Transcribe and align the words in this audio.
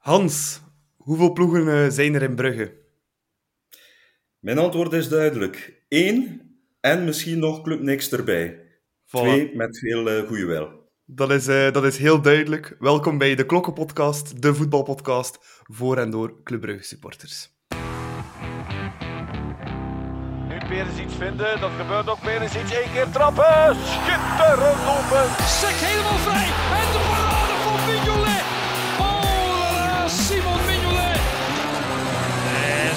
Hans, 0.00 0.60
hoeveel 0.96 1.32
ploegen 1.32 1.68
eh, 1.68 1.90
zijn 1.90 2.14
er 2.14 2.22
in 2.22 2.34
Brugge? 2.34 2.72
Mijn 4.38 4.58
antwoord 4.58 4.92
is 4.92 5.08
duidelijk. 5.08 5.84
Eén 5.88 6.40
en 6.80 7.04
misschien 7.04 7.38
nog 7.38 7.62
Club 7.62 7.80
Niks 7.80 8.12
erbij. 8.12 8.60
Twee 9.06 9.56
met 9.56 9.78
veel 9.78 10.10
uh, 10.10 10.28
goede 10.28 10.44
wil. 10.44 10.90
Dat 11.04 11.30
is, 11.30 11.48
uh, 11.48 11.72
dat 11.72 11.84
is 11.84 11.96
heel 11.96 12.20
duidelijk. 12.20 12.76
Welkom 12.78 13.18
bij 13.18 13.34
de 13.34 13.46
Klokkenpodcast, 13.46 14.42
de 14.42 14.54
voetbalpodcast 14.54 15.38
voor 15.62 15.98
en 15.98 16.10
door 16.10 16.42
Club 16.42 16.60
Brugge 16.60 16.84
supporters. 16.84 17.50
Nu 20.48 20.58
Perens 20.68 20.98
iets 20.98 21.14
vinden, 21.14 21.60
dat 21.60 21.70
gebeurt 21.78 22.08
ook. 22.08 22.20
Perens 22.20 22.56
iets 22.56 22.74
één 22.74 22.92
keer 22.92 23.10
trappen. 23.10 23.76
Schitterend 23.84 24.82
open. 24.96 25.44
Sek 25.44 25.76
helemaal 25.88 26.18
vrij. 26.18 26.79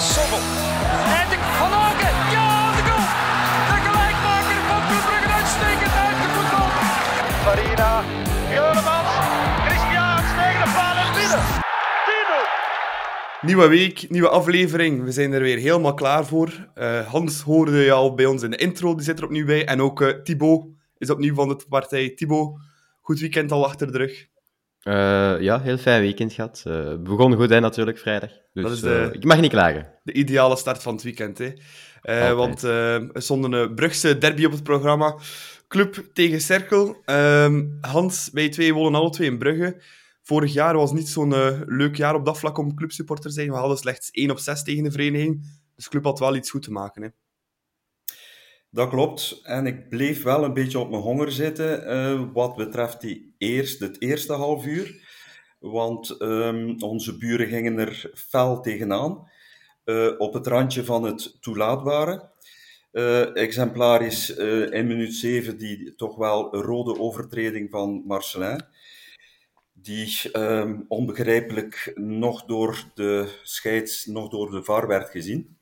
En 0.03 0.09
Sommel. 0.09 0.39
En 1.19 1.27
de 1.29 1.37
Van 1.59 1.73
Aken. 1.87 2.15
Ja, 2.35 2.71
de 2.75 2.81
goal. 2.89 3.05
De 3.69 3.77
gelijkmaker 3.87 4.59
van 4.69 4.81
Club 4.87 5.03
Brugge 5.07 5.31
uitstekend 5.39 5.93
uitgevoetbald. 6.05 6.71
Farina. 7.45 8.03
Juremans. 8.49 9.11
Christian 9.65 10.21
tegen 10.39 10.65
de 10.65 10.71
paal 10.75 10.95
en 11.05 11.13
binnen. 11.17 11.39
Nieuwe 13.41 13.67
week, 13.67 14.09
nieuwe 14.09 14.29
aflevering. 14.29 15.03
We 15.03 15.11
zijn 15.11 15.31
er 15.31 15.41
weer 15.41 15.57
helemaal 15.57 15.93
klaar 15.93 16.25
voor. 16.25 16.67
Uh, 16.75 17.07
Hans 17.07 17.41
hoorde 17.41 17.77
je 17.77 17.91
al 17.91 18.13
bij 18.13 18.25
ons 18.25 18.43
in 18.43 18.51
de 18.51 18.57
intro, 18.57 18.95
die 18.95 19.03
zit 19.03 19.17
er 19.17 19.23
opnieuw 19.23 19.45
bij. 19.45 19.65
En 19.65 19.81
ook 19.81 20.01
uh, 20.01 20.09
Thibaut 20.09 20.65
is 20.97 21.09
opnieuw 21.09 21.35
van 21.35 21.47
de 21.47 21.65
partij. 21.69 22.09
Thibaut, 22.09 22.59
goed 23.01 23.19
weekend 23.19 23.51
al 23.51 23.65
achter 23.65 23.91
de 23.91 23.97
rug. 23.97 24.27
Uh, 24.83 25.41
ja, 25.41 25.61
heel 25.61 25.77
fijn 25.77 26.01
weekend 26.01 26.33
gehad. 26.33 26.63
Uh, 26.67 26.95
begon 26.99 27.33
goed, 27.33 27.49
hè, 27.49 27.59
natuurlijk, 27.59 27.97
vrijdag. 27.97 28.29
Dus 28.53 28.63
dat 28.63 28.71
is 28.71 28.79
de, 28.79 29.07
uh, 29.09 29.13
ik 29.13 29.23
mag 29.23 29.39
niet 29.39 29.51
klagen. 29.51 29.87
De 30.03 30.13
ideale 30.13 30.55
start 30.55 30.81
van 30.81 30.93
het 30.93 31.03
weekend, 31.03 31.37
hè. 31.37 31.51
Okay. 32.01 32.33
Want 32.33 32.63
er 32.63 33.09
stond 33.13 33.53
een 33.53 33.75
Brugse 33.75 34.17
derby 34.17 34.45
op 34.45 34.51
het 34.51 34.63
programma. 34.63 35.15
Club 35.67 36.05
tegen 36.13 36.41
Cerkel. 36.41 37.01
Ehm, 37.05 37.65
Hans, 37.81 38.29
wij 38.33 38.49
twee 38.49 38.73
wonen 38.73 38.99
alle 38.99 39.09
twee 39.09 39.27
in 39.27 39.37
Brugge. 39.37 39.81
Vorig 40.21 40.53
jaar 40.53 40.75
was 40.75 40.91
niet 40.91 41.07
zo'n 41.07 41.63
leuk 41.65 41.95
jaar 41.95 42.15
op 42.15 42.25
dat 42.25 42.39
vlak 42.39 42.57
om 42.57 42.75
clubsupporter 42.75 43.25
te 43.29 43.35
zijn. 43.35 43.49
We 43.49 43.55
hadden 43.55 43.77
slechts 43.77 44.09
1 44.11 44.31
op 44.31 44.39
6 44.39 44.63
tegen 44.63 44.83
de 44.83 44.91
vereniging. 44.91 45.45
Dus 45.75 45.89
club 45.89 46.03
had 46.03 46.19
wel 46.19 46.35
iets 46.35 46.49
goed 46.49 46.63
te 46.63 46.71
maken, 46.71 47.01
hè. 47.01 47.09
Dat 48.73 48.89
klopt. 48.89 49.39
En 49.43 49.65
ik 49.65 49.89
bleef 49.89 50.23
wel 50.23 50.43
een 50.43 50.53
beetje 50.53 50.79
op 50.79 50.89
mijn 50.89 51.01
honger 51.01 51.31
zitten 51.31 51.89
uh, 51.89 52.23
wat 52.33 52.55
betreft 52.55 53.01
die 53.01 53.35
eerst, 53.37 53.79
het 53.79 54.01
eerste 54.01 54.33
half 54.33 54.65
uur. 54.65 55.05
Want 55.59 56.21
um, 56.21 56.81
onze 56.81 57.17
buren 57.17 57.47
gingen 57.47 57.77
er 57.77 58.11
fel 58.15 58.61
tegenaan. 58.61 59.29
Uh, 59.85 60.11
op 60.17 60.33
het 60.33 60.47
randje 60.47 60.83
van 60.83 61.03
het 61.03 61.37
toelaatbare. 61.41 62.29
Uh, 62.91 63.35
exemplarisch 63.35 64.29
in 64.69 64.87
minuut 64.87 65.13
7 65.13 65.57
die 65.57 65.95
toch 65.95 66.15
wel 66.15 66.55
rode 66.55 66.99
overtreding 66.99 67.69
van 67.69 68.03
Marcelin. 68.05 68.65
Die 69.73 70.37
um, 70.37 70.85
onbegrijpelijk 70.87 71.91
nog 71.95 72.45
door 72.45 72.83
de 72.93 73.39
scheids, 73.43 74.05
nog 74.05 74.29
door 74.29 74.51
de 74.51 74.63
VAR 74.63 74.87
werd 74.87 75.09
gezien. 75.09 75.57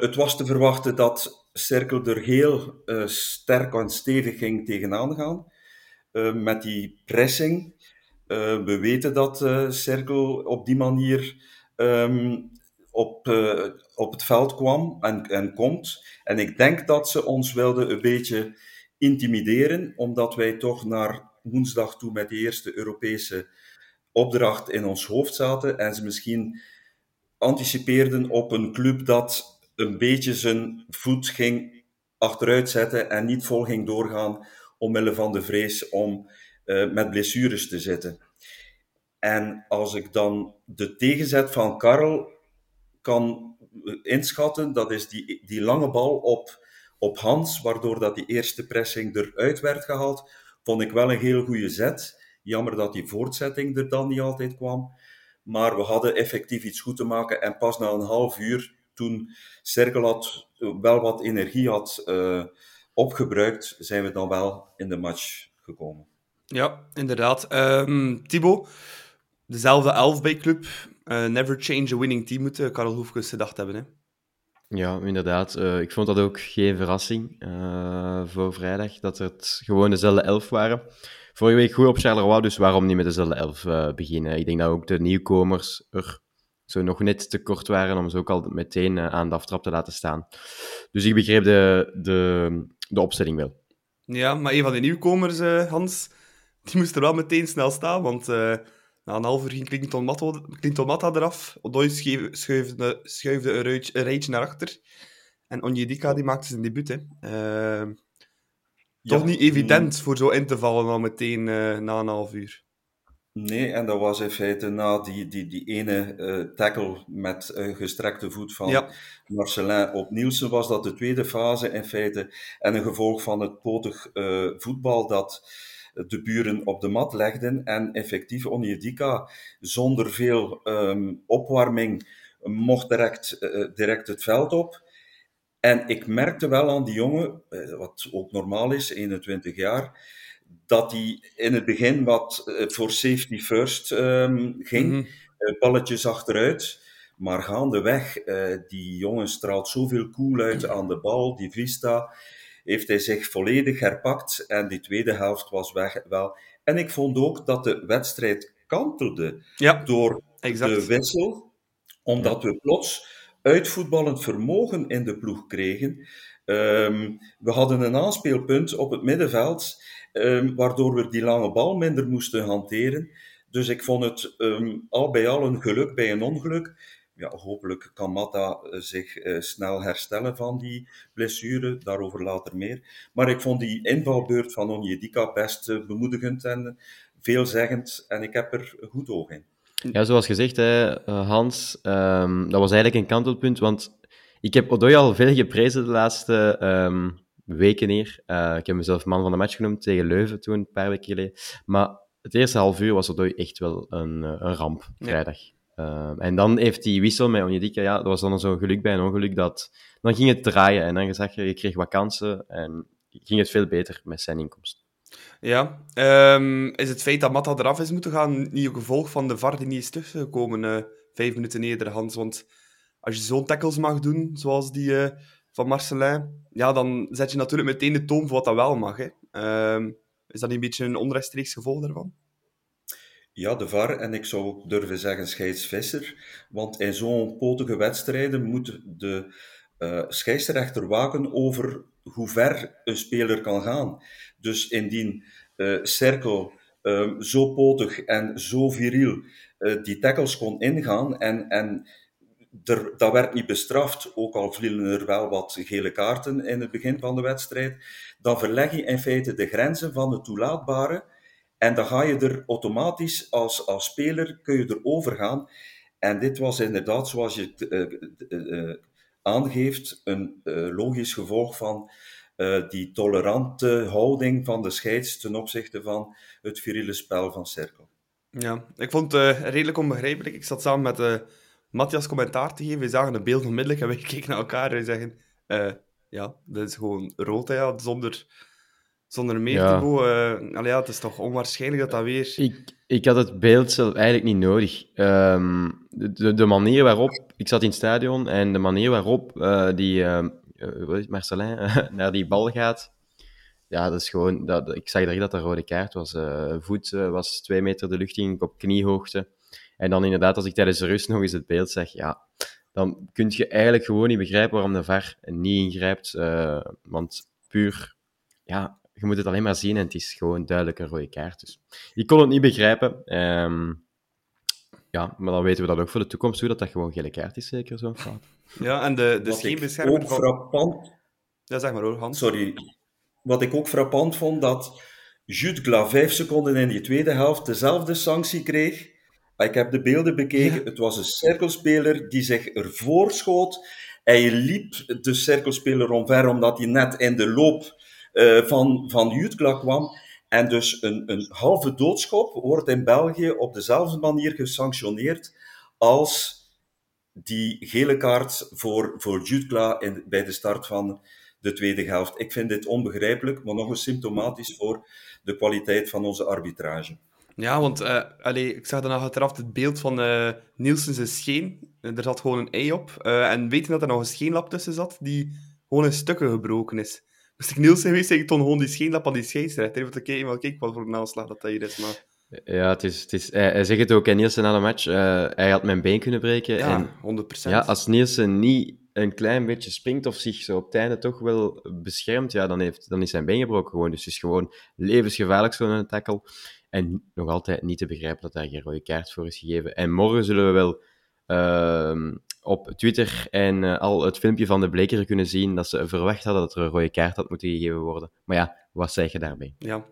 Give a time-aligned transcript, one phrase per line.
[0.00, 5.46] het was te verwachten dat Cirkel er heel uh, sterk en stevig ging tegenaan gaan.
[6.12, 7.74] Uh, met die pressing.
[8.26, 11.34] Uh, we weten dat Cirkel op die manier
[11.76, 12.50] um,
[12.90, 13.28] op,
[13.94, 16.04] op het veld kwam en, en komt.
[16.24, 18.58] En ik denk dat ze ons wilden een beetje
[18.98, 23.48] intimideren, omdat wij toch naar woensdag toe met de eerste Europese
[24.12, 25.78] opdracht in ons hoofd zaten.
[25.78, 26.60] En ze misschien
[27.38, 31.84] anticipeerden op een club dat een beetje zijn voet ging
[32.18, 34.46] achteruit zetten en niet vol ging doorgaan
[34.78, 36.30] omwille van de vrees om
[36.64, 38.18] uh, met blessures te zitten.
[39.18, 42.32] En als ik dan de tegenzet van Karel
[43.02, 43.56] kan
[44.02, 46.66] inschatten, dat is die, die lange bal op,
[46.98, 50.30] op Hans, waardoor dat die eerste pressing eruit werd gehaald,
[50.62, 52.22] vond ik wel een heel goede zet.
[52.42, 54.92] Jammer dat die voortzetting er dan niet altijd kwam.
[55.42, 59.30] Maar we hadden effectief iets goed te maken en pas na een half uur toen
[59.62, 60.48] Cirkel had,
[60.80, 62.44] wel wat energie had uh,
[62.94, 66.06] opgebruikt, zijn we dan wel in de match gekomen.
[66.44, 67.52] Ja, inderdaad.
[67.52, 68.68] Um, Thibaut,
[69.46, 70.64] dezelfde elf bij club.
[71.04, 73.74] Uh, never change a winning team, moet uh, Karel Hoefkes gedacht hebben.
[73.74, 73.82] Hè?
[74.76, 75.56] Ja, inderdaad.
[75.56, 77.44] Uh, ik vond dat ook geen verrassing
[78.24, 80.82] voor vrijdag, dat het gewoon dezelfde elf waren.
[81.32, 83.62] Vorige week goed op Charleroi, dus waarom niet met dezelfde elf
[83.94, 84.38] beginnen?
[84.38, 86.20] Ik denk dat ook de nieuwkomers er
[86.70, 89.62] zo nog net te kort waren om ze ook al meteen uh, aan de aftrap
[89.62, 90.26] te laten staan.
[90.90, 93.62] Dus ik begreep de, de, de opstelling wel.
[94.04, 96.10] Ja, maar een van de nieuwkomers, uh, Hans,
[96.62, 98.56] die moest er wel meteen snel staan, want uh,
[99.04, 101.58] na een half uur ging Clinton Matta, Clinton Matta eraf.
[101.60, 101.90] Odoi
[102.30, 104.78] schuifde, schuifde een, rijtje naar achter.
[105.46, 106.88] En Onjedika die maakte zijn debuut.
[106.88, 106.96] Hè.
[109.02, 111.44] toch ja, niet evident voor zo in te vallen al meteen
[111.84, 112.64] na een half uur.
[113.32, 117.76] Nee, en dat was in feite na die, die, die ene uh, tackle met uh,
[117.76, 118.88] gestrekte voet van ja.
[119.26, 122.34] Marcelin op Nielsen, was dat de tweede fase in feite.
[122.58, 125.50] En een gevolg van het potig uh, voetbal dat
[125.94, 127.64] de buren op de mat legden.
[127.64, 129.28] En effectief Onyedika,
[129.60, 132.08] zonder veel um, opwarming,
[132.42, 133.36] mocht direct,
[133.74, 134.82] direct het veld op.
[135.60, 137.42] En ik merkte wel aan die jongen,
[137.78, 140.18] wat ook normaal is, 21 jaar
[140.66, 145.06] dat hij in het begin wat uh, voor safety first um, ging, mm -hmm.
[145.38, 146.88] uh, balletjes achteruit.
[147.16, 152.14] Maar gaandeweg, uh, die jongen straalt zoveel cool uit aan de bal, die Vista,
[152.64, 156.36] heeft hij zich volledig herpakt en die tweede helft was weg wel.
[156.64, 160.74] En ik vond ook dat de wedstrijd kantelde ja, door exact.
[160.74, 161.52] de wissel,
[162.02, 163.06] omdat we plots
[163.42, 166.08] uitvoetballend vermogen in de ploeg kregen.
[166.44, 169.82] Um, we hadden een aanspeelpunt op het middenveld
[170.12, 173.10] um, waardoor we die lange bal minder moesten hanteren.
[173.50, 176.74] Dus ik vond het um, al bij al een geluk bij een ongeluk.
[177.14, 183.08] Ja, hopelijk kan Matta eh, zich uh, snel herstellen van die blessure, daarover later meer.
[183.12, 186.78] Maar ik vond die invalbeurt van Onjedika best uh, bemoedigend en
[187.20, 189.44] veelzeggend en ik heb er goed oog in.
[189.92, 193.98] Ja, zoals gezegd, hè, Hans, um, dat was eigenlijk een kantelpunt, want
[194.40, 196.58] ik heb Odoi al veel geprezen de laatste
[197.56, 198.22] weken hier.
[198.26, 201.04] Uh, ik heb mezelf man van de match genoemd tegen Leuven toen, een paar weken
[201.04, 201.32] geleden.
[201.64, 201.88] Maar
[202.22, 205.38] het eerste half uur was Odoi echt wel een, een ramp, vrijdag.
[205.38, 205.58] Ja.
[205.76, 208.94] Uh, en dan heeft die wissel met Onyedika, ja, dat was dan zo'n geluk bij
[208.94, 209.70] een ongeluk, dat
[210.00, 213.50] dan ging het draaien en dan zag je, je kreeg wat kansen en ging het
[213.50, 214.84] veel beter met zijn inkomst.
[215.40, 215.84] Ja,
[216.34, 219.38] um, is het feit dat Matta eraf is moeten gaan niet een gevolg van de
[219.38, 220.82] VAR die niet is tussengekomen uh,
[221.14, 222.14] vijf minuten eerder, Hans?
[222.14, 222.46] Want
[223.00, 225.08] als je zo'n tackles mag doen, zoals die uh,
[225.52, 228.96] van Marcelin, ja, dan zet je natuurlijk meteen de toon voor wat dat wel mag.
[228.96, 229.08] Hè.
[229.74, 232.12] Um, is dat niet een beetje een onrechtstreeks gevolg daarvan?
[233.32, 236.14] Ja, de VAR en ik zou ook durven zeggen scheidsvisser.
[236.50, 239.34] Want in zo'n potige wedstrijden moet de
[239.78, 244.02] uh, scheidsrechter waken over hoe ver een speler kan gaan.
[244.36, 245.24] Dus indien
[245.56, 249.22] uh, Cirkel uh, zo potig en zo viriel
[249.58, 251.88] uh, die tackles kon ingaan en, en
[252.96, 256.98] dat werd niet bestraft, ook al vielen er wel wat gele kaarten in het begin
[256.98, 257.84] van de wedstrijd,
[258.18, 261.04] dan verleg je in feite de grenzen van het toelaatbare
[261.58, 265.48] en dan ga je er automatisch als, als speler, kun je er overgaan.
[265.98, 267.52] En dit was inderdaad, zoals je
[268.28, 268.74] uh,
[269.22, 270.40] aangeeft, een
[270.74, 271.90] logisch gevolg van
[272.68, 277.88] die tolerante houding van de scheids ten opzichte van het viriele spel van Cirkel.
[278.30, 280.34] Ja, ik vond het redelijk onbegrijpelijk.
[280.34, 281.22] Ik zat samen met
[281.70, 282.78] Matthias commentaar te geven.
[282.78, 285.14] We zagen een beeld onmiddellijk en we keken naar elkaar en zeggen...
[286.08, 288.26] ja, dat is gewoon rood, ja, zonder,
[289.06, 289.74] zonder meer ja.
[289.74, 290.06] te go.
[290.62, 292.34] ja, het is toch onwaarschijnlijk dat dat weer...
[292.36, 294.84] Ik, ik had het beeld zelf eigenlijk niet nodig.
[294.94, 297.32] Um, de, de manier waarop...
[297.36, 299.32] Ik zat in het stadion en de manier waarop
[299.74, 301.58] die uh, Marcelin
[301.96, 302.92] naar die bal gaat.
[303.70, 304.46] Ja, dat is gewoon.
[304.46, 306.14] Dat, ik zag direct dat dat rode kaart was.
[306.14, 309.28] Uh, voet uh, was twee meter de lucht in, op kniehoogte.
[309.80, 312.20] En dan inderdaad, als ik tijdens de rust nog eens het beeld zeg, ja,
[312.72, 316.14] dan kun je eigenlijk gewoon niet begrijpen waarom de VAR niet ingrijpt.
[316.14, 317.96] Uh, want puur,
[318.44, 321.40] ja, je moet het alleen maar zien en het is gewoon duidelijk een rode kaart.
[321.40, 321.60] Dus
[321.94, 323.16] ik kon het niet begrijpen.
[323.18, 323.84] Um,
[324.90, 327.10] ja, maar dan weten we dat ook voor de toekomst hoe dat dat gewoon gele
[327.10, 328.24] kaart is, zeker zo'n fout.
[328.58, 330.92] Ja, en de, de scheenbeschermer frappant...
[331.44, 332.18] Ja, zeg maar hoor, Hans.
[332.18, 332.54] Sorry.
[333.22, 334.82] Wat ik ook frappant vond, dat
[335.24, 338.98] Jutgla vijf seconden in die tweede helft dezelfde sanctie kreeg.
[339.40, 340.64] Ik heb de beelden bekeken.
[340.64, 343.66] Het was een cirkelspeler die zich ervoor schoot.
[344.04, 347.82] Hij liep de cirkelspeler omver, omdat hij net in de loop
[348.12, 349.90] uh, van, van Jutgla kwam.
[350.28, 355.36] En dus een, een halve doodschop wordt in België op dezelfde manier gesanctioneerd
[355.78, 356.40] als
[357.12, 361.00] die gele kaart voor, voor Jutkla in, bij de start van
[361.40, 362.20] de tweede helft.
[362.20, 364.88] Ik vind dit onbegrijpelijk, maar nog eens symptomatisch voor
[365.22, 366.96] de kwaliteit van onze arbitrage.
[367.40, 371.74] Ja, want uh, allee, ik zag daarna achteraf het beeld van uh, Nielsen's scheen.
[371.80, 372.96] Er zat gewoon een ei op.
[373.02, 375.32] Uh, en weten dat er nog een scheenlap tussen zat, die
[375.68, 377.02] gewoon in stukken gebroken is.
[377.36, 379.82] Moest ik Nielsen geweest, ik toon gewoon die scheenlap aan die scheidsrechter.
[379.82, 381.76] Even kijken, wel kijk wat voor een aanslag dat hier is.
[381.76, 382.04] Maar...
[382.44, 384.86] Ja, het is, het is, hij, hij zegt het ook, in Nielsen na de match.
[384.86, 384.94] Uh,
[385.28, 386.56] hij had mijn been kunnen breken.
[386.56, 387.24] Ja, en, 100%.
[387.42, 391.18] Ja, als Nielsen niet een klein beetje springt of zich zo op het einde toch
[391.18, 393.90] wel beschermt, ja, dan, heeft, dan is zijn been gebroken gewoon.
[393.90, 396.22] Dus het is gewoon levensgevaarlijk zo'n tackle.
[396.70, 399.74] En nog altijd niet te begrijpen dat daar geen rode kaart voor is gegeven.
[399.74, 400.82] En morgen zullen we wel
[401.26, 402.12] uh,
[402.42, 406.24] op Twitter en uh, al het filmpje van de Bleker kunnen zien dat ze verwacht
[406.24, 408.10] hadden dat er een rode kaart had moeten gegeven worden.
[408.24, 409.54] Maar ja, wat zeg je daarbij?
[409.58, 409.84] Ja,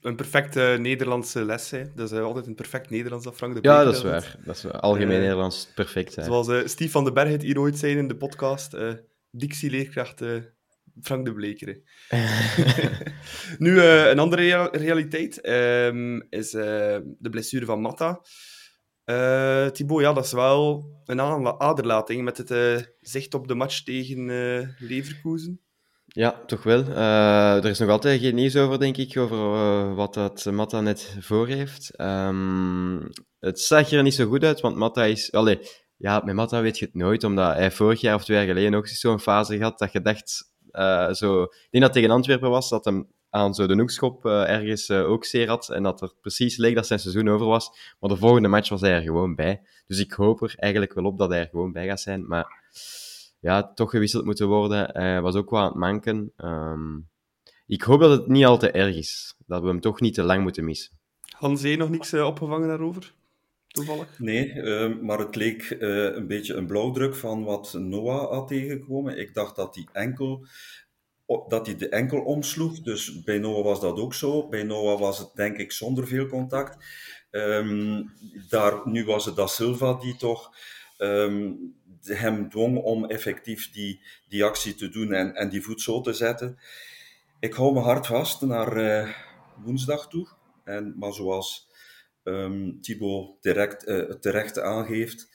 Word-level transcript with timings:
een 0.00 0.16
perfecte 0.16 0.76
Nederlandse 0.80 1.44
les. 1.44 1.70
Hè. 1.70 1.84
Dat 1.94 2.10
is 2.12 2.18
uh, 2.18 2.24
altijd 2.24 2.46
een 2.46 2.54
perfect 2.54 2.90
Nederlands 2.90 3.24
dat 3.24 3.36
Frank 3.36 3.54
de 3.54 3.60
Bleker 3.60 3.78
Ja, 3.78 3.84
dat 3.84 3.94
is 3.94 4.02
waar. 4.02 4.36
Dat 4.44 4.56
is. 4.56 4.70
Algemeen 4.70 5.16
uh, 5.16 5.22
Nederlands 5.22 5.72
perfect. 5.74 6.16
Hè. 6.16 6.24
Zoals 6.24 6.70
Steve 6.70 6.90
van 6.90 7.04
den 7.04 7.14
Berg 7.14 7.30
het 7.30 7.42
hier 7.42 7.58
ooit 7.58 7.78
zei 7.78 7.96
in 7.96 8.08
de 8.08 8.16
podcast. 8.16 8.76
Dictie-leerkracht 9.30 10.22
Frank 11.00 11.24
de 11.24 11.32
Bleker. 11.32 11.80
nu, 13.58 13.80
een 13.82 14.18
andere 14.18 14.42
rea 14.42 14.68
realiteit 14.72 15.48
um, 15.48 16.26
is 16.30 16.50
de 16.50 17.28
blessure 17.30 17.64
van 17.64 17.80
Matta. 17.80 18.20
Uh, 19.04 19.66
Thibaut, 19.66 20.00
ja, 20.00 20.12
dat 20.12 20.24
is 20.24 20.32
wel 20.32 20.84
een 21.04 21.20
aderlating 21.60 22.24
met 22.24 22.38
het 22.38 22.88
zicht 23.00 23.34
op 23.34 23.48
de 23.48 23.54
match 23.54 23.82
tegen 23.82 24.26
Leverkusen. 24.78 25.60
Ja, 26.06 26.42
toch 26.46 26.62
wel. 26.62 26.86
er 26.86 27.66
is 27.66 27.78
nog 27.78 27.88
altijd 27.88 28.20
geen 28.20 28.34
nieuws 28.34 28.56
over, 28.56 28.78
denk 28.78 28.96
ik, 28.96 29.16
over 29.16 29.94
wat 29.94 30.14
dat 30.14 30.44
Matta 30.44 30.80
net 30.80 31.16
voor 31.20 31.48
heeft. 31.48 32.00
Um, 32.00 33.10
het 33.44 33.60
zag 33.60 33.90
er 33.90 34.02
niet 34.02 34.14
zo 34.14 34.26
goed 34.26 34.44
uit, 34.44 34.60
want 34.60 34.76
Matta 34.76 35.04
is... 35.04 35.32
Allee, 35.32 35.58
ja, 35.96 36.22
met 36.24 36.34
Matta 36.34 36.62
weet 36.62 36.78
je 36.78 36.84
het 36.84 36.94
nooit, 36.94 37.24
omdat 37.24 37.54
hij 37.54 37.70
vorig 37.70 38.00
jaar 38.00 38.14
of 38.14 38.24
twee 38.24 38.36
jaar 38.36 38.46
geleden 38.46 38.74
ook 38.74 38.86
zo'n 38.86 39.20
fase 39.20 39.62
had 39.62 39.78
dat 39.78 39.92
je 39.92 40.00
dacht... 40.00 40.52
zo, 41.14 41.42
ik 41.42 41.68
denk 41.70 41.84
dat 41.84 41.92
tegen 41.92 42.10
Antwerpen 42.10 42.50
was, 42.50 42.68
dat 42.68 42.84
hem 42.84 43.08
aan 43.30 43.54
zo 43.54 43.66
de 43.66 43.74
hoekschop 43.74 44.24
uh, 44.24 44.48
ergens 44.48 44.88
uh, 44.88 45.10
ook 45.10 45.24
zeer 45.24 45.48
had. 45.48 45.68
En 45.68 45.82
dat 45.82 46.02
er 46.02 46.12
precies 46.20 46.56
leek 46.56 46.74
dat 46.74 46.86
zijn 46.86 46.98
seizoen 46.98 47.28
over 47.28 47.46
was. 47.46 47.94
Maar 48.00 48.10
de 48.10 48.16
volgende 48.16 48.48
match 48.48 48.68
was 48.68 48.80
hij 48.80 48.92
er 48.92 49.02
gewoon 49.02 49.34
bij. 49.34 49.62
Dus 49.86 49.98
ik 49.98 50.12
hoop 50.12 50.42
er 50.42 50.54
eigenlijk 50.56 50.94
wel 50.94 51.04
op 51.04 51.18
dat 51.18 51.30
hij 51.30 51.40
er 51.40 51.48
gewoon 51.48 51.72
bij 51.72 51.86
gaat 51.86 52.00
zijn. 52.00 52.26
Maar 52.26 52.62
ja, 53.40 53.72
toch 53.74 53.90
gewisseld 53.90 54.24
moeten 54.24 54.48
worden. 54.48 55.22
Was 55.22 55.34
ook 55.34 55.50
wel 55.50 55.60
aan 55.60 55.66
het 55.66 55.74
manken. 55.74 56.32
Um, 56.36 57.08
ik 57.66 57.82
hoop 57.82 58.00
dat 58.00 58.10
het 58.10 58.26
niet 58.26 58.44
al 58.44 58.58
te 58.58 58.70
erg 58.70 58.96
is. 58.96 59.34
Dat 59.46 59.62
we 59.62 59.68
hem 59.68 59.80
toch 59.80 60.00
niet 60.00 60.14
te 60.14 60.22
lang 60.22 60.42
moeten 60.42 60.64
missen. 60.64 60.98
Hans, 61.36 61.62
nog 61.62 61.88
niks 61.88 62.14
opgevangen 62.14 62.68
daarover? 62.68 63.14
Toevallig? 63.74 64.18
Nee, 64.18 64.52
uh, 64.52 64.98
maar 65.00 65.18
het 65.18 65.36
leek 65.36 65.70
uh, 65.70 66.14
een 66.14 66.26
beetje 66.26 66.54
een 66.54 66.66
blauwdruk 66.66 67.14
van 67.14 67.44
wat 67.44 67.72
Noah 67.72 68.30
had 68.30 68.48
tegengekomen. 68.48 69.18
Ik 69.18 69.34
dacht 69.34 69.56
dat 69.56 69.74
hij 69.74 69.88
enkel 69.92 70.46
dat 71.48 71.66
hij 71.66 71.76
de 71.76 71.88
enkel 71.88 72.20
omsloeg. 72.20 72.80
Dus 72.80 73.22
bij 73.22 73.38
Noah 73.38 73.64
was 73.64 73.80
dat 73.80 73.98
ook 73.98 74.14
zo. 74.14 74.48
Bij 74.48 74.62
Noah 74.62 75.00
was 75.00 75.18
het 75.18 75.30
denk 75.34 75.56
ik 75.56 75.72
zonder 75.72 76.06
veel 76.06 76.26
contact. 76.26 76.84
Ehm, 77.30 78.02
daar, 78.48 78.88
nu 78.88 79.04
was 79.04 79.24
het 79.24 79.36
Da 79.36 79.46
Silva 79.46 79.94
die 79.94 80.16
toch 80.16 80.56
ehm, 80.96 81.52
hem 82.02 82.50
dwong 82.50 82.78
om 82.78 83.04
effectief 83.04 83.70
die, 83.70 84.00
die 84.28 84.44
actie 84.44 84.74
te 84.74 84.88
doen 84.88 85.12
en, 85.12 85.34
en 85.34 85.48
die 85.48 85.62
voet 85.62 85.80
zo 85.80 86.00
te 86.00 86.12
zetten. 86.12 86.58
Ik 87.40 87.54
hou 87.54 87.72
me 87.72 87.80
hard 87.80 88.06
vast 88.06 88.40
naar 88.40 88.76
uh, 88.76 89.10
woensdag 89.64 90.08
toe. 90.08 90.28
En, 90.64 90.94
maar 90.98 91.12
zoals 91.12 91.72
um, 92.24 92.80
Thibaut 92.80 93.42
direct, 93.42 93.88
uh, 93.88 94.10
terecht 94.12 94.58
aangeeft, 94.60 95.28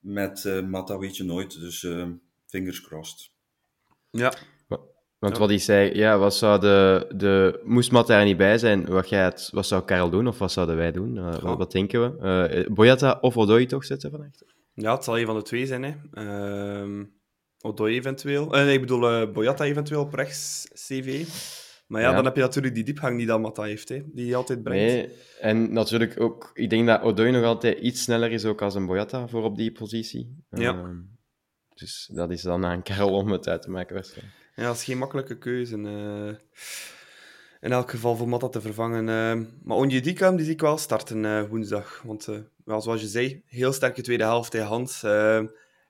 met 0.00 0.44
uh, 0.44 0.62
Mata 0.62 0.98
weet 0.98 1.16
je 1.16 1.24
nooit. 1.24 1.60
Dus 1.60 1.82
uh, 1.82 2.06
fingers 2.46 2.80
crossed. 2.80 3.30
Ja. 4.10 4.32
Want 5.18 5.34
Ja. 5.34 5.40
wat 5.40 5.48
hij 5.48 5.58
zei, 5.58 5.94
ja, 5.94 6.18
wat 6.18 6.34
zou 6.34 6.60
de, 6.60 7.06
de, 7.14 7.60
moest 7.64 7.90
Matt 7.92 8.08
daar 8.08 8.24
niet 8.24 8.36
bij 8.36 8.58
zijn, 8.58 8.86
wat, 8.86 9.08
jij 9.08 9.24
het, 9.24 9.48
wat 9.52 9.66
zou 9.66 9.84
Karel 9.84 10.10
doen 10.10 10.26
of 10.26 10.38
wat 10.38 10.52
zouden 10.52 10.76
wij 10.76 10.92
doen? 10.92 11.16
Uh, 11.16 11.38
wat, 11.38 11.58
wat 11.58 11.72
denken 11.72 12.18
we? 12.18 12.64
Uh, 12.66 12.74
Boyata 12.74 13.18
of 13.20 13.36
Odoi 13.36 13.66
toch 13.66 13.84
zetten 13.84 14.10
van 14.10 14.24
achter? 14.24 14.54
Ja, 14.74 14.94
het 14.94 15.04
zal 15.04 15.18
een 15.18 15.26
van 15.26 15.36
de 15.36 15.42
twee 15.42 15.66
zijn. 15.66 15.82
Hè. 15.82 15.94
Ehm 16.12 17.04
Odoi 17.60 17.94
eventueel. 17.94 18.54
Eh, 18.54 18.64
nee, 18.64 18.74
ik 18.74 18.80
bedoel 18.80 19.10
eh 19.10 19.32
Boyata 19.32 19.64
eventueel 19.64 20.00
op 20.00 20.14
rechts 20.14 20.68
CV. 20.72 21.24
Maar 21.86 22.00
ja, 22.00 22.08
Ja. 22.08 22.14
dan 22.14 22.24
heb 22.24 22.34
je 22.36 22.40
natuurlijk 22.40 22.74
die 22.74 22.84
diepgang 22.84 23.16
die 23.18 23.26
dat 23.26 23.40
Mata 23.40 23.62
heeft, 23.62 23.88
hè, 23.88 24.02
die 24.06 24.26
hij 24.26 24.34
altijd 24.36 24.62
brengt. 24.62 24.92
Nee, 24.92 25.08
en 25.40 25.72
natuurlijk 25.72 26.20
ook, 26.20 26.50
ik 26.54 26.70
denk 26.70 26.86
dat 26.86 27.02
Odoi 27.02 27.30
nog 27.30 27.44
altijd 27.44 27.78
iets 27.78 28.02
sneller 28.02 28.30
is 28.32 28.44
ook 28.44 28.62
als 28.62 28.74
een 28.74 28.86
Boyata 28.86 29.28
voor 29.28 29.42
op 29.44 29.56
die 29.56 29.72
positie. 29.72 30.36
Ja. 30.50 30.72
Ehm, 30.78 30.96
dus 31.74 32.10
dat 32.12 32.30
is 32.30 32.42
dan 32.42 32.64
aan 32.64 32.82
Karel 32.82 33.12
om 33.14 33.30
het 33.30 33.48
uit 33.48 33.62
te 33.62 33.70
maken 33.70 33.94
waarschijnlijk. 33.94 34.34
Ja, 34.54 34.64
dat 34.64 34.76
is 34.76 34.84
geen 34.84 34.98
makkelijke 34.98 35.38
keuze. 35.38 35.76
eh. 35.76 36.34
in 37.60 37.72
elk 37.72 37.90
geval 37.90 38.16
voor 38.16 38.28
Matta 38.28 38.48
te 38.48 38.60
vervangen. 38.60 39.08
eh. 39.08 39.46
maar 39.62 39.76
Onjedika, 39.76 40.30
die 40.32 40.44
zie 40.44 40.52
ik 40.54 40.60
wel 40.60 40.78
starten 40.78 41.24
eh, 41.24 41.42
woensdag. 41.48 42.02
Want 42.04 42.28
eh, 42.28 42.38
ja, 42.64 42.80
zoals 42.80 43.00
je 43.00 43.06
zei, 43.06 43.42
heel 43.46 43.72
sterke 43.72 44.02
tweede 44.02 44.24
helft 44.24 44.52
bij 44.52 44.60
Hans. 44.60 45.02
Eh, 45.02 45.42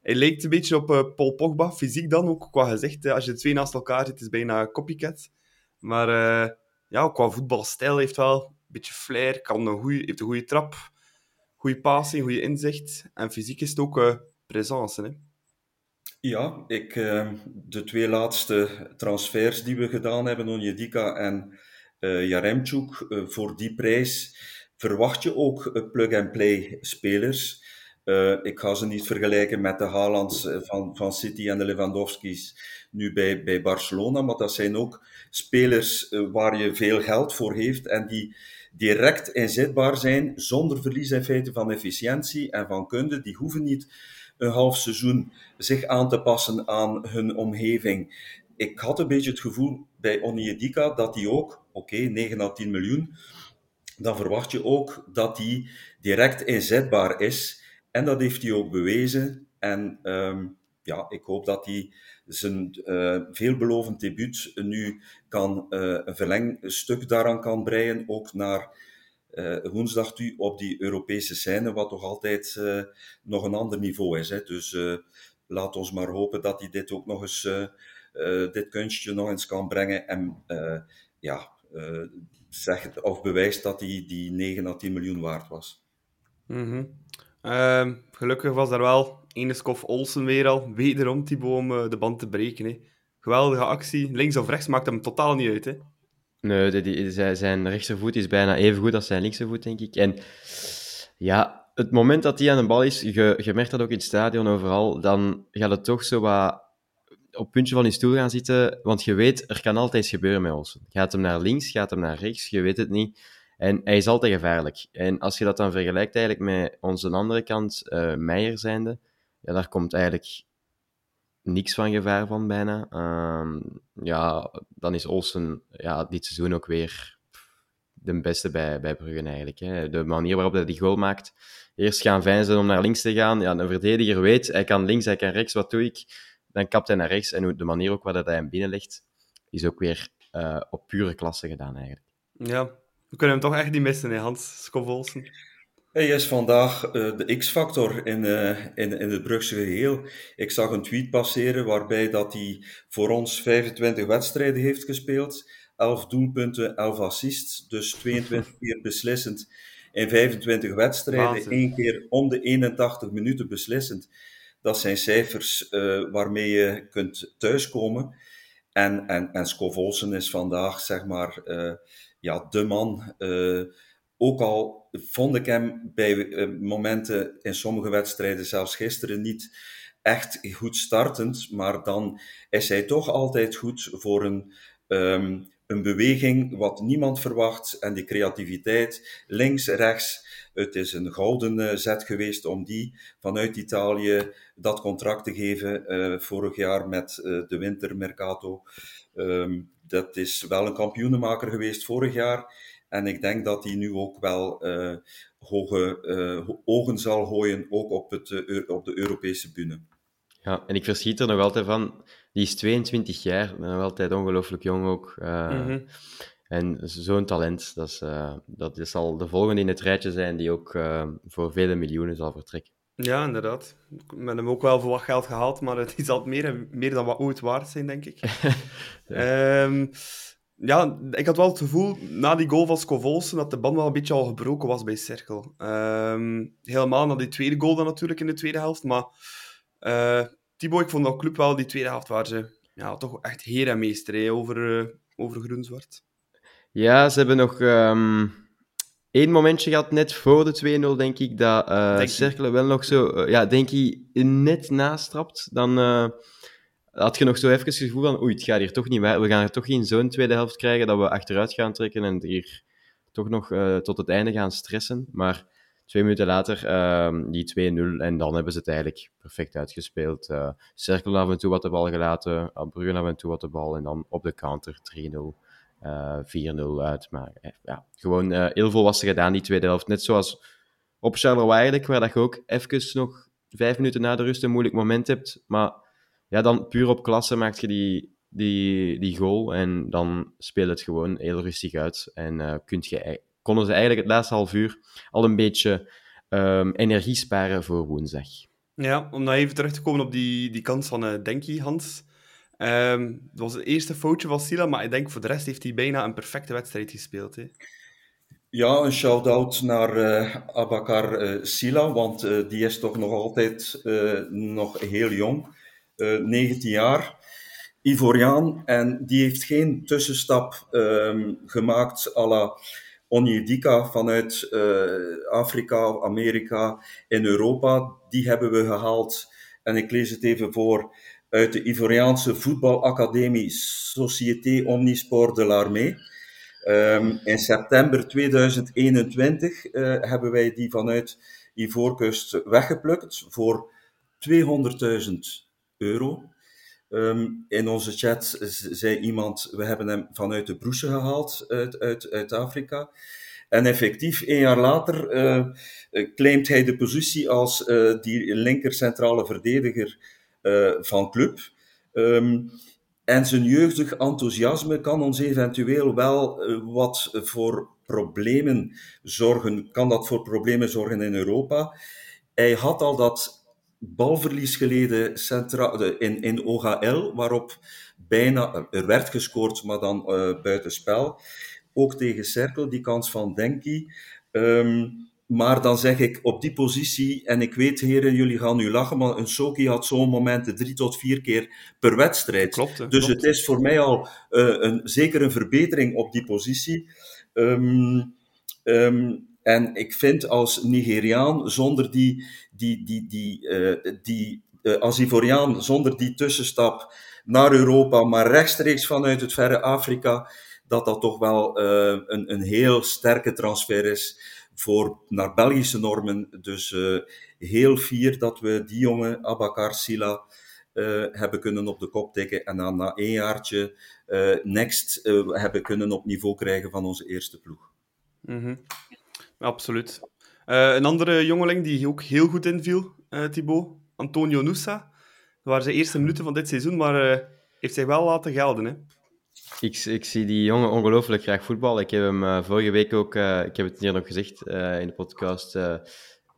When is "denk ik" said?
99.59-99.97, 227.87-228.21, 250.97-251.39, 253.47-253.99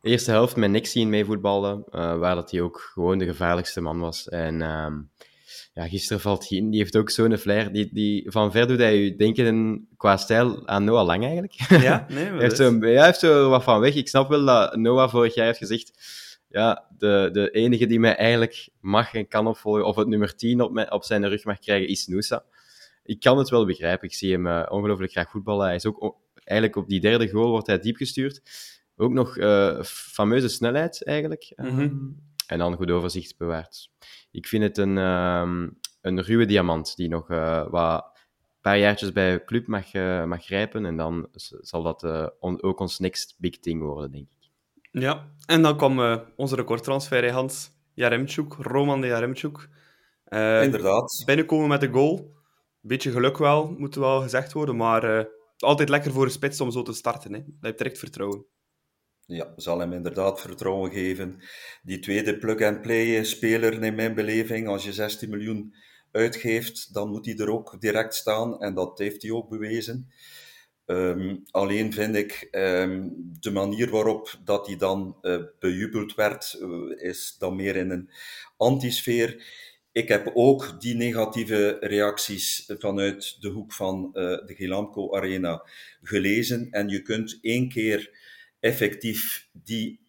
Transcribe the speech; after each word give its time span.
eerste 0.01 0.31
helft 0.31 0.55
met 0.55 0.69
niks 0.69 0.91
zien 0.91 1.09
mee 1.09 1.25
voetballen, 1.25 1.83
waar 1.91 2.35
dat 2.35 2.51
hij 2.51 2.61
ook 2.61 2.89
gewoon 2.93 3.17
de 3.17 3.25
gevaarlijkste 3.25 3.81
man 3.81 3.99
was. 3.99 4.29
En 4.29 4.61
ehm, 4.61 4.93
ja, 5.73 5.87
gisteren 5.87 6.21
valt 6.21 6.49
hij 6.49 6.57
in. 6.57 6.69
Die 6.69 6.79
heeft 6.79 6.97
ook 6.97 7.09
zo'n 7.09 7.37
flair. 7.37 7.71
Die, 7.71 7.89
die, 7.93 8.31
van 8.31 8.51
ver 8.51 8.67
doet 8.67 8.79
hij 8.79 8.97
je 8.97 9.15
denken 9.15 9.87
qua 9.97 10.17
stijl 10.17 10.67
aan 10.67 10.83
Noah 10.83 11.05
Lang 11.05 11.23
eigenlijk. 11.23 11.53
Ja, 11.69 12.05
nee, 12.09 12.25
hij, 12.29 12.39
heeft 12.39 12.57
zo, 12.57 12.79
hij 12.79 13.05
heeft 13.05 13.19
zo 13.19 13.49
wat 13.49 13.63
van 13.63 13.79
weg. 13.79 13.95
Ik 13.95 14.07
snap 14.07 14.29
wel 14.29 14.45
dat 14.45 14.75
Noah 14.75 15.09
vorig 15.09 15.33
jaar 15.33 15.45
heeft 15.45 15.57
gezegd 15.57 15.91
ja, 16.49 16.85
de, 16.97 17.29
de 17.31 17.49
enige 17.51 17.85
die 17.85 17.99
mij 17.99 18.15
eigenlijk 18.15 18.69
mag 18.79 19.13
en 19.13 19.27
kan 19.27 19.47
opvolgen, 19.47 19.85
of 19.85 19.95
het 19.95 20.07
nummer 20.07 20.35
10 20.35 20.61
op, 20.61 20.87
op 20.89 21.03
zijn 21.03 21.29
rug 21.29 21.43
mag 21.43 21.59
krijgen, 21.59 21.87
is 21.87 22.07
Noosa. 22.07 22.43
Ik 23.09 23.19
kan 23.19 23.37
het 23.37 23.49
wel 23.49 23.65
begrijpen. 23.65 24.07
Ik 24.07 24.13
zie 24.13 24.31
hem 24.31 24.47
uh, 24.47 24.65
ongelooflijk 24.69 25.11
graag 25.11 25.29
voetballen. 25.29 25.65
Hij 25.65 25.75
is 25.75 25.85
ook 25.85 26.17
eigenlijk 26.33 26.77
op 26.77 26.87
die 26.87 26.99
derde 26.99 27.29
goal 27.29 27.49
wordt 27.49 27.67
hij 27.67 27.79
diep 27.79 27.95
gestuurd. 27.95 28.41
Ook 28.95 29.11
nog 29.11 29.37
uh, 29.37 29.81
fameuze 29.83 30.47
snelheid 30.47 31.05
eigenlijk. 31.05 31.53
Mm 31.55 31.67
-hmm. 31.67 32.27
En 32.47 32.57
dan 32.57 32.75
goed 32.75 32.91
overzicht 32.91 33.37
bewaard 33.37 33.89
ik 34.31 34.47
vind 34.47 34.63
het 34.63 34.77
een, 34.77 34.97
um, 34.97 35.77
een 36.01 36.21
ruwe 36.21 36.45
diamant 36.45 36.95
die 36.95 37.09
nog 37.09 37.29
uh, 37.29 37.67
wat 37.69 38.17
paar 38.61 38.77
jaartjes 38.77 39.11
bij 39.11 39.31
de 39.31 39.43
club 39.43 39.67
mag, 39.67 39.93
uh, 39.93 40.23
mag 40.23 40.45
grijpen. 40.45 40.85
En 40.85 40.97
dan 40.97 41.27
zal 41.61 41.83
dat 41.83 42.03
uh, 42.03 42.27
on, 42.39 42.63
ook 42.63 42.79
ons 42.79 42.99
next 42.99 43.35
big 43.37 43.59
thing 43.59 43.81
worden, 43.81 44.11
denk 44.11 44.27
ik. 44.39 44.49
Ja, 44.91 45.27
en 45.45 45.61
dan 45.61 45.77
kwam 45.77 46.21
onze 46.35 46.55
recordtransfer, 46.55 47.31
Hans. 47.31 47.77
Jaremchuk, 47.93 48.53
Roman 48.53 49.01
de 49.01 49.07
Jaremchuk. 49.07 49.69
Inderdaad. 50.29 51.23
Binnenkomen 51.25 51.67
met 51.67 51.81
de 51.81 51.89
goal. 51.89 52.37
Beetje 52.81 53.11
geluk 53.11 53.37
wel, 53.37 53.75
moet 53.77 53.95
wel 53.95 54.21
gezegd 54.21 54.53
worden. 54.53 54.75
Maar 54.75 55.27
altijd 55.57 55.89
lekker 55.89 56.11
voor 56.11 56.25
een 56.25 56.31
spits 56.31 56.61
om 56.61 56.71
zo 56.71 56.81
te 56.81 56.93
starten. 56.93 57.33
Hè. 57.33 57.39
Dat 57.39 57.55
heeft 57.61 57.77
direct 57.77 57.97
vertrouwen. 57.97 58.45
Ja, 59.25 59.53
zal 59.55 59.79
hem 59.79 59.93
inderdaad 59.93 60.41
vertrouwen 60.41 60.91
geven. 60.91 61.39
Die 61.83 61.99
tweede 61.99 62.37
plug-and-play 62.37 63.23
speler, 63.23 63.83
in 63.83 63.95
mijn 63.95 64.15
beleving, 64.15 64.67
als 64.67 64.83
je 64.83 64.93
16 64.93 65.29
miljoen 65.29 65.75
uitgeeft, 66.11 66.93
dan 66.93 67.09
moet 67.09 67.25
hij 67.25 67.35
er 67.35 67.51
ook 67.51 67.81
direct 67.81 68.15
staan. 68.15 68.59
En 68.59 68.73
dat 68.73 68.99
heeft 68.99 69.21
hij 69.21 69.31
ook 69.31 69.49
bewezen. 69.49 70.11
Um, 70.85 71.43
alleen 71.51 71.93
vind 71.93 72.15
ik 72.15 72.47
um, 72.51 73.13
de 73.39 73.51
manier 73.51 73.89
waarop 73.89 74.39
dat 74.43 74.67
hij 74.67 74.75
dan 74.75 75.17
uh, 75.21 75.43
bejubeld 75.59 76.15
werd, 76.15 76.59
is 76.95 77.35
dan 77.39 77.55
meer 77.55 77.75
in 77.75 77.89
een 77.89 78.09
antisfeer. 78.57 79.43
Ik 79.99 80.07
heb 80.07 80.31
ook 80.33 80.81
die 80.81 80.95
negatieve 80.95 81.77
reacties 81.79 82.71
vanuit 82.77 83.37
de 83.39 83.49
hoek 83.49 83.73
van 83.73 84.09
de 84.13 84.53
Gilamco 84.57 85.15
Arena 85.15 85.63
gelezen. 86.01 86.67
En 86.71 86.89
je 86.89 87.01
kunt 87.01 87.39
één 87.41 87.69
keer 87.69 88.17
effectief 88.59 89.47
die 89.51 89.99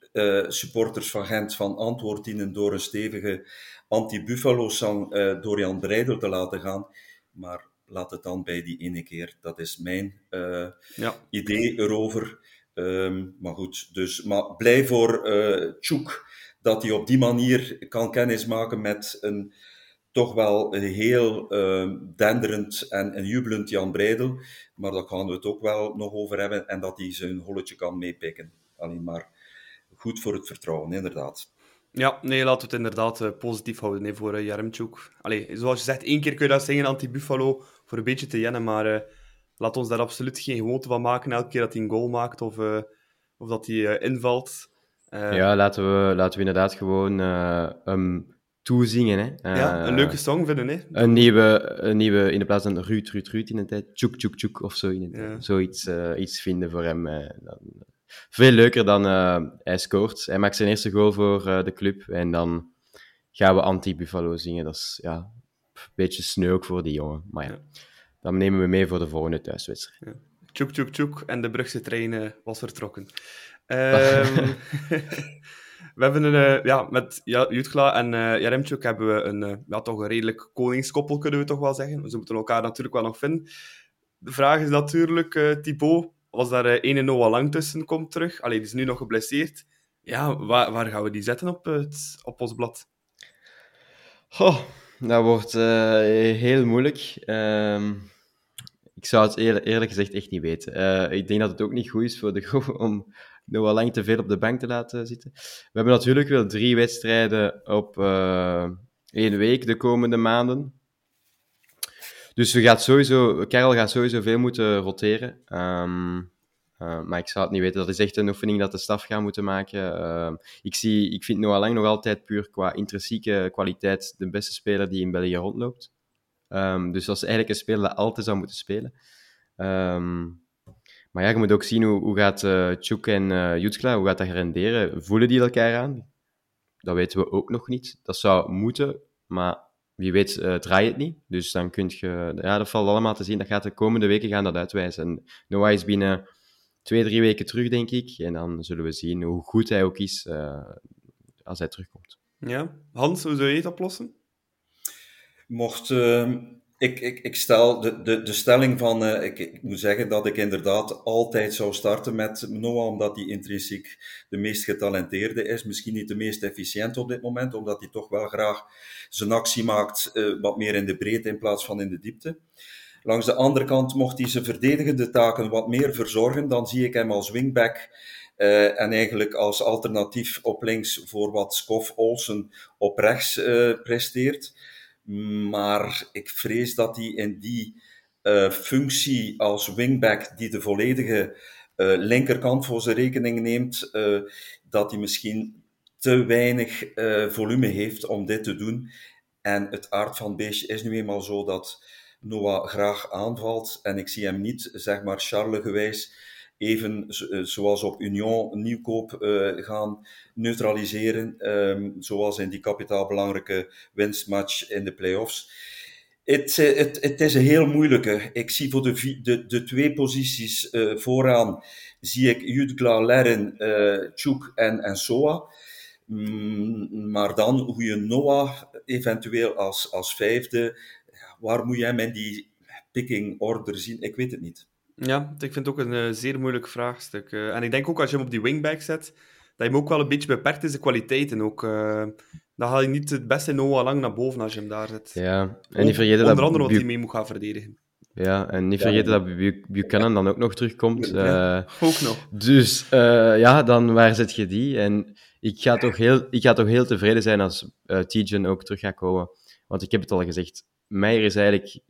supporters 0.48 1.11
van 1.11 1.26
Gent 1.26 1.55
van 1.55 1.76
antwoord 1.76 2.24
dienen 2.24 2.53
door 2.53 2.72
een 2.72 2.81
stevige 2.81 3.48
anti-Buffalo-sang 3.88 5.11
door 5.42 5.59
Jan 5.59 5.81
Breidel 5.81 6.18
te 6.18 6.29
laten 6.29 6.61
gaan. 6.61 6.87
Maar 7.31 7.66
laat 7.87 8.11
het 8.11 8.22
dan 8.22 8.44
bij 8.44 8.62
die 8.62 8.79
ene 8.79 9.03
keer. 9.03 9.37
Dat 9.40 9.59
is 9.59 9.79
mijn 9.79 10.20
uh, 10.31 10.66
ja. 10.94 11.14
idee 11.31 11.79
erover. 11.79 12.38
Um, 12.74 13.37
maar 13.40 13.55
goed, 13.55 13.94
dus, 13.94 14.22
maar 14.22 14.57
blij 14.57 14.87
voor 14.87 15.22
Tjoek 15.81 16.29
dat 16.62 16.83
hij 16.83 16.92
op 16.92 17.07
die 17.07 17.18
manier 17.18 17.88
kan 17.88 18.11
kennismaken 18.11 18.81
met 18.81 19.18
een 19.20 19.53
toch 20.12 20.35
wel 20.35 20.75
heel 20.75 21.55
uh, 21.55 21.92
denderend 22.16 22.87
en, 22.88 23.12
en 23.12 23.25
jubelend 23.25 23.68
Jan 23.68 23.92
Breidel. 23.92 24.40
Maar 24.75 24.90
daar 24.90 25.09
gaan 25.09 25.27
we 25.27 25.33
het 25.33 25.44
ook 25.44 25.61
wel 25.61 25.94
nog 25.96 26.12
over 26.12 26.40
hebben. 26.40 26.68
En 26.68 26.81
dat 26.81 26.99
hij 26.99 27.12
zijn 27.12 27.38
holletje 27.38 27.75
kan 27.75 27.99
meepikken. 27.99 28.53
Alleen 28.77 29.05
maar 29.05 29.29
goed 29.96 30.20
voor 30.20 30.35
het 30.35 30.46
vertrouwen, 30.46 30.92
inderdaad. 30.92 31.53
Ja, 31.92 32.18
nee, 32.23 32.44
laten 32.44 32.68
we 32.68 32.77
het 32.77 32.85
inderdaad 32.85 33.20
uh, 33.20 33.29
positief 33.38 33.81
houden 33.81 34.03
nee, 34.03 34.14
voor 34.14 34.35
uh, 34.35 34.44
Jaremchuk. 34.44 35.12
Allee, 35.20 35.49
zoals 35.53 35.79
je 35.79 35.85
zegt, 35.85 36.03
één 36.03 36.20
keer 36.20 36.35
kun 36.35 36.46
je 36.46 36.53
dat 36.53 36.64
zeggen, 36.64 36.85
anti-Buffalo, 36.85 37.62
voor 37.85 37.99
een 37.99 38.05
beetje 38.05 38.27
te 38.27 38.40
jennen, 38.40 38.64
maar 38.64 38.87
uh, 38.87 39.01
laat 39.57 39.77
ons 39.77 39.88
daar 39.88 39.99
absoluut 39.99 40.38
geen 40.38 40.57
gewoonte 40.57 40.88
van 40.88 41.01
maken 41.01 41.33
elke 41.33 41.49
keer 41.49 41.61
dat 41.61 41.73
hij 41.73 41.83
een 41.83 41.90
goal 41.90 42.09
maakt 42.09 42.40
of, 42.40 42.59
of 43.37 43.49
dat 43.49 43.66
hij 43.66 43.99
invalt. 43.99 44.68
ja, 45.11 45.57
laten 45.57 45.85
we, 45.85 46.14
laten 46.14 46.38
we 46.38 46.46
inderdaad 46.46 46.75
gewoon 46.75 47.18
toezingen. 48.62 49.18
Hè. 49.42 49.55
ja, 49.55 49.87
een 49.87 49.94
leuke 49.94 50.16
song 50.16 50.46
vinden. 50.46 50.68
Hè. 50.68 50.79
Een 50.92 51.12
nieuwe, 51.12 51.62
een 51.77 51.96
nieuwe, 51.96 52.33
in 52.33 52.38
de 52.38 52.44
plaats 52.44 52.64
van 52.64 52.79
Ruud, 52.79 53.09
Ruud, 53.09 53.29
Ruud 53.29 53.49
in 53.49 53.57
de 53.57 53.64
tijd, 53.64 53.94
Tjoek, 53.94 54.16
Tjoek, 54.16 54.37
Tjoek 54.37 54.62
of 54.62 54.75
zo 54.75 54.88
in 54.88 55.01
de 55.01 55.11
tijd. 55.11 55.44
Zoiets 55.44 55.88
iets 56.16 56.42
vinden 56.42 56.70
voor 56.70 56.85
hem. 56.85 57.05
Dan, 57.40 57.59
veel 58.31 58.51
leuker 58.51 58.85
dan 58.85 59.05
hij 59.62 59.79
scoort. 59.79 60.27
Hij 60.27 60.38
maakt 60.38 60.57
zijn 60.57 60.68
eerste 60.68 60.90
goal 60.90 61.12
voor 61.12 61.44
de 61.44 61.73
club 61.73 62.09
en 62.09 62.31
dan 62.31 62.73
gaan 63.31 63.55
we 63.55 63.62
anti-Buffalo 63.62 64.37
zingen. 64.37 64.64
Dat 64.64 64.75
is 64.75 64.99
ja, 65.03 65.16
een 65.16 65.83
beetje 65.94 66.23
sneu 66.23 66.53
ook 66.53 66.64
voor 66.64 66.83
die 66.83 66.92
jongen. 66.92 67.25
Maar 67.31 67.44
ja, 67.44 67.59
dan 68.20 68.37
nemen 68.37 68.61
we 68.61 68.66
mee 68.66 68.87
voor 68.87 68.99
de 68.99 69.09
volgende 69.09 69.40
thuiswedstrijd. 69.40 70.01
Ja. 70.05 70.20
Tjoek, 70.53 70.70
tjoek, 70.70 70.88
tjoek. 70.88 71.23
En 71.27 71.40
de 71.40 71.51
Brugse 71.51 71.81
trein 71.81 72.35
was 72.44 72.59
vertrokken. 72.59 73.07
Um, 73.66 74.57
we 75.94 76.02
hebben 76.04 76.22
een, 76.22 76.60
ja, 76.62 76.86
met 76.90 77.20
Jutkla 77.24 77.94
en 77.94 78.12
uh, 78.12 78.40
Jaremchuk 78.40 78.82
hebben 78.82 79.14
we 79.14 79.22
een, 79.22 79.64
ja, 79.68 79.80
toch 79.80 79.98
een 79.98 80.08
redelijk 80.08 80.50
koningskoppel, 80.52 81.18
kunnen 81.18 81.40
we 81.40 81.46
toch 81.46 81.58
wel 81.58 81.74
zeggen. 81.74 82.10
Ze 82.10 82.16
moeten 82.16 82.36
elkaar 82.36 82.62
natuurlijk 82.62 82.94
wel 82.94 83.04
nog 83.04 83.18
vinden. 83.18 83.48
De 84.18 84.32
vraag 84.32 84.60
is 84.60 84.68
natuurlijk, 84.68 85.34
uh, 85.34 85.52
Thibaut, 85.52 86.12
als 86.30 86.48
daar 86.48 86.66
uh, 86.66 86.78
ene 86.80 87.02
Noah 87.02 87.30
Lang 87.30 87.52
tussen 87.52 87.84
komt 87.84 88.10
terug, 88.10 88.40
alleen 88.40 88.58
die 88.58 88.66
is 88.66 88.72
nu 88.72 88.84
nog 88.84 88.98
geblesseerd, 88.98 89.66
ja, 90.00 90.36
waar, 90.36 90.72
waar 90.72 90.86
gaan 90.86 91.02
we 91.02 91.10
die 91.10 91.22
zetten 91.22 91.48
op, 91.48 91.64
het, 91.64 92.18
op 92.22 92.40
ons 92.40 92.54
blad? 92.54 92.88
Oh, 94.38 94.60
dat 94.98 95.22
wordt 95.22 95.52
heel 95.52 96.66
moeilijk. 96.66 97.16
Uh, 97.24 97.90
ik 98.94 99.06
zou 99.06 99.26
het 99.26 99.36
eerlijk, 99.36 99.64
eerlijk 99.64 99.90
gezegd 99.90 100.12
echt 100.12 100.30
niet 100.30 100.42
weten. 100.42 101.10
Ik 101.12 101.28
denk 101.28 101.40
dat 101.40 101.50
het 101.50 101.60
ook 101.60 101.72
niet 101.72 101.90
goed 101.90 102.02
is 102.02 102.18
voor 102.18 102.32
de 102.32 102.40
groep 102.48 102.80
om 102.80 103.12
Noah 103.50 103.74
Lang 103.74 103.92
te 103.92 104.04
veel 104.04 104.18
op 104.18 104.28
de 104.28 104.38
bank 104.38 104.60
te 104.60 104.66
laten 104.66 105.06
zitten. 105.06 105.30
We 105.34 105.70
hebben 105.72 105.92
natuurlijk 105.92 106.28
wel 106.28 106.46
drie 106.46 106.76
wedstrijden 106.76 107.66
op 107.66 107.98
één 109.10 109.36
week 109.36 109.66
de 109.66 109.76
komende 109.76 110.16
maanden. 110.16 110.74
Dus 112.34 112.52
we 112.52 112.62
gaat 112.62 112.82
sowieso, 112.82 113.46
Karel 113.46 113.74
gaat 113.74 113.90
sowieso 113.90 114.20
veel 114.20 114.38
moeten 114.38 114.78
roteren. 114.78 115.40
Um, 115.46 116.32
uh, 116.78 117.02
maar 117.02 117.18
ik 117.18 117.28
zou 117.28 117.44
het 117.44 117.54
niet 117.54 117.62
weten. 117.62 117.78
Dat 117.78 117.88
is 117.88 117.98
echt 117.98 118.16
een 118.16 118.28
oefening 118.28 118.58
dat 118.58 118.72
de 118.72 118.78
staf 118.78 119.02
gaat 119.02 119.20
moeten 119.20 119.44
maken. 119.44 120.00
Uh, 120.00 120.32
ik, 120.62 120.74
zie, 120.74 121.10
ik 121.10 121.24
vind 121.24 121.38
Noah 121.38 121.58
Lang 121.58 121.74
nog 121.74 121.84
altijd 121.84 122.24
puur 122.24 122.50
qua 122.50 122.72
intrinsieke 122.72 123.48
kwaliteit 123.52 124.14
de 124.18 124.30
beste 124.30 124.52
speler 124.52 124.88
die 124.88 125.00
in 125.00 125.10
België 125.10 125.36
rondloopt. 125.36 125.92
Um, 126.48 126.92
dus 126.92 127.04
dat 127.04 127.16
is 127.16 127.22
eigenlijk 127.22 127.52
een 127.52 127.60
speler 127.60 127.88
dat 127.88 127.96
altijd 127.96 128.26
zou 128.26 128.38
moeten 128.38 128.56
spelen. 128.56 128.92
Um, 129.56 130.42
maar 131.11 131.23
ja, 131.23 131.29
je 131.29 131.37
moet 131.37 131.53
ook 131.53 131.62
zien 131.62 131.83
hoe, 131.83 132.01
hoe 132.01 132.16
gaat 132.16 132.42
uh, 132.42 133.07
en 133.09 133.31
uh, 133.31 133.59
Jutskla, 133.59 133.96
hoe 133.96 134.07
gaat 134.07 134.18
dat 134.18 134.29
renderen? 134.29 135.05
Voelen 135.05 135.29
die 135.29 135.40
elkaar 135.40 135.77
aan? 135.77 136.09
Dat 136.77 136.94
weten 136.94 137.18
we 137.18 137.31
ook 137.31 137.51
nog 137.51 137.68
niet. 137.68 138.01
Dat 138.03 138.16
zou 138.16 138.53
moeten, 138.53 139.01
maar 139.27 139.59
wie 139.94 140.12
weet 140.12 140.37
uh, 140.37 140.55
draai 140.55 140.87
het 140.87 140.96
niet. 140.96 141.18
Dus 141.27 141.53
dan 141.53 141.70
kun 141.70 141.85
je... 141.88 142.33
Ja, 142.40 142.59
dat 142.59 142.70
valt 142.70 142.88
allemaal 142.88 143.14
te 143.14 143.25
zien. 143.25 143.38
Dat 143.38 143.46
gaat 143.46 143.62
de 143.62 143.70
komende 143.70 144.07
weken 144.07 144.29
gaan 144.29 144.44
dat 144.44 144.55
uitwijzen. 144.55 145.05
En 145.05 145.25
Noah 145.49 145.73
is 145.73 145.85
binnen 145.85 146.29
twee, 146.83 147.05
drie 147.05 147.20
weken 147.20 147.46
terug, 147.46 147.68
denk 147.68 147.90
ik. 147.90 148.18
En 148.18 148.33
dan 148.33 148.64
zullen 148.64 148.85
we 148.85 148.92
zien 148.92 149.23
hoe 149.23 149.42
goed 149.42 149.68
hij 149.68 149.85
ook 149.85 149.99
is 149.99 150.27
uh, 150.27 150.70
als 151.42 151.59
hij 151.59 151.68
terugkomt. 151.68 152.18
Ja. 152.38 152.77
Hans, 152.92 153.23
hoe 153.23 153.37
zou 153.37 153.49
je 153.49 153.57
het 153.57 153.66
oplossen? 153.66 154.14
Mocht... 155.46 155.90
Uh 155.90 156.37
ik, 156.80 157.00
ik, 157.00 157.18
ik 157.18 157.36
stel 157.36 157.80
de, 157.80 158.02
de, 158.02 158.22
de 158.22 158.32
stelling 158.32 158.78
van, 158.78 159.02
uh, 159.02 159.22
ik, 159.22 159.38
ik, 159.38 159.62
moet 159.62 159.80
zeggen 159.80 160.08
dat 160.08 160.26
ik 160.26 160.36
inderdaad 160.36 161.04
altijd 161.04 161.54
zou 161.54 161.72
starten 161.72 162.14
met 162.14 162.46
Noah, 162.48 162.86
omdat 162.86 163.16
hij 163.16 163.24
intrinsiek 163.26 163.98
de 164.28 164.36
meest 164.36 164.64
getalenteerde 164.64 165.42
is. 165.42 165.64
Misschien 165.64 165.94
niet 165.94 166.08
de 166.08 166.16
meest 166.16 166.42
efficiënt 166.42 166.96
op 166.96 167.08
dit 167.08 167.22
moment, 167.22 167.54
omdat 167.54 167.80
hij 167.80 167.88
toch 167.88 168.08
wel 168.08 168.26
graag 168.26 168.64
zijn 169.08 169.32
actie 169.32 169.64
maakt 169.64 170.10
uh, 170.14 170.40
wat 170.40 170.56
meer 170.56 170.74
in 170.74 170.86
de 170.86 170.96
breedte 170.96 171.28
in 171.28 171.38
plaats 171.38 171.64
van 171.64 171.80
in 171.80 171.88
de 171.88 171.98
diepte. 171.98 172.38
Langs 173.02 173.26
de 173.26 173.34
andere 173.34 173.64
kant 173.64 173.94
mocht 173.94 174.18
hij 174.18 174.28
zijn 174.28 174.44
verdedigende 174.44 175.10
taken 175.10 175.50
wat 175.50 175.68
meer 175.68 175.94
verzorgen, 175.94 176.48
dan 176.48 176.66
zie 176.66 176.84
ik 176.84 176.94
hem 176.94 177.12
als 177.12 177.30
wingback 177.30 177.88
uh, 178.36 178.80
en 178.80 178.92
eigenlijk 178.92 179.34
als 179.34 179.62
alternatief 179.62 180.38
op 180.42 180.62
links 180.62 181.02
voor 181.06 181.30
wat 181.32 181.54
Skof 181.54 181.92
Olsen 181.96 182.50
op 182.78 182.98
rechts 182.98 183.34
presteert. 183.82 184.52
Maar 185.51 186.09
ik 186.12 186.29
vrees 186.29 186.75
dat 186.75 186.96
hij 186.96 187.07
in 187.07 187.38
die 187.38 187.83
uh, 188.23 188.51
functie 188.51 189.40
als 189.40 189.75
wingback, 189.75 190.37
die 190.37 190.51
de 190.51 190.61
volledige 190.61 191.37
uh, 191.77 191.94
linkerkant 191.99 192.66
voor 192.66 192.83
zijn 192.83 192.96
rekening 192.96 193.40
neemt, 193.40 193.88
uh, 193.92 194.20
dat 194.70 194.90
hij 194.90 195.01
misschien 195.01 195.62
te 195.99 196.25
weinig 196.25 196.85
volume 197.29 197.66
heeft 197.66 198.07
om 198.07 198.27
dit 198.27 198.44
te 198.44 198.57
doen. 198.57 198.90
En 199.42 199.66
het 199.70 199.90
aard 199.90 200.16
van 200.16 200.37
beestje 200.37 200.66
is 200.66 200.83
nu 200.83 200.96
eenmaal 200.96 201.23
zo 201.23 201.44
dat 201.44 201.85
Noah 202.20 202.68
graag 202.68 203.12
aanvalt. 203.12 203.79
En 203.83 203.99
ik 203.99 204.09
zie 204.09 204.25
hem 204.25 204.40
niet, 204.40 204.70
zeg 204.73 205.03
maar, 205.03 205.20
Charles 205.20 205.62
gewijs 205.62 206.12
even 206.61 207.09
eh, 207.09 207.40
zoals 207.42 207.83
op 207.83 208.01
Union 208.01 208.62
nieuwkoop 208.62 209.16
uh, 209.20 209.64
gaan 209.64 210.07
neutraliseren, 210.35 211.51
um, 211.51 211.94
zoals 211.99 212.38
in 212.38 212.49
die 212.49 212.61
kapitaalbelangrijke 212.61 213.73
winstmatch 213.92 214.70
in 214.70 214.85
de 214.85 214.94
playoffs. 214.94 215.51
Het, 216.25 216.59
eh, 216.59 216.77
het, 216.77 216.99
het 217.01 217.20
is 217.20 217.35
een 217.35 217.42
heel 217.42 217.66
moeilijke. 217.66 218.31
Ik 218.33 218.51
zie 218.51 218.70
voor 218.70 218.83
de, 218.83 219.20
de, 219.23 219.46
de 219.46 219.62
twee 219.62 219.92
posities 219.92 220.73
uh, 220.73 220.96
vooraan, 220.96 221.62
zie 222.01 222.31
ik 222.31 222.40
Jutgla, 222.40 223.01
Lerren, 223.01 223.55
uh, 223.59 224.11
Tjoek 224.14 224.53
en, 224.55 224.81
en 224.81 224.96
Soa. 224.96 225.42
Mm, 226.05 227.11
maar 227.11 227.35
dan 227.35 227.59
hoe 227.59 227.85
je 227.85 227.96
Noah 227.96 228.62
eventueel 228.85 229.55
als, 229.55 229.92
als 229.92 230.14
vijfde, 230.14 230.79
waar 231.38 231.66
moet 231.66 231.77
je 231.77 231.85
hem 231.85 231.99
in 231.99 232.12
die 232.12 232.51
picking 232.92 233.40
order 233.40 233.79
zien? 233.79 234.01
Ik 234.01 234.16
weet 234.16 234.31
het 234.31 234.40
niet. 234.40 234.68
Ja, 235.06 235.34
ik 235.38 235.52
vind 235.52 235.66
het 235.66 235.68
ook 235.68 235.78
een 235.78 235.92
uh, 235.92 236.08
zeer 236.10 236.40
moeilijk 236.40 236.68
vraagstuk. 236.68 237.32
Uh, 237.32 237.54
en 237.54 237.62
ik 237.62 237.70
denk 237.70 237.88
ook 237.88 238.00
als 238.00 238.10
je 238.10 238.16
hem 238.16 238.24
op 238.24 238.30
die 238.30 238.40
wingback 238.40 238.80
zet, 238.80 239.00
dat 239.04 239.12
je 239.56 239.64
hem 239.64 239.76
ook 239.76 239.88
wel 239.88 240.00
een 240.00 240.08
beetje 240.08 240.28
beperkt 240.28 240.64
is 240.64 240.72
de 240.72 240.78
kwaliteiten. 240.78 241.40
Ook, 241.40 241.62
uh, 241.62 242.04
dan 242.56 242.68
haal 242.68 242.82
je 242.82 242.88
niet 242.88 243.10
het 243.10 243.26
beste 243.26 243.52
Noah 243.52 243.84
lang 243.84 244.00
naar 244.00 244.14
boven 244.14 244.40
als 244.40 244.54
je 244.54 244.60
hem 244.60 244.68
daar 244.68 244.88
zet. 244.88 245.10
Ja, 245.14 245.58
en 245.70 245.84
niet 245.84 245.94
vergeten 245.94 246.20
Onder 246.20 246.36
dat... 246.36 246.44
andere 246.44 246.64
wat 246.64 246.72
hij 246.72 246.84
mee 246.84 246.98
moet 246.98 247.10
gaan 247.10 247.26
verdedigen. 247.26 247.78
Ja, 248.14 248.50
en 248.50 248.68
niet 248.68 248.80
vergeten 248.80 249.12
ja. 249.12 249.18
dat 249.18 249.54
Buchanan 249.68 250.14
dan 250.14 250.28
ook 250.28 250.36
nog 250.36 250.54
terugkomt. 250.54 251.06
Ja, 251.06 251.66
ook 251.80 252.00
nog. 252.00 252.28
Dus 252.30 252.86
ja, 252.90 253.62
dan 253.62 253.92
waar 253.92 254.14
zet 254.14 254.34
je 254.34 254.46
die? 254.46 254.78
En 254.78 255.18
ik 255.40 255.60
ga 255.60 255.76
toch 255.76 255.96
heel, 255.96 256.26
ik 256.30 256.42
ga 256.42 256.52
toch 256.52 256.66
heel 256.66 256.86
tevreden 256.86 257.22
zijn 257.22 257.40
als 257.40 257.70
uh, 257.86 257.98
Tijan 257.98 258.46
ook 258.46 258.64
terug 258.64 258.80
gaat 258.80 258.94
komen. 258.94 259.28
Want 259.66 259.82
ik 259.82 259.90
heb 259.90 260.00
het 260.00 260.10
al 260.10 260.24
gezegd, 260.24 260.64
Meijer 260.90 261.24
is 261.24 261.37
eigenlijk 261.37 261.81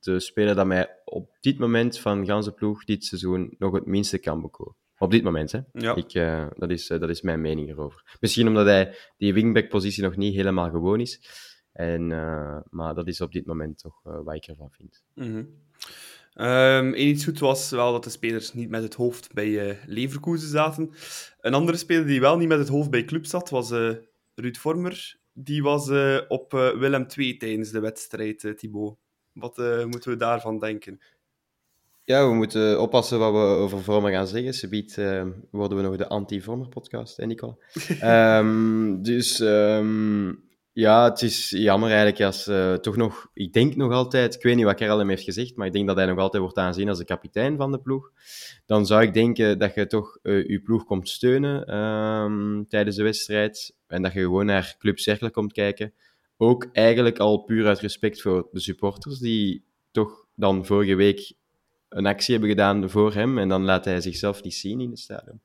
de 0.00 0.20
speler 0.20 0.54
dat 0.54 0.66
mij 0.66 0.98
op 1.04 1.36
dit 1.40 1.58
moment 1.58 1.98
van 1.98 2.26
ganse 2.26 2.52
ploeg 2.52 2.84
dit 2.84 3.04
seizoen 3.04 3.54
nog 3.58 3.72
het 3.72 3.86
minste 3.86 4.18
kan 4.18 4.40
bekoren. 4.40 4.76
Op 4.98 5.10
dit 5.10 5.22
moment, 5.22 5.52
hè. 5.52 5.60
Ja. 5.72 5.94
Ik, 5.94 6.14
uh, 6.14 6.46
dat, 6.56 6.70
is, 6.70 6.90
uh, 6.90 7.00
dat 7.00 7.08
is 7.08 7.20
mijn 7.20 7.40
mening 7.40 7.68
erover. 7.68 8.16
Misschien 8.20 8.48
omdat 8.48 8.66
hij 8.66 8.94
die 9.16 9.34
wingback-positie 9.34 10.02
nog 10.02 10.16
niet 10.16 10.34
helemaal 10.34 10.70
gewoon 10.70 11.00
is. 11.00 11.20
En, 11.72 12.10
uh, 12.10 12.58
maar 12.70 12.94
dat 12.94 13.08
is 13.08 13.20
op 13.20 13.32
dit 13.32 13.46
moment 13.46 13.78
toch 13.78 14.00
wat 14.02 14.34
ik 14.34 14.46
ervan 14.46 14.70
vind. 14.70 15.02
Mm 15.14 15.32
-hmm. 15.32 15.48
Um, 16.46 16.94
iets 16.94 17.24
goed 17.24 17.38
was 17.38 17.70
wel 17.70 17.92
dat 17.92 18.04
de 18.04 18.10
spelers 18.10 18.52
niet 18.52 18.70
met 18.70 18.82
het 18.82 18.94
hoofd 18.94 19.32
bij 19.32 19.78
Leverkusen 19.86 20.48
zaten. 20.48 20.90
Een 21.40 21.54
andere 21.54 21.78
speler 21.78 22.06
die 22.06 22.20
wel 22.20 22.36
niet 22.36 22.48
met 22.48 22.58
het 22.58 22.68
hoofd 22.68 22.90
bij 22.90 23.04
club 23.04 23.26
zat, 23.26 23.50
was 23.50 23.70
Ruud 24.34 24.56
Vormer. 24.56 25.19
Die 25.32 25.62
was 25.62 25.88
uh, 25.88 26.20
op 26.28 26.54
uh, 26.54 26.70
Willem 26.70 27.06
II 27.16 27.36
tijdens 27.36 27.70
de 27.70 27.80
wedstrijd, 27.80 28.42
uh, 28.42 28.52
Thibaut. 28.52 28.96
Wat 29.32 29.56
moeten 29.86 30.10
we 30.10 30.16
daarvan 30.16 30.58
denken? 30.58 31.00
Ja, 32.04 32.28
we 32.28 32.34
moeten 32.34 32.80
oppassen 32.80 33.18
wat 33.18 33.32
we 33.32 33.38
over 33.38 33.82
vormen 33.82 34.12
gaan 34.12 34.26
zeggen. 34.26 34.54
Ze 34.54 34.68
biedt 34.68 34.94
worden 35.50 35.76
we 35.76 35.82
nog 35.82 35.96
de 35.96 36.08
anti-vormer-podcast, 36.08 37.16
hè, 37.16 37.26
Nicola? 37.26 37.56
um, 38.38 39.02
dus 39.02 39.40
um, 39.40 40.49
ja, 40.72 41.04
het 41.04 41.22
is 41.22 41.50
jammer 41.50 41.88
eigenlijk 41.88 42.20
als 42.20 42.48
uh, 42.48 42.74
toch 42.74 42.96
nog, 42.96 43.30
ik 43.32 43.52
denk 43.52 43.76
nog 43.76 43.92
altijd, 43.92 44.34
ik 44.34 44.42
weet 44.42 44.56
niet 44.56 44.64
wat 44.64 44.74
Karel 44.74 44.98
hem 44.98 45.08
heeft 45.08 45.22
gezegd, 45.22 45.56
maar 45.56 45.66
ik 45.66 45.72
denk 45.72 45.86
dat 45.86 45.96
hij 45.96 46.06
nog 46.06 46.18
altijd 46.18 46.42
wordt 46.42 46.58
aanzien 46.58 46.88
als 46.88 46.98
de 46.98 47.04
kapitein 47.04 47.56
van 47.56 47.72
de 47.72 47.80
ploeg. 47.80 48.10
Dan 48.66 48.86
zou 48.86 49.02
ik 49.02 49.14
denken 49.14 49.58
dat 49.58 49.74
je 49.74 49.86
toch 49.86 50.18
uh, 50.22 50.48
je 50.48 50.60
ploeg 50.60 50.84
komt 50.84 51.08
steunen 51.08 51.76
um, 51.76 52.68
tijdens 52.68 52.96
de 52.96 53.02
wedstrijd 53.02 53.76
en 53.86 54.02
dat 54.02 54.12
je 54.12 54.20
gewoon 54.20 54.46
naar 54.46 54.74
Club 54.78 54.98
Cercle 54.98 55.30
komt 55.30 55.52
kijken. 55.52 55.94
Ook 56.36 56.68
eigenlijk 56.72 57.18
al 57.18 57.38
puur 57.38 57.66
uit 57.66 57.80
respect 57.80 58.20
voor 58.20 58.48
de 58.52 58.60
supporters, 58.60 59.18
die 59.18 59.64
toch 59.90 60.26
dan 60.34 60.66
vorige 60.66 60.94
week 60.94 61.32
een 61.88 62.06
actie 62.06 62.32
hebben 62.32 62.50
gedaan 62.50 62.90
voor 62.90 63.14
hem 63.14 63.38
en 63.38 63.48
dan 63.48 63.64
laat 63.64 63.84
hij 63.84 64.00
zichzelf 64.00 64.42
niet 64.42 64.54
zien 64.54 64.80
in 64.80 64.90
het 64.90 64.98
stadion 64.98 65.40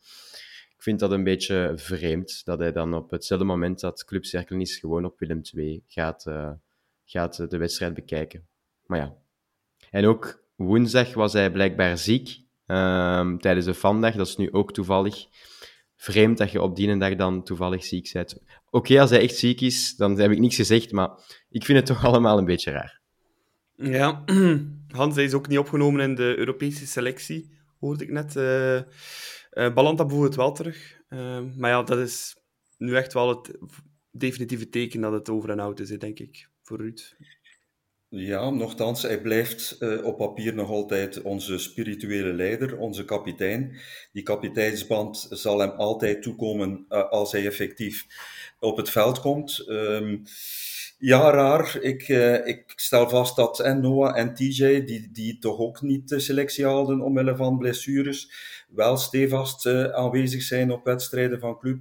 vind 0.85 0.99
dat 0.99 1.11
een 1.11 1.23
beetje 1.23 1.73
vreemd 1.75 2.41
dat 2.43 2.59
hij 2.59 2.71
dan 2.71 2.93
op 2.93 3.11
hetzelfde 3.11 3.45
moment 3.45 3.79
dat 3.79 4.05
Club 4.05 4.25
Cercle 4.25 4.59
is 4.59 4.77
gewoon 4.77 5.05
op 5.05 5.19
Willem 5.19 5.41
II 5.53 5.83
gaat, 5.87 6.25
uh, 6.27 6.51
gaat 7.05 7.49
de 7.49 7.57
wedstrijd 7.57 7.93
bekijken. 7.93 8.47
Maar 8.85 8.99
ja. 8.99 9.13
En 9.91 10.05
ook 10.05 10.43
woensdag 10.55 11.13
was 11.13 11.33
hij 11.33 11.51
blijkbaar 11.51 11.97
ziek 11.97 12.27
um, 12.67 13.39
tijdens 13.39 13.65
de 13.65 13.73
vandag. 13.73 14.15
Dat 14.15 14.27
is 14.27 14.35
nu 14.35 14.51
ook 14.51 14.73
toevallig. 14.73 15.25
Vreemd 15.95 16.37
dat 16.37 16.51
je 16.51 16.61
op 16.61 16.75
die 16.75 16.97
dag 16.97 17.15
dan 17.15 17.43
toevallig 17.43 17.83
ziek 17.83 18.09
bent. 18.13 18.37
Oké, 18.69 19.01
als 19.01 19.09
hij 19.09 19.21
echt 19.21 19.35
ziek 19.35 19.61
is, 19.61 19.95
dan 19.95 20.19
heb 20.19 20.31
ik 20.31 20.39
niks 20.39 20.55
gezegd, 20.55 20.91
maar 20.91 21.09
ik 21.49 21.65
vind 21.65 21.77
het 21.77 21.87
toch 21.87 22.05
allemaal 22.09 22.37
een 22.37 22.45
beetje 22.45 22.71
raar. 22.71 22.99
Ja, 23.75 24.23
Hans 24.87 25.15
hij 25.15 25.23
is 25.23 25.33
ook 25.33 25.47
niet 25.47 25.57
opgenomen 25.57 26.01
in 26.01 26.15
de 26.15 26.35
Europese 26.37 26.87
selectie, 26.87 27.57
hoorde 27.79 28.03
ik 28.03 28.11
net. 28.11 28.35
Uh, 28.35 28.79
uh, 29.55 29.73
Balanta 29.73 30.05
bijvoorbeeld 30.05 30.35
wel 30.35 30.51
terug. 30.51 31.01
Uh, 31.09 31.41
maar 31.55 31.69
ja, 31.69 31.83
dat 31.83 31.97
is 31.97 32.35
nu 32.77 32.95
echt 32.95 33.13
wel 33.13 33.29
het 33.29 33.57
definitieve 34.11 34.69
teken 34.69 35.01
dat 35.01 35.11
het 35.11 35.29
over 35.29 35.49
en 35.49 35.59
out 35.59 35.79
is, 35.79 35.89
denk 35.89 36.19
ik, 36.19 36.49
voor 36.61 36.77
Ruud. 36.77 37.15
Ja, 38.09 38.49
nogthans, 38.49 39.01
hij 39.01 39.21
blijft 39.21 39.75
uh, 39.79 40.05
op 40.05 40.17
papier 40.17 40.53
nog 40.53 40.69
altijd 40.69 41.21
onze 41.21 41.57
spirituele 41.57 42.33
leider, 42.33 42.77
onze 42.77 43.05
kapitein. 43.05 43.79
Die 44.11 44.23
kapiteinsband 44.23 45.27
zal 45.29 45.59
hem 45.59 45.69
altijd 45.69 46.21
toekomen 46.21 46.85
uh, 46.89 47.09
als 47.09 47.31
hij 47.31 47.45
effectief 47.45 48.05
op 48.59 48.77
het 48.77 48.89
veld 48.89 49.19
komt. 49.19 49.65
Um, 49.69 50.23
ja, 50.97 51.31
raar. 51.31 51.77
Ik, 51.81 52.07
uh, 52.07 52.47
ik 52.47 52.73
stel 52.75 53.09
vast 53.09 53.35
dat 53.35 53.59
en 53.59 53.81
Noah 53.81 54.17
en 54.17 54.33
TJ, 54.33 54.83
die, 54.83 55.09
die 55.11 55.39
toch 55.39 55.59
ook 55.59 55.81
niet 55.81 56.09
de 56.09 56.19
selectie 56.19 56.65
haalden 56.65 57.01
omwille 57.01 57.35
van 57.35 57.57
blessures, 57.57 58.31
wel 58.69 58.97
stevast 58.97 59.65
uh, 59.65 59.83
aanwezig 59.83 60.41
zijn 60.41 60.71
op 60.71 60.85
wedstrijden 60.85 61.39
van 61.39 61.59
club. 61.59 61.79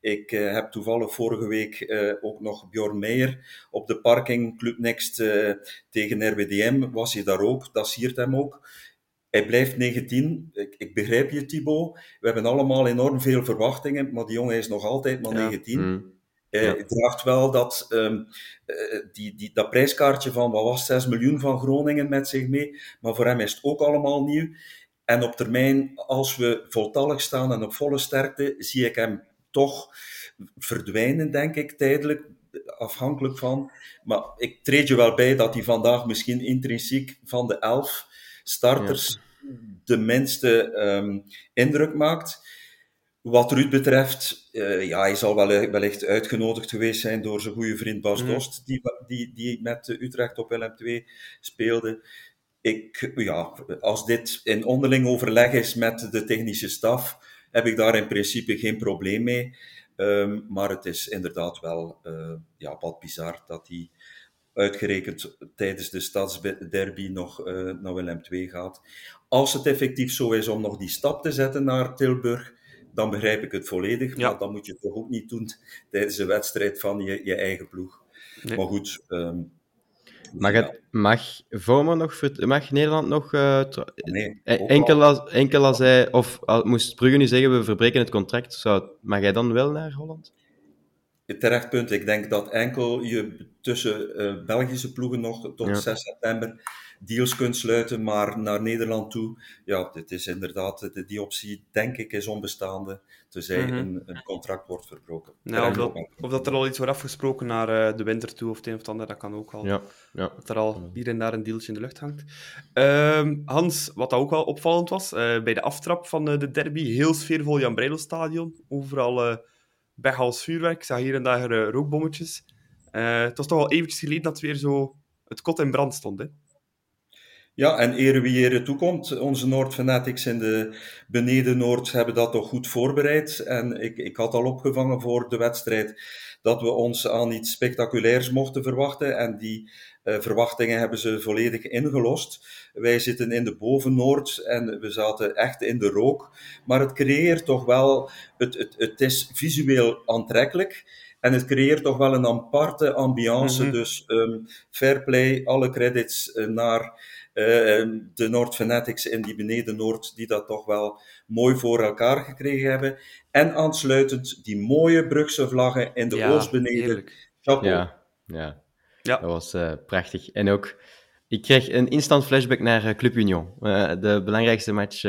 Ik 0.00 0.32
uh, 0.32 0.52
heb 0.52 0.70
toevallig 0.70 1.14
vorige 1.14 1.46
week 1.46 1.94
ook 2.20 2.40
nog 2.40 2.68
Bjorn 2.70 2.98
Meijer 2.98 3.66
op 3.70 3.86
de 3.86 4.00
parking 4.00 4.58
Club 4.58 4.78
Next 4.78 5.16
tegen 5.90 6.28
RWDM. 6.32 6.90
Was 6.90 7.14
hij 7.14 7.22
daar 7.22 7.40
ook? 7.40 7.68
Dat 7.72 7.88
siert 7.88 8.16
hem 8.16 8.36
ook. 8.36 8.68
Hij 9.30 9.46
blijft 9.46 9.76
19. 9.76 10.50
Ik, 10.52 10.74
ik, 10.78 10.94
begrijp 10.94 11.30
je, 11.30 11.46
Thibaut. 11.46 11.98
We 12.20 12.26
hebben 12.26 12.46
allemaal 12.46 12.86
enorm 12.86 13.20
veel 13.20 13.44
verwachtingen, 13.44 14.12
maar 14.12 14.24
die 14.24 14.34
jongen 14.34 14.56
is 14.56 14.68
nog 14.68 14.84
altijd 14.84 15.22
maar 15.22 15.32
ja. 15.32 15.48
19. 15.48 15.80
Mm. 15.80 16.13
Hij 16.58 16.76
ja. 16.76 16.84
draagt 16.86 17.22
wel 17.22 17.50
dat, 17.50 17.86
um, 17.88 18.26
die, 19.12 19.34
die, 19.34 19.50
dat 19.52 19.70
prijskaartje 19.70 20.32
van, 20.32 20.50
wat 20.50 20.64
was 20.64 20.86
6 20.86 21.06
miljoen 21.06 21.40
van 21.40 21.58
Groningen 21.58 22.08
met 22.08 22.28
zich 22.28 22.48
mee, 22.48 22.80
maar 23.00 23.14
voor 23.14 23.26
hem 23.26 23.40
is 23.40 23.54
het 23.54 23.64
ook 23.64 23.80
allemaal 23.80 24.24
nieuw. 24.24 24.48
En 25.04 25.22
op 25.22 25.32
termijn, 25.32 25.92
als 25.94 26.36
we 26.36 26.64
voltallig 26.68 27.20
staan 27.20 27.52
en 27.52 27.62
op 27.62 27.74
volle 27.74 27.98
sterkte, 27.98 28.54
zie 28.58 28.84
ik 28.84 28.94
hem 28.94 29.22
toch 29.50 29.88
verdwijnen, 30.58 31.30
denk 31.30 31.54
ik, 31.54 31.72
tijdelijk, 31.72 32.22
afhankelijk 32.78 33.38
van. 33.38 33.70
Maar 34.04 34.22
ik 34.36 34.64
treed 34.64 34.88
je 34.88 34.96
wel 34.96 35.14
bij 35.14 35.36
dat 35.36 35.54
hij 35.54 35.62
vandaag 35.62 36.06
misschien 36.06 36.40
intrinsiek 36.40 37.18
van 37.24 37.46
de 37.46 37.58
elf 37.58 38.06
starters 38.42 39.18
ja. 39.40 39.48
de 39.84 39.96
minste 39.96 40.72
um, 40.76 41.24
indruk 41.52 41.94
maakt. 41.94 42.40
Wat 43.24 43.52
Ruud 43.52 43.70
betreft, 43.70 44.48
uh, 44.52 44.86
ja, 44.86 45.00
hij 45.00 45.14
zal 45.14 45.34
wel, 45.34 45.70
wellicht 45.70 46.04
uitgenodigd 46.04 46.70
geweest 46.70 47.00
zijn 47.00 47.22
door 47.22 47.40
zijn 47.40 47.54
goede 47.54 47.76
vriend 47.76 48.00
Bas 48.00 48.22
mm. 48.22 48.28
Dost, 48.28 48.66
die, 48.66 48.80
die, 49.06 49.32
die 49.34 49.62
met 49.62 49.88
Utrecht 49.88 50.38
op 50.38 50.52
LM2 50.52 51.04
speelde. 51.40 52.06
Ik, 52.60 53.12
ja, 53.14 53.52
als 53.80 54.06
dit 54.06 54.40
in 54.42 54.64
onderling 54.64 55.06
overleg 55.06 55.52
is 55.52 55.74
met 55.74 56.08
de 56.10 56.24
technische 56.24 56.68
staf, 56.68 57.18
heb 57.50 57.66
ik 57.66 57.76
daar 57.76 57.96
in 57.96 58.06
principe 58.06 58.58
geen 58.58 58.76
probleem 58.76 59.22
mee. 59.22 59.56
Um, 59.96 60.46
maar 60.48 60.70
het 60.70 60.84
is 60.84 61.08
inderdaad 61.08 61.60
wel 61.60 62.00
uh, 62.02 62.34
ja, 62.56 62.76
wat 62.80 62.98
bizar 62.98 63.44
dat 63.46 63.68
hij 63.68 63.90
uitgerekend 64.54 65.36
tijdens 65.56 65.90
de 65.90 66.00
stadsderby 66.00 67.08
nog 67.08 67.46
uh, 67.46 67.70
naar 67.70 67.94
Willem 67.94 68.22
2 68.22 68.48
gaat. 68.48 68.80
Als 69.28 69.52
het 69.52 69.66
effectief 69.66 70.12
zo 70.12 70.32
is 70.32 70.48
om 70.48 70.60
nog 70.60 70.76
die 70.76 70.88
stap 70.88 71.22
te 71.22 71.32
zetten 71.32 71.64
naar 71.64 71.96
Tilburg, 71.96 72.62
dan 72.94 73.10
begrijp 73.10 73.42
ik 73.42 73.52
het 73.52 73.68
volledig. 73.68 74.16
Ja. 74.16 74.30
Maar 74.30 74.38
dat 74.38 74.50
moet 74.50 74.66
je 74.66 74.78
toch 74.80 74.94
ook 74.94 75.08
niet 75.08 75.28
doen 75.28 75.48
tijdens 75.90 76.18
een 76.18 76.26
wedstrijd 76.26 76.80
van 76.80 77.00
je, 77.00 77.20
je 77.24 77.34
eigen 77.34 77.68
ploeg. 77.68 78.02
Nee. 78.42 78.56
Maar 78.56 78.66
goed. 78.66 79.04
Um, 79.08 79.52
mag, 80.32 80.52
het, 80.52 80.80
mag, 80.90 81.22
Vormer 81.50 81.96
nog, 81.96 82.20
mag 82.38 82.70
Nederland 82.70 83.08
nog. 83.08 83.32
Uh, 83.32 83.64
nee, 83.94 84.40
enkel, 84.44 85.02
als, 85.02 85.30
enkel 85.30 85.64
als 85.64 85.78
hij. 85.78 86.12
Of 86.12 86.38
al, 86.44 86.64
moest 86.64 86.94
Brugge 86.94 87.16
nu 87.16 87.26
zeggen: 87.26 87.58
we 87.58 87.64
verbreken 87.64 88.00
het 88.00 88.10
contract, 88.10 88.54
zou, 88.54 88.84
mag 89.00 89.20
hij 89.20 89.32
dan 89.32 89.52
wel 89.52 89.70
naar 89.70 89.92
Holland? 89.92 90.32
Terecht 91.26 91.70
punt. 91.70 91.90
Ik 91.90 92.06
denk 92.06 92.30
dat 92.30 92.50
enkel 92.50 93.02
je 93.02 93.46
tussen 93.60 94.22
uh, 94.22 94.44
Belgische 94.44 94.92
ploegen 94.92 95.20
nog 95.20 95.54
tot 95.54 95.68
ja. 95.68 95.74
6 95.74 96.02
september 96.02 96.62
deals 96.98 97.36
kunt 97.36 97.56
sluiten, 97.56 98.02
maar 98.02 98.38
naar 98.38 98.62
Nederland 98.62 99.10
toe, 99.10 99.42
ja, 99.64 99.90
dit 99.92 100.10
is 100.10 100.26
inderdaad, 100.26 100.90
die 101.06 101.22
optie 101.22 101.64
denk 101.70 101.96
ik 101.96 102.12
is 102.12 102.26
onbestaande, 102.26 103.00
tenzij 103.28 103.62
mm 103.62 103.68
-hmm. 103.68 103.78
een, 103.78 104.02
een, 104.06 104.22
contract 104.22 104.68
wordt 104.68 104.86
verbroken. 104.86 105.32
Ja, 105.42 105.68
of, 105.68 105.76
dat, 105.76 106.08
of, 106.20 106.30
dat, 106.30 106.46
er 106.46 106.52
al 106.52 106.66
iets 106.66 106.78
wordt 106.78 106.92
afgesproken 106.92 107.46
naar 107.46 107.68
uh, 107.68 107.96
de 107.96 108.04
winter 108.04 108.34
toe 108.34 108.50
of 108.50 108.56
het 108.56 108.66
een 108.66 108.72
of 108.72 108.78
het 108.78 108.88
ander, 108.88 109.06
dat 109.06 109.16
kan 109.16 109.34
ook 109.34 109.52
al. 109.52 109.64
Ja, 109.66 109.80
ja. 110.12 110.32
Dat 110.36 110.48
er 110.48 110.58
al 110.58 110.90
hier 110.92 111.08
en 111.08 111.18
daar 111.18 111.32
een 111.32 111.42
deeltje 111.42 111.68
in 111.68 111.74
de 111.74 111.80
lucht 111.80 111.98
hangt. 111.98 112.24
Um, 112.74 113.42
Hans, 113.44 113.90
wat 113.94 114.10
dat 114.10 114.20
ook 114.20 114.30
wel 114.30 114.44
opvallend 114.44 114.88
was, 114.88 115.12
uh, 115.12 115.42
bij 115.42 115.54
de 115.54 115.62
aftrap 115.62 116.06
van 116.06 116.30
uh, 116.30 116.38
de 116.38 116.50
derby, 116.50 116.92
heel 116.92 117.14
sfeervol 117.14 117.60
Jan 117.60 117.74
Breidel 117.74 117.98
stadion, 117.98 118.54
overal 118.68 119.38
uh, 119.96 120.02
Bechals 120.02 120.42
vuurwerk, 120.42 120.76
ik 120.76 120.84
zag 120.84 120.98
hier 120.98 121.14
en 121.14 121.22
daar 121.22 121.50
rookbommetjes. 121.50 122.44
het 122.90 123.36
was 123.36 123.46
toch 123.46 123.58
wel 123.58 123.70
eventjes 123.70 124.00
geleden 124.00 124.22
dat 124.22 124.40
weer 124.40 124.54
zo 124.54 124.96
het 125.24 125.40
kot 125.40 125.58
in 125.58 125.70
brand 125.70 125.94
stond, 125.94 126.18
hè? 126.18 126.26
Ja, 127.56 127.78
en 127.78 127.94
ere 127.94 128.20
wie 128.20 128.44
ere 128.44 128.62
toekomt. 128.62 129.18
Onze 129.18 129.46
Noord 129.46 129.74
Fanatics 129.74 130.26
in 130.26 130.38
de 130.38 130.76
beneden 131.08 131.58
Noord 131.58 131.92
hebben 131.92 132.14
dat 132.14 132.32
toch 132.32 132.48
goed 132.48 132.66
voorbereid. 132.66 133.38
En 133.38 133.80
ik, 133.80 133.96
ik 133.96 134.16
had 134.16 134.34
al 134.34 134.44
opgevangen 134.44 135.00
voor 135.00 135.28
de 135.28 135.36
wedstrijd 135.36 136.02
dat 136.42 136.60
we 136.60 136.70
ons 136.70 137.08
aan 137.08 137.32
iets 137.32 137.50
spectaculairs 137.50 138.30
mochten 138.30 138.62
verwachten. 138.62 139.18
En 139.18 139.38
die 139.38 139.70
uh, 140.04 140.20
verwachtingen 140.20 140.78
hebben 140.78 140.98
ze 140.98 141.20
volledig 141.20 141.62
ingelost. 141.62 142.46
Wij 142.74 142.98
zitten 142.98 143.32
in 143.32 143.44
de 143.44 143.56
boven-Noord 143.56 144.38
en 144.38 144.80
we 144.80 144.90
zaten 144.90 145.34
echt 145.34 145.62
in 145.62 145.78
de 145.78 145.88
rook. 145.88 146.30
Maar 146.64 146.80
het 146.80 146.92
creëert 146.92 147.44
toch 147.44 147.64
wel, 147.64 148.10
het, 148.38 148.54
het, 148.54 148.74
het 148.78 149.00
is 149.00 149.30
visueel 149.32 150.02
aantrekkelijk. 150.06 150.84
En 151.20 151.32
het 151.32 151.44
creëert 151.44 151.82
toch 151.82 151.96
wel 151.96 152.14
een 152.14 152.26
aparte 152.26 152.92
ambiance. 152.92 153.62
Mm 153.62 153.68
-hmm. 153.68 153.78
Dus 153.78 154.04
um, 154.06 154.46
fair 154.70 155.04
play, 155.04 155.44
alle 155.44 155.70
credits 155.70 156.34
uh, 156.34 156.46
naar 156.46 156.80
uh, 157.34 157.44
de 158.14 158.28
Noord 158.28 158.54
Fanatics 158.54 159.06
in 159.06 159.22
die 159.22 159.34
beneden 159.34 159.76
Noord, 159.76 160.16
die 160.16 160.26
dat 160.26 160.46
toch 160.46 160.64
wel 160.64 161.00
mooi 161.26 161.56
voor 161.56 161.82
elkaar 161.82 162.24
gekregen 162.24 162.70
hebben. 162.70 162.98
En 163.30 163.54
aansluitend 163.54 164.44
die 164.44 164.58
mooie 164.58 165.06
Brugse 165.06 165.48
vlaggen 165.48 165.94
in 165.94 166.08
de 166.08 166.16
ja, 166.16 166.30
oost 166.30 166.50
beneden. 166.50 167.04
Ja, 167.40 167.60
ja. 168.26 168.62
ja, 169.02 169.18
dat 169.18 169.30
was 169.30 169.54
uh, 169.54 169.72
prachtig. 169.86 170.30
En 170.30 170.48
ook, 170.48 170.76
ik 171.28 171.42
kreeg 171.42 171.70
een 171.70 171.88
instant 171.88 172.24
flashback 172.24 172.60
naar 172.60 172.84
uh, 172.84 172.94
Club 172.94 173.16
Union. 173.16 173.52
de 174.00 174.22
belangrijkste 174.24 174.72
match 174.72 175.00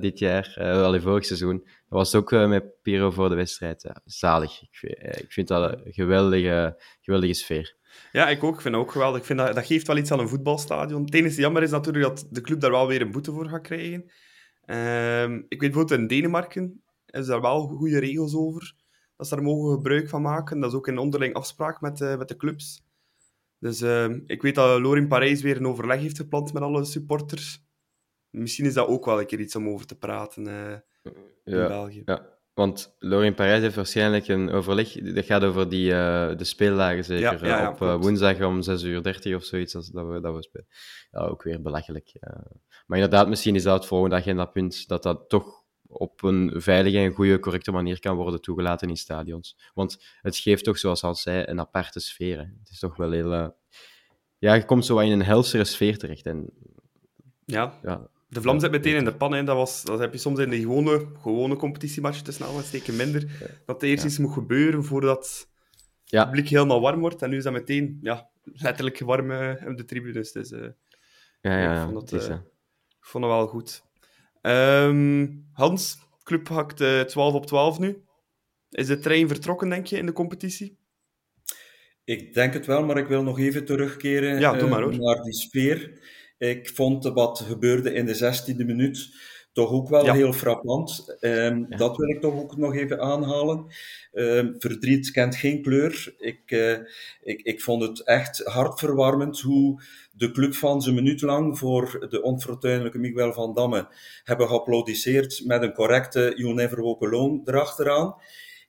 dit 0.00 0.18
jaar, 0.18 0.52
wel 0.56 1.00
vorig 1.00 1.24
seizoen. 1.24 1.58
Dat 1.64 1.98
was 1.98 2.14
ook 2.14 2.30
met 2.30 2.82
Piro 2.82 3.10
voor 3.10 3.28
de 3.28 3.34
wedstrijd. 3.34 3.92
zalig. 4.04 4.62
Ik 4.62 4.76
vind, 4.76 4.98
ik 5.22 5.32
vind 5.32 5.48
dat 5.48 5.72
een 5.72 5.92
geweldige, 5.92 6.82
geweldige 7.00 7.34
sfeer. 7.34 7.76
Ja, 8.12 8.28
ik 8.28 8.44
ook. 8.44 8.54
Ik 8.54 8.60
vind 8.60 8.74
ook 8.74 8.92
geweldig. 8.92 9.20
Ik 9.20 9.26
vind 9.26 9.38
dat, 9.38 9.54
dat 9.54 9.66
geeft 9.66 9.86
wel 9.86 9.96
iets 9.96 10.12
aan 10.12 10.18
een 10.18 10.28
voetbalstadion. 10.28 11.04
Het 11.04 11.14
enige 11.14 11.40
jammer 11.40 11.62
is 11.62 11.70
natuurlijk 11.70 12.04
dat 12.04 12.26
de 12.30 12.40
club 12.40 12.60
daar 12.60 12.70
wel 12.70 12.86
weer 12.86 13.00
een 13.00 13.10
boete 13.10 13.32
voor 13.32 13.48
gaat 13.48 13.62
krijgen. 13.62 14.10
Um, 14.66 15.44
ik 15.48 15.60
weet 15.60 15.70
bijvoorbeeld 15.70 16.00
in 16.00 16.06
Denemarken 16.06 16.82
is 17.06 17.26
daar 17.26 17.40
wel 17.40 17.66
goede 17.66 17.98
regels 17.98 18.34
over. 18.34 18.74
dat 19.16 19.28
ze 19.28 19.34
daar 19.34 19.44
mogen 19.44 19.74
gebruik 19.74 20.08
van 20.08 20.22
maken. 20.22 20.60
Dat 20.60 20.70
is 20.70 20.76
ook 20.76 20.88
in 20.88 20.98
onderling 20.98 21.34
afspraak 21.34 21.80
met, 21.80 22.00
uh, 22.00 22.16
met 22.16 22.28
de 22.28 22.36
clubs. 22.36 22.82
Dus 23.58 23.82
uh, 23.82 24.16
ik 24.26 24.42
weet 24.42 24.54
dat 24.54 24.80
Lorin 24.80 25.08
Parijs 25.08 25.42
weer 25.42 25.56
een 25.56 25.66
overleg 25.66 26.00
heeft 26.00 26.16
gepland 26.16 26.52
met 26.52 26.62
alle 26.62 26.84
supporters. 26.84 27.66
Misschien 28.30 28.66
is 28.66 28.74
dat 28.74 28.88
ook 28.88 29.04
wel 29.04 29.20
een 29.20 29.26
keer 29.26 29.40
iets 29.40 29.56
om 29.56 29.68
over 29.68 29.86
te 29.86 29.98
praten 29.98 30.46
uh, 30.46 30.72
in 31.44 31.56
ja, 31.56 31.66
België. 31.66 32.02
Ja, 32.04 32.38
want 32.54 32.94
Lorin 32.98 33.34
Parijs 33.34 33.60
heeft 33.60 33.74
waarschijnlijk 33.74 34.28
een 34.28 34.50
overleg. 34.50 34.92
Dat 34.92 35.24
gaat 35.24 35.44
over 35.44 35.68
die, 35.68 35.90
uh, 35.90 36.36
de 36.36 36.44
speeldagen 36.44 37.04
zeker. 37.04 37.46
Ja, 37.46 37.60
ja, 37.60 37.70
op 37.70 37.82
uh, 37.82 37.96
woensdag 38.00 38.42
om 38.42 38.62
6 38.62 38.82
uur 38.82 39.02
30 39.02 39.34
of 39.34 39.44
zoiets. 39.44 39.72
Dat 39.72 40.06
we, 40.06 40.20
dat 40.20 40.34
we 40.34 40.42
spelen. 40.42 40.66
Ja, 41.10 41.20
ook 41.20 41.42
weer 41.42 41.62
belachelijk. 41.62 42.12
Maar 42.86 42.98
inderdaad, 42.98 43.28
misschien 43.28 43.54
is 43.54 43.62
dat 43.62 43.74
het 43.74 43.86
volgende 43.86 44.16
agendapunt. 44.16 44.88
Dat 44.88 45.02
dat 45.02 45.28
toch 45.28 45.57
op 45.88 46.22
een 46.22 46.52
veilige 46.54 46.98
en 46.98 47.12
goede, 47.12 47.38
correcte 47.38 47.72
manier 47.72 48.00
kan 48.00 48.16
worden 48.16 48.40
toegelaten 48.40 48.88
in 48.88 48.96
stadions. 48.96 49.56
Want 49.74 50.04
het 50.20 50.36
geeft 50.36 50.64
toch, 50.64 50.78
zoals 50.78 51.02
al 51.02 51.14
zei, 51.14 51.44
een 51.46 51.60
aparte 51.60 52.00
sfeer. 52.00 52.36
Hè. 52.36 52.44
Het 52.44 52.70
is 52.70 52.78
toch 52.78 52.96
wel 52.96 53.10
heel... 53.10 53.32
Uh... 53.32 53.48
Ja, 54.38 54.54
je 54.54 54.64
komt 54.64 54.86
zo 54.86 54.98
in 54.98 55.10
een 55.10 55.22
helsere 55.22 55.64
sfeer 55.64 55.98
terecht. 55.98 56.26
En... 56.26 56.50
Ja. 57.44 57.78
ja. 57.82 58.08
De 58.28 58.40
vlam 58.40 58.60
zit 58.60 58.70
meteen 58.70 58.96
in 58.96 59.04
de 59.04 59.14
pan. 59.14 59.32
Hè. 59.32 59.44
Dat, 59.44 59.56
was, 59.56 59.82
dat 59.82 59.98
heb 59.98 60.12
je 60.12 60.18
soms 60.18 60.38
in 60.38 60.50
de 60.50 60.60
gewone, 60.60 61.06
gewone 61.20 61.56
competitiematch 61.56 62.20
te 62.22 62.32
snel 62.32 62.60
steken 62.60 62.96
minder. 62.96 63.26
Dat 63.66 63.82
er 63.82 63.88
eerst 63.88 64.02
Ja. 64.02 64.08
iets 64.08 64.18
moet 64.18 64.32
gebeuren 64.32 64.84
voordat 64.84 65.48
Ja. 66.04 66.18
het 66.20 66.28
publiek 66.28 66.48
helemaal 66.48 66.80
warm 66.80 67.00
wordt. 67.00 67.22
En 67.22 67.30
nu 67.30 67.36
is 67.36 67.44
dat 67.44 67.52
meteen 67.52 67.98
ja, 68.02 68.30
letterlijk 68.44 68.98
warm 68.98 69.30
eh, 69.30 69.66
op 69.68 69.76
de 69.76 69.84
tribunes. 69.84 70.32
Dus 70.32 70.50
eh, 70.50 70.68
Ja, 71.40 71.58
ja, 71.58 71.74
Ik 71.74 71.82
vond 71.90 72.10
dat, 72.10 72.20
is, 72.20 72.26
eh, 72.26 72.34
eh, 72.34 72.40
ik 72.88 73.04
vond 73.06 73.24
het 73.24 73.32
wel 73.32 73.46
goed. 73.46 73.84
Ehm, 74.48 75.26
Hans, 75.52 75.98
club 76.22 76.48
hakt 76.48 76.80
eh 76.80 77.00
12 77.00 77.34
op 77.34 77.46
12 77.46 77.78
nu. 77.78 78.02
Is 78.70 78.86
de 78.86 78.98
trein 78.98 79.28
vertrokken, 79.28 79.68
denk 79.68 79.86
je, 79.86 79.96
in 79.96 80.06
de 80.06 80.12
competitie? 80.12 80.78
Ik 82.04 82.34
denk 82.34 82.52
het 82.52 82.66
wel, 82.66 82.84
maar 82.84 82.98
ik 82.98 83.06
wil 83.06 83.22
nog 83.22 83.38
even 83.38 83.64
terugkeren 83.64 84.38
Ja, 84.38 84.52
doe 84.52 84.62
eh, 84.62 84.70
maar, 84.70 84.82
hoor. 84.82 84.98
naar 84.98 85.22
die 85.22 85.34
sfeer. 85.34 86.00
Ik 86.38 86.68
vond 86.68 87.04
wat 87.04 87.38
gebeurde 87.40 87.92
in 87.92 88.06
de 88.06 88.14
16e 88.14 88.64
minuut 88.66 89.14
toch 89.58 89.72
ook 89.72 89.88
wel 89.88 90.04
Ja. 90.04 90.14
heel 90.14 90.32
frappant. 90.32 91.16
Ja. 91.20 91.50
Dat 91.68 91.96
wil 91.96 92.08
ik 92.08 92.20
toch 92.20 92.34
ook 92.34 92.56
nog 92.56 92.74
even 92.74 93.00
aanhalen. 93.00 93.66
Ehm, 94.12 94.52
verdriet 94.58 95.10
kent 95.10 95.36
geen 95.36 95.62
kleur. 95.62 96.14
Ik, 96.18 96.40
eh, 96.46 96.72
ik, 97.22 97.40
ik 97.42 97.60
vond 97.60 97.82
het 97.82 98.04
echt 98.04 98.44
hartverwarmend 98.44 99.40
hoe 99.40 99.82
de 100.12 100.30
clubfans 100.30 100.86
een 100.86 100.94
minuut 100.94 101.22
lang 101.22 101.58
voor 101.58 102.06
de 102.10 102.22
onfortuinlijke 102.22 102.98
Miguel 102.98 103.32
van 103.32 103.54
Damme 103.54 103.88
hebben 104.24 104.48
geapplaudisseerd 104.48 105.42
met 105.44 105.62
een 105.62 105.72
correcte 105.74 106.32
You 106.36 106.54
Never 106.54 106.82
Walk 106.82 107.02
Alone 107.04 107.40
erachteraan. 107.44 108.14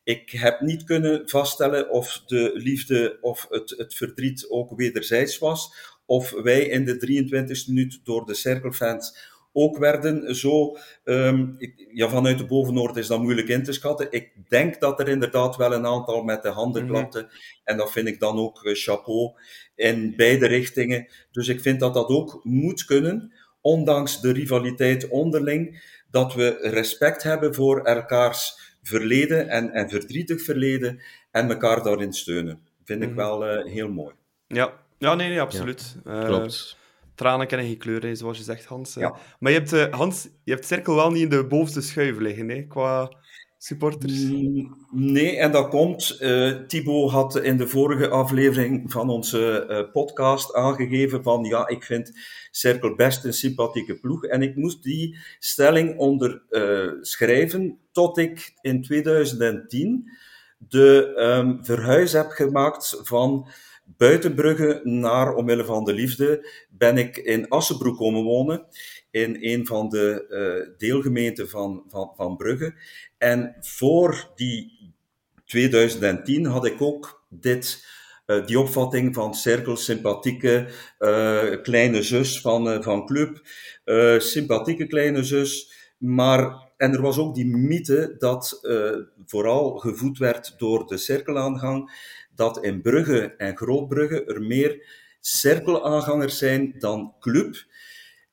Ik 0.04 0.30
heb 0.32 0.62
niet 0.62 0.84
kunnen 0.84 1.30
vaststellen 1.30 1.90
of 1.90 2.24
de 2.26 2.52
liefde 2.54 3.18
of 3.22 3.48
het, 3.50 3.74
het 3.78 3.94
verdriet 3.94 4.46
ook 4.50 4.76
wederzijds 4.76 5.38
was, 5.38 5.74
of 6.06 6.32
wij 6.32 6.62
in 6.62 6.86
de 6.86 6.98
23e 6.98 7.68
minuut 7.68 8.00
door 8.04 8.26
de 8.26 8.34
cirkelfans 8.34 9.29
ook 9.54 9.78
werden 9.78 10.36
zo... 10.36 10.78
ehm, 11.04 11.48
ik- 11.58 11.90
ja, 11.94 12.10
vanuit 12.10 12.38
de 12.38 12.46
Bovenoord 12.46 12.96
is 12.98 13.08
dat 13.08 13.22
moeilijk 13.22 13.48
in 13.48 13.64
te 13.64 13.72
schatten. 13.74 14.08
Ik 14.12 14.32
denk 14.50 14.80
dat 14.80 15.00
er 15.00 15.08
inderdaad 15.08 15.56
wel 15.56 15.74
een 15.74 15.86
aantal 15.86 16.24
met 16.24 16.44
de 16.44 16.50
handen 16.50 16.84
Mhm. 16.84 16.92
klapten. 16.94 17.30
En 17.64 17.78
dat 17.78 17.92
vind 17.92 18.08
ik 18.08 18.20
dan 18.20 18.38
ook 18.38 18.64
eh, 18.66 18.74
chapeau 18.76 19.32
in 19.76 20.14
beide 20.16 20.48
richtingen. 20.48 21.08
Dus 21.32 21.48
ik 21.48 21.62
vind 21.62 21.80
dat 21.80 21.94
dat 21.94 22.08
ook 22.10 22.40
moet 22.44 22.86
kunnen, 22.86 23.34
ondanks 23.62 24.22
de 24.22 24.32
rivaliteit 24.32 25.08
onderling, 25.08 25.82
dat 26.12 26.34
we 26.34 26.58
respect 26.62 27.24
hebben 27.24 27.56
voor 27.56 27.84
elkaars 27.84 28.60
verleden 28.82 29.50
en, 29.50 29.72
en 29.72 29.90
verdrietig 29.90 30.42
verleden 30.42 31.02
en 31.32 31.50
elkaar 31.50 31.84
daarin 31.84 32.14
steunen. 32.14 32.60
Vind 32.86 33.02
ik 33.04 33.08
Mhm. 33.10 33.18
wel 33.18 33.46
eh, 33.46 33.66
heel 33.72 33.90
mooi. 33.90 34.14
Ja, 34.48 34.74
ja 34.98 35.16
nee, 35.16 35.30
nee, 35.30 35.42
absoluut. 35.42 35.96
Eh, 36.06 36.24
klopt. 36.26 36.78
Tranen 37.20 37.48
kennen 37.48 37.68
geen 37.68 37.78
kleur, 37.78 38.02
hè, 38.02 38.16
zoals 38.16 38.38
je 38.38 38.44
zegt, 38.44 38.66
Hans. 38.66 38.94
Ja. 38.94 39.16
Maar 39.40 39.52
je 39.52 39.58
hebt, 39.58 39.74
eh, 39.74 39.94
Hans, 39.94 40.28
je 40.44 40.52
hebt 40.52 40.66
Cirkel 40.66 40.96
wel 40.96 41.12
niet 41.12 41.22
in 41.24 41.30
de 41.30 41.48
bovenste 41.48 41.82
schuif 41.82 42.18
liggen, 42.18 42.50
hè, 42.50 42.62
qua 42.68 43.12
supporters. 43.58 44.24
Mm, 44.24 44.78
Nee, 44.92 45.38
en 45.38 45.52
dat 45.52 45.70
komt. 45.70 46.18
eh 46.20 46.52
Thibaut 46.68 47.12
had 47.12 47.36
in 47.36 47.58
de 47.58 47.68
vorige 47.68 48.08
aflevering 48.10 48.92
van 48.92 49.10
onze 49.10 49.66
eh, 49.66 49.92
podcast 49.92 50.54
aangegeven 50.54 51.24
van 51.24 51.44
ja, 51.44 51.68
ik 51.68 51.84
vind 51.84 52.12
Cirkel 52.52 52.96
best 52.96 53.26
een 53.26 53.34
sympathieke 53.34 54.00
ploeg. 54.00 54.24
En 54.26 54.42
ik 54.42 54.56
moest 54.56 54.84
die 54.84 55.18
stelling 55.40 55.98
onderschrijven 55.98 57.80
tot 57.92 58.18
ik 58.18 58.54
in 58.62 58.82
2010 58.82 60.12
de 60.58 61.14
ehm, 61.16 61.64
verhuis 61.64 62.12
heb 62.14 62.30
gemaakt 62.30 63.00
van 63.04 63.48
Buitenbrugge 63.98 64.82
naar 64.84 65.34
Omwille 65.34 65.66
van 65.66 65.84
de 65.84 65.94
Liefde 65.94 66.50
ben 66.70 66.98
ik 66.98 67.18
in 67.18 67.48
Assenbroek 67.48 67.98
komen 67.98 68.24
wonen, 68.24 68.66
in 69.12 69.38
een 69.40 69.66
van 69.66 69.90
de 69.90 70.28
eh, 70.28 70.78
deelgemeenten 70.78 71.50
van, 71.50 71.84
van, 71.88 72.12
van 72.16 72.38
Brugge. 72.38 72.74
En 73.18 73.56
voor 73.60 74.32
die 74.36 74.94
2010 75.46 76.46
had 76.46 76.66
ik 76.66 76.82
ook 76.82 77.24
dit, 77.30 77.88
eh, 78.26 78.46
die 78.46 78.60
opvatting 78.60 79.14
van 79.14 79.34
cirkel, 79.34 79.76
sympathieke 79.76 80.68
eh, 80.98 81.62
kleine 81.62 82.04
zus 82.04 82.42
van, 82.42 82.84
van 82.84 83.06
club, 83.06 83.42
sympathieke 84.18 84.88
kleine 84.88 85.24
zus. 85.24 85.78
Maar, 85.98 86.72
en 86.78 86.94
er 86.94 87.02
was 87.02 87.18
ook 87.18 87.36
die 87.36 87.46
mythe 87.46 88.16
dat 88.18 88.60
vooral 89.26 89.78
gevoed 89.78 90.18
werd 90.18 90.56
door 90.58 90.88
de 90.88 90.98
cirkelaangang, 90.98 91.92
dat 92.40 92.64
in 92.64 92.82
Brugge 92.82 93.34
en 93.38 93.58
Grootbrugge 93.58 94.26
er 94.26 94.42
meer 94.42 94.86
cirkelaangangers 95.20 96.38
zijn 96.38 96.76
dan 96.78 97.14
club. 97.20 97.66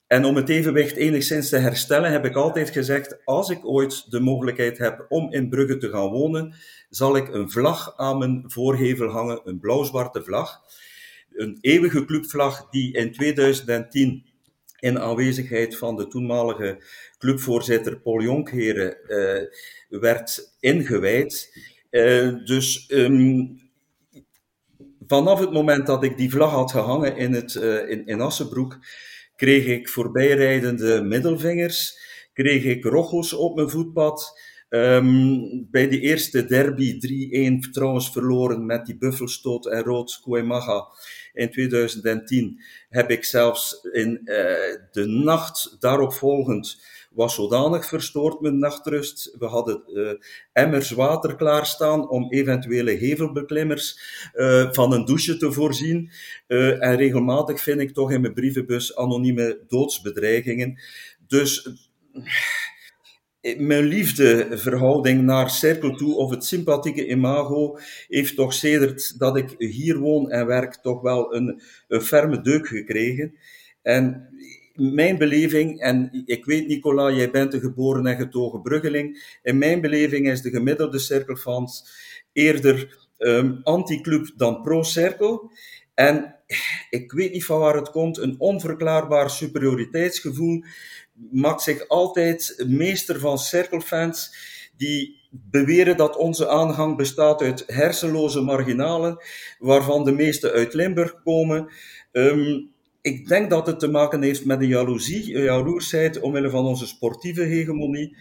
En 0.07 0.25
om 0.25 0.37
het 0.37 0.49
evenwicht 0.49 0.97
enigszins 0.97 1.49
te 1.49 1.57
herstellen, 1.57 2.13
heb 2.13 2.25
ik 2.25 2.35
altijd 2.35 2.71
gezegd: 2.71 3.25
als 3.25 3.51
ik 3.51 3.67
ooit 3.67 4.11
de 4.11 4.21
mogelijkheid 4.21 4.79
heb 4.79 5.07
om 5.09 5.33
in 5.33 5.49
Brugge 5.49 5.77
te 5.77 5.91
gaan 5.91 6.11
wonen, 6.11 6.55
zal 6.91 7.17
ik 7.17 7.35
een 7.35 7.51
vlag 7.51 7.97
aan 7.97 8.19
mijn 8.19 8.45
voorgevel 8.47 9.09
hangen, 9.09 9.41
een 9.45 9.61
blauw-zwarte 9.61 10.23
vlag. 10.23 10.61
Een 11.33 11.59
eeuwige 11.61 12.05
clubvlag 12.05 12.71
die 12.71 12.93
in 12.93 13.13
2010 13.13 14.25
in 14.79 14.99
aanwezigheid 14.99 15.77
van 15.77 15.97
de 15.97 16.07
toenmalige 16.07 16.85
clubvoorzitter 17.19 18.01
Paul 18.01 18.23
Jonkheren 18.23 19.09
eh, 19.09 19.43
werd 20.01 20.57
ingewijd. 20.61 21.59
Eh, 21.91 22.35
dus 22.45 22.87
ehm, 22.87 23.45
vanaf 25.07 25.41
het 25.41 25.53
moment 25.53 25.87
dat 25.87 26.05
ik 26.05 26.17
die 26.17 26.31
vlag 26.31 26.51
had 26.51 26.71
gehangen 26.71 27.17
in, 27.17 27.33
het, 27.33 27.55
eh, 27.55 27.91
in, 28.05 28.21
Assenbroek, 28.21 28.79
kreeg 29.37 29.67
ik 29.67 29.89
voorbijrijdende 29.89 31.03
middelvingers, 31.03 31.99
kreeg 32.33 32.65
ik 32.65 32.85
rochels 32.85 33.33
op 33.33 33.57
mijn 33.57 33.71
voetpad. 33.71 34.41
Ehm, 34.69 35.39
bij 35.71 35.89
de 35.89 36.01
eerste 36.01 36.45
derby 36.45 36.99
3-1 36.99 37.73
trouwens 37.73 38.11
verloren 38.11 38.67
met 38.67 38.87
die 38.87 38.99
buffelstoot 38.99 39.67
en 39.67 39.83
rood 39.83 40.21
Kouemaga 40.25 40.87
in 41.33 41.51
2010 41.51 42.61
heb 42.89 43.11
ik 43.11 43.25
zelfs 43.25 43.89
in 43.93 44.21
eh, 44.25 44.79
de 44.91 45.07
nacht 45.07 45.77
daarop 45.81 46.13
volgend 46.13 46.83
was 47.17 47.35
zodanig 47.35 47.87
verstoord 47.87 48.41
mijn 48.41 48.59
nachtrust. 48.59 49.37
We 49.39 49.47
hadden 49.47 49.83
eh, 49.87 50.13
emmers 50.53 50.91
water 50.91 51.37
klaarstaan 51.37 52.09
om 52.09 52.33
eventuele 52.33 52.91
hevelbeklimmers 52.91 53.99
eh, 54.33 54.73
van 54.73 54.93
een 54.93 55.05
douche 55.05 55.37
te 55.37 55.53
voorzien. 55.53 56.11
Eh, 56.47 56.83
en 56.83 56.97
regelmatig 56.97 57.61
vind 57.61 57.81
ik 57.81 57.93
toch 57.93 58.13
in 58.13 58.21
mijn 58.21 58.33
brievenbus 58.33 58.97
anonieme 58.97 59.61
doodsbedreigingen. 59.69 60.81
Dus 61.27 61.69
mijn 63.57 63.85
liefdeverhouding 63.85 65.23
naar 65.23 65.51
Cirkel 65.51 65.97
toe, 65.97 66.17
of 66.17 66.31
het 66.31 66.45
sympathieke 66.45 67.07
imago, 67.07 67.79
heeft 68.09 68.37
toch 68.37 68.53
sedert 68.53 69.19
dat 69.19 69.37
ik 69.37 69.55
hier 69.59 69.99
woon 69.99 70.31
en 70.31 70.47
werk 70.47 70.75
toch 70.75 71.01
wel 71.01 71.35
een, 71.35 71.63
een 71.89 72.03
ferme 72.03 72.41
deuk 72.41 72.69
gekregen. 72.69 73.35
En 73.83 74.29
mijn 74.77 75.19
beleving, 75.19 75.81
en 75.81 76.23
ik 76.25 76.45
weet 76.45 76.67
Nicola, 76.67 77.11
jij 77.11 77.31
bent 77.31 77.55
een 77.55 77.61
geboren 77.61 78.07
en 78.07 78.17
getogen 78.17 78.63
Bruggeling, 78.63 79.39
in 79.43 79.59
mijn 79.59 79.81
beleving 79.81 80.31
is 80.31 80.43
de 80.43 80.51
gemiddelde 80.51 80.99
cirkelfans 80.99 81.89
eerder 82.33 83.09
ehm, 83.19 83.55
anti-club 83.63 84.33
dan 84.37 84.63
pro-cirkel. 84.63 85.51
En 85.95 86.37
ik 86.91 87.13
weet 87.13 87.33
niet 87.33 87.45
van 87.45 87.59
waar 87.59 87.77
het 87.77 87.91
komt, 87.91 88.19
een 88.19 88.35
onverklaarbaar 88.39 89.31
superioriteitsgevoel 89.31 90.65
maakt 91.31 91.63
zich 91.63 91.89
altijd 91.89 92.65
meester 92.67 93.21
van 93.21 93.39
cirkelfans 93.39 94.35
die 94.77 95.21
beweren 95.31 95.97
dat 95.97 96.17
onze 96.17 96.49
aanhang 96.49 96.97
bestaat 96.97 97.43
uit 97.43 97.65
hersenloze 97.67 98.41
marginalen, 98.41 99.19
waarvan 99.59 100.05
de 100.05 100.13
meeste 100.13 100.53
uit 100.53 100.75
Limburg 100.75 101.23
komen. 101.23 101.69
Ehm, 102.13 102.61
ik 103.07 103.29
denk 103.29 103.51
dat 103.51 103.67
het 103.67 103.79
te 103.79 103.89
maken 103.89 104.23
heeft 104.23 104.45
met 104.45 104.61
een 104.61 104.69
jaloezie, 104.69 105.35
een 105.35 105.43
jaloersheid 105.43 106.21
omwille 106.21 106.51
van 106.51 106.65
onze 106.65 106.87
sportieve 106.87 107.43
hegemonie. 107.43 108.17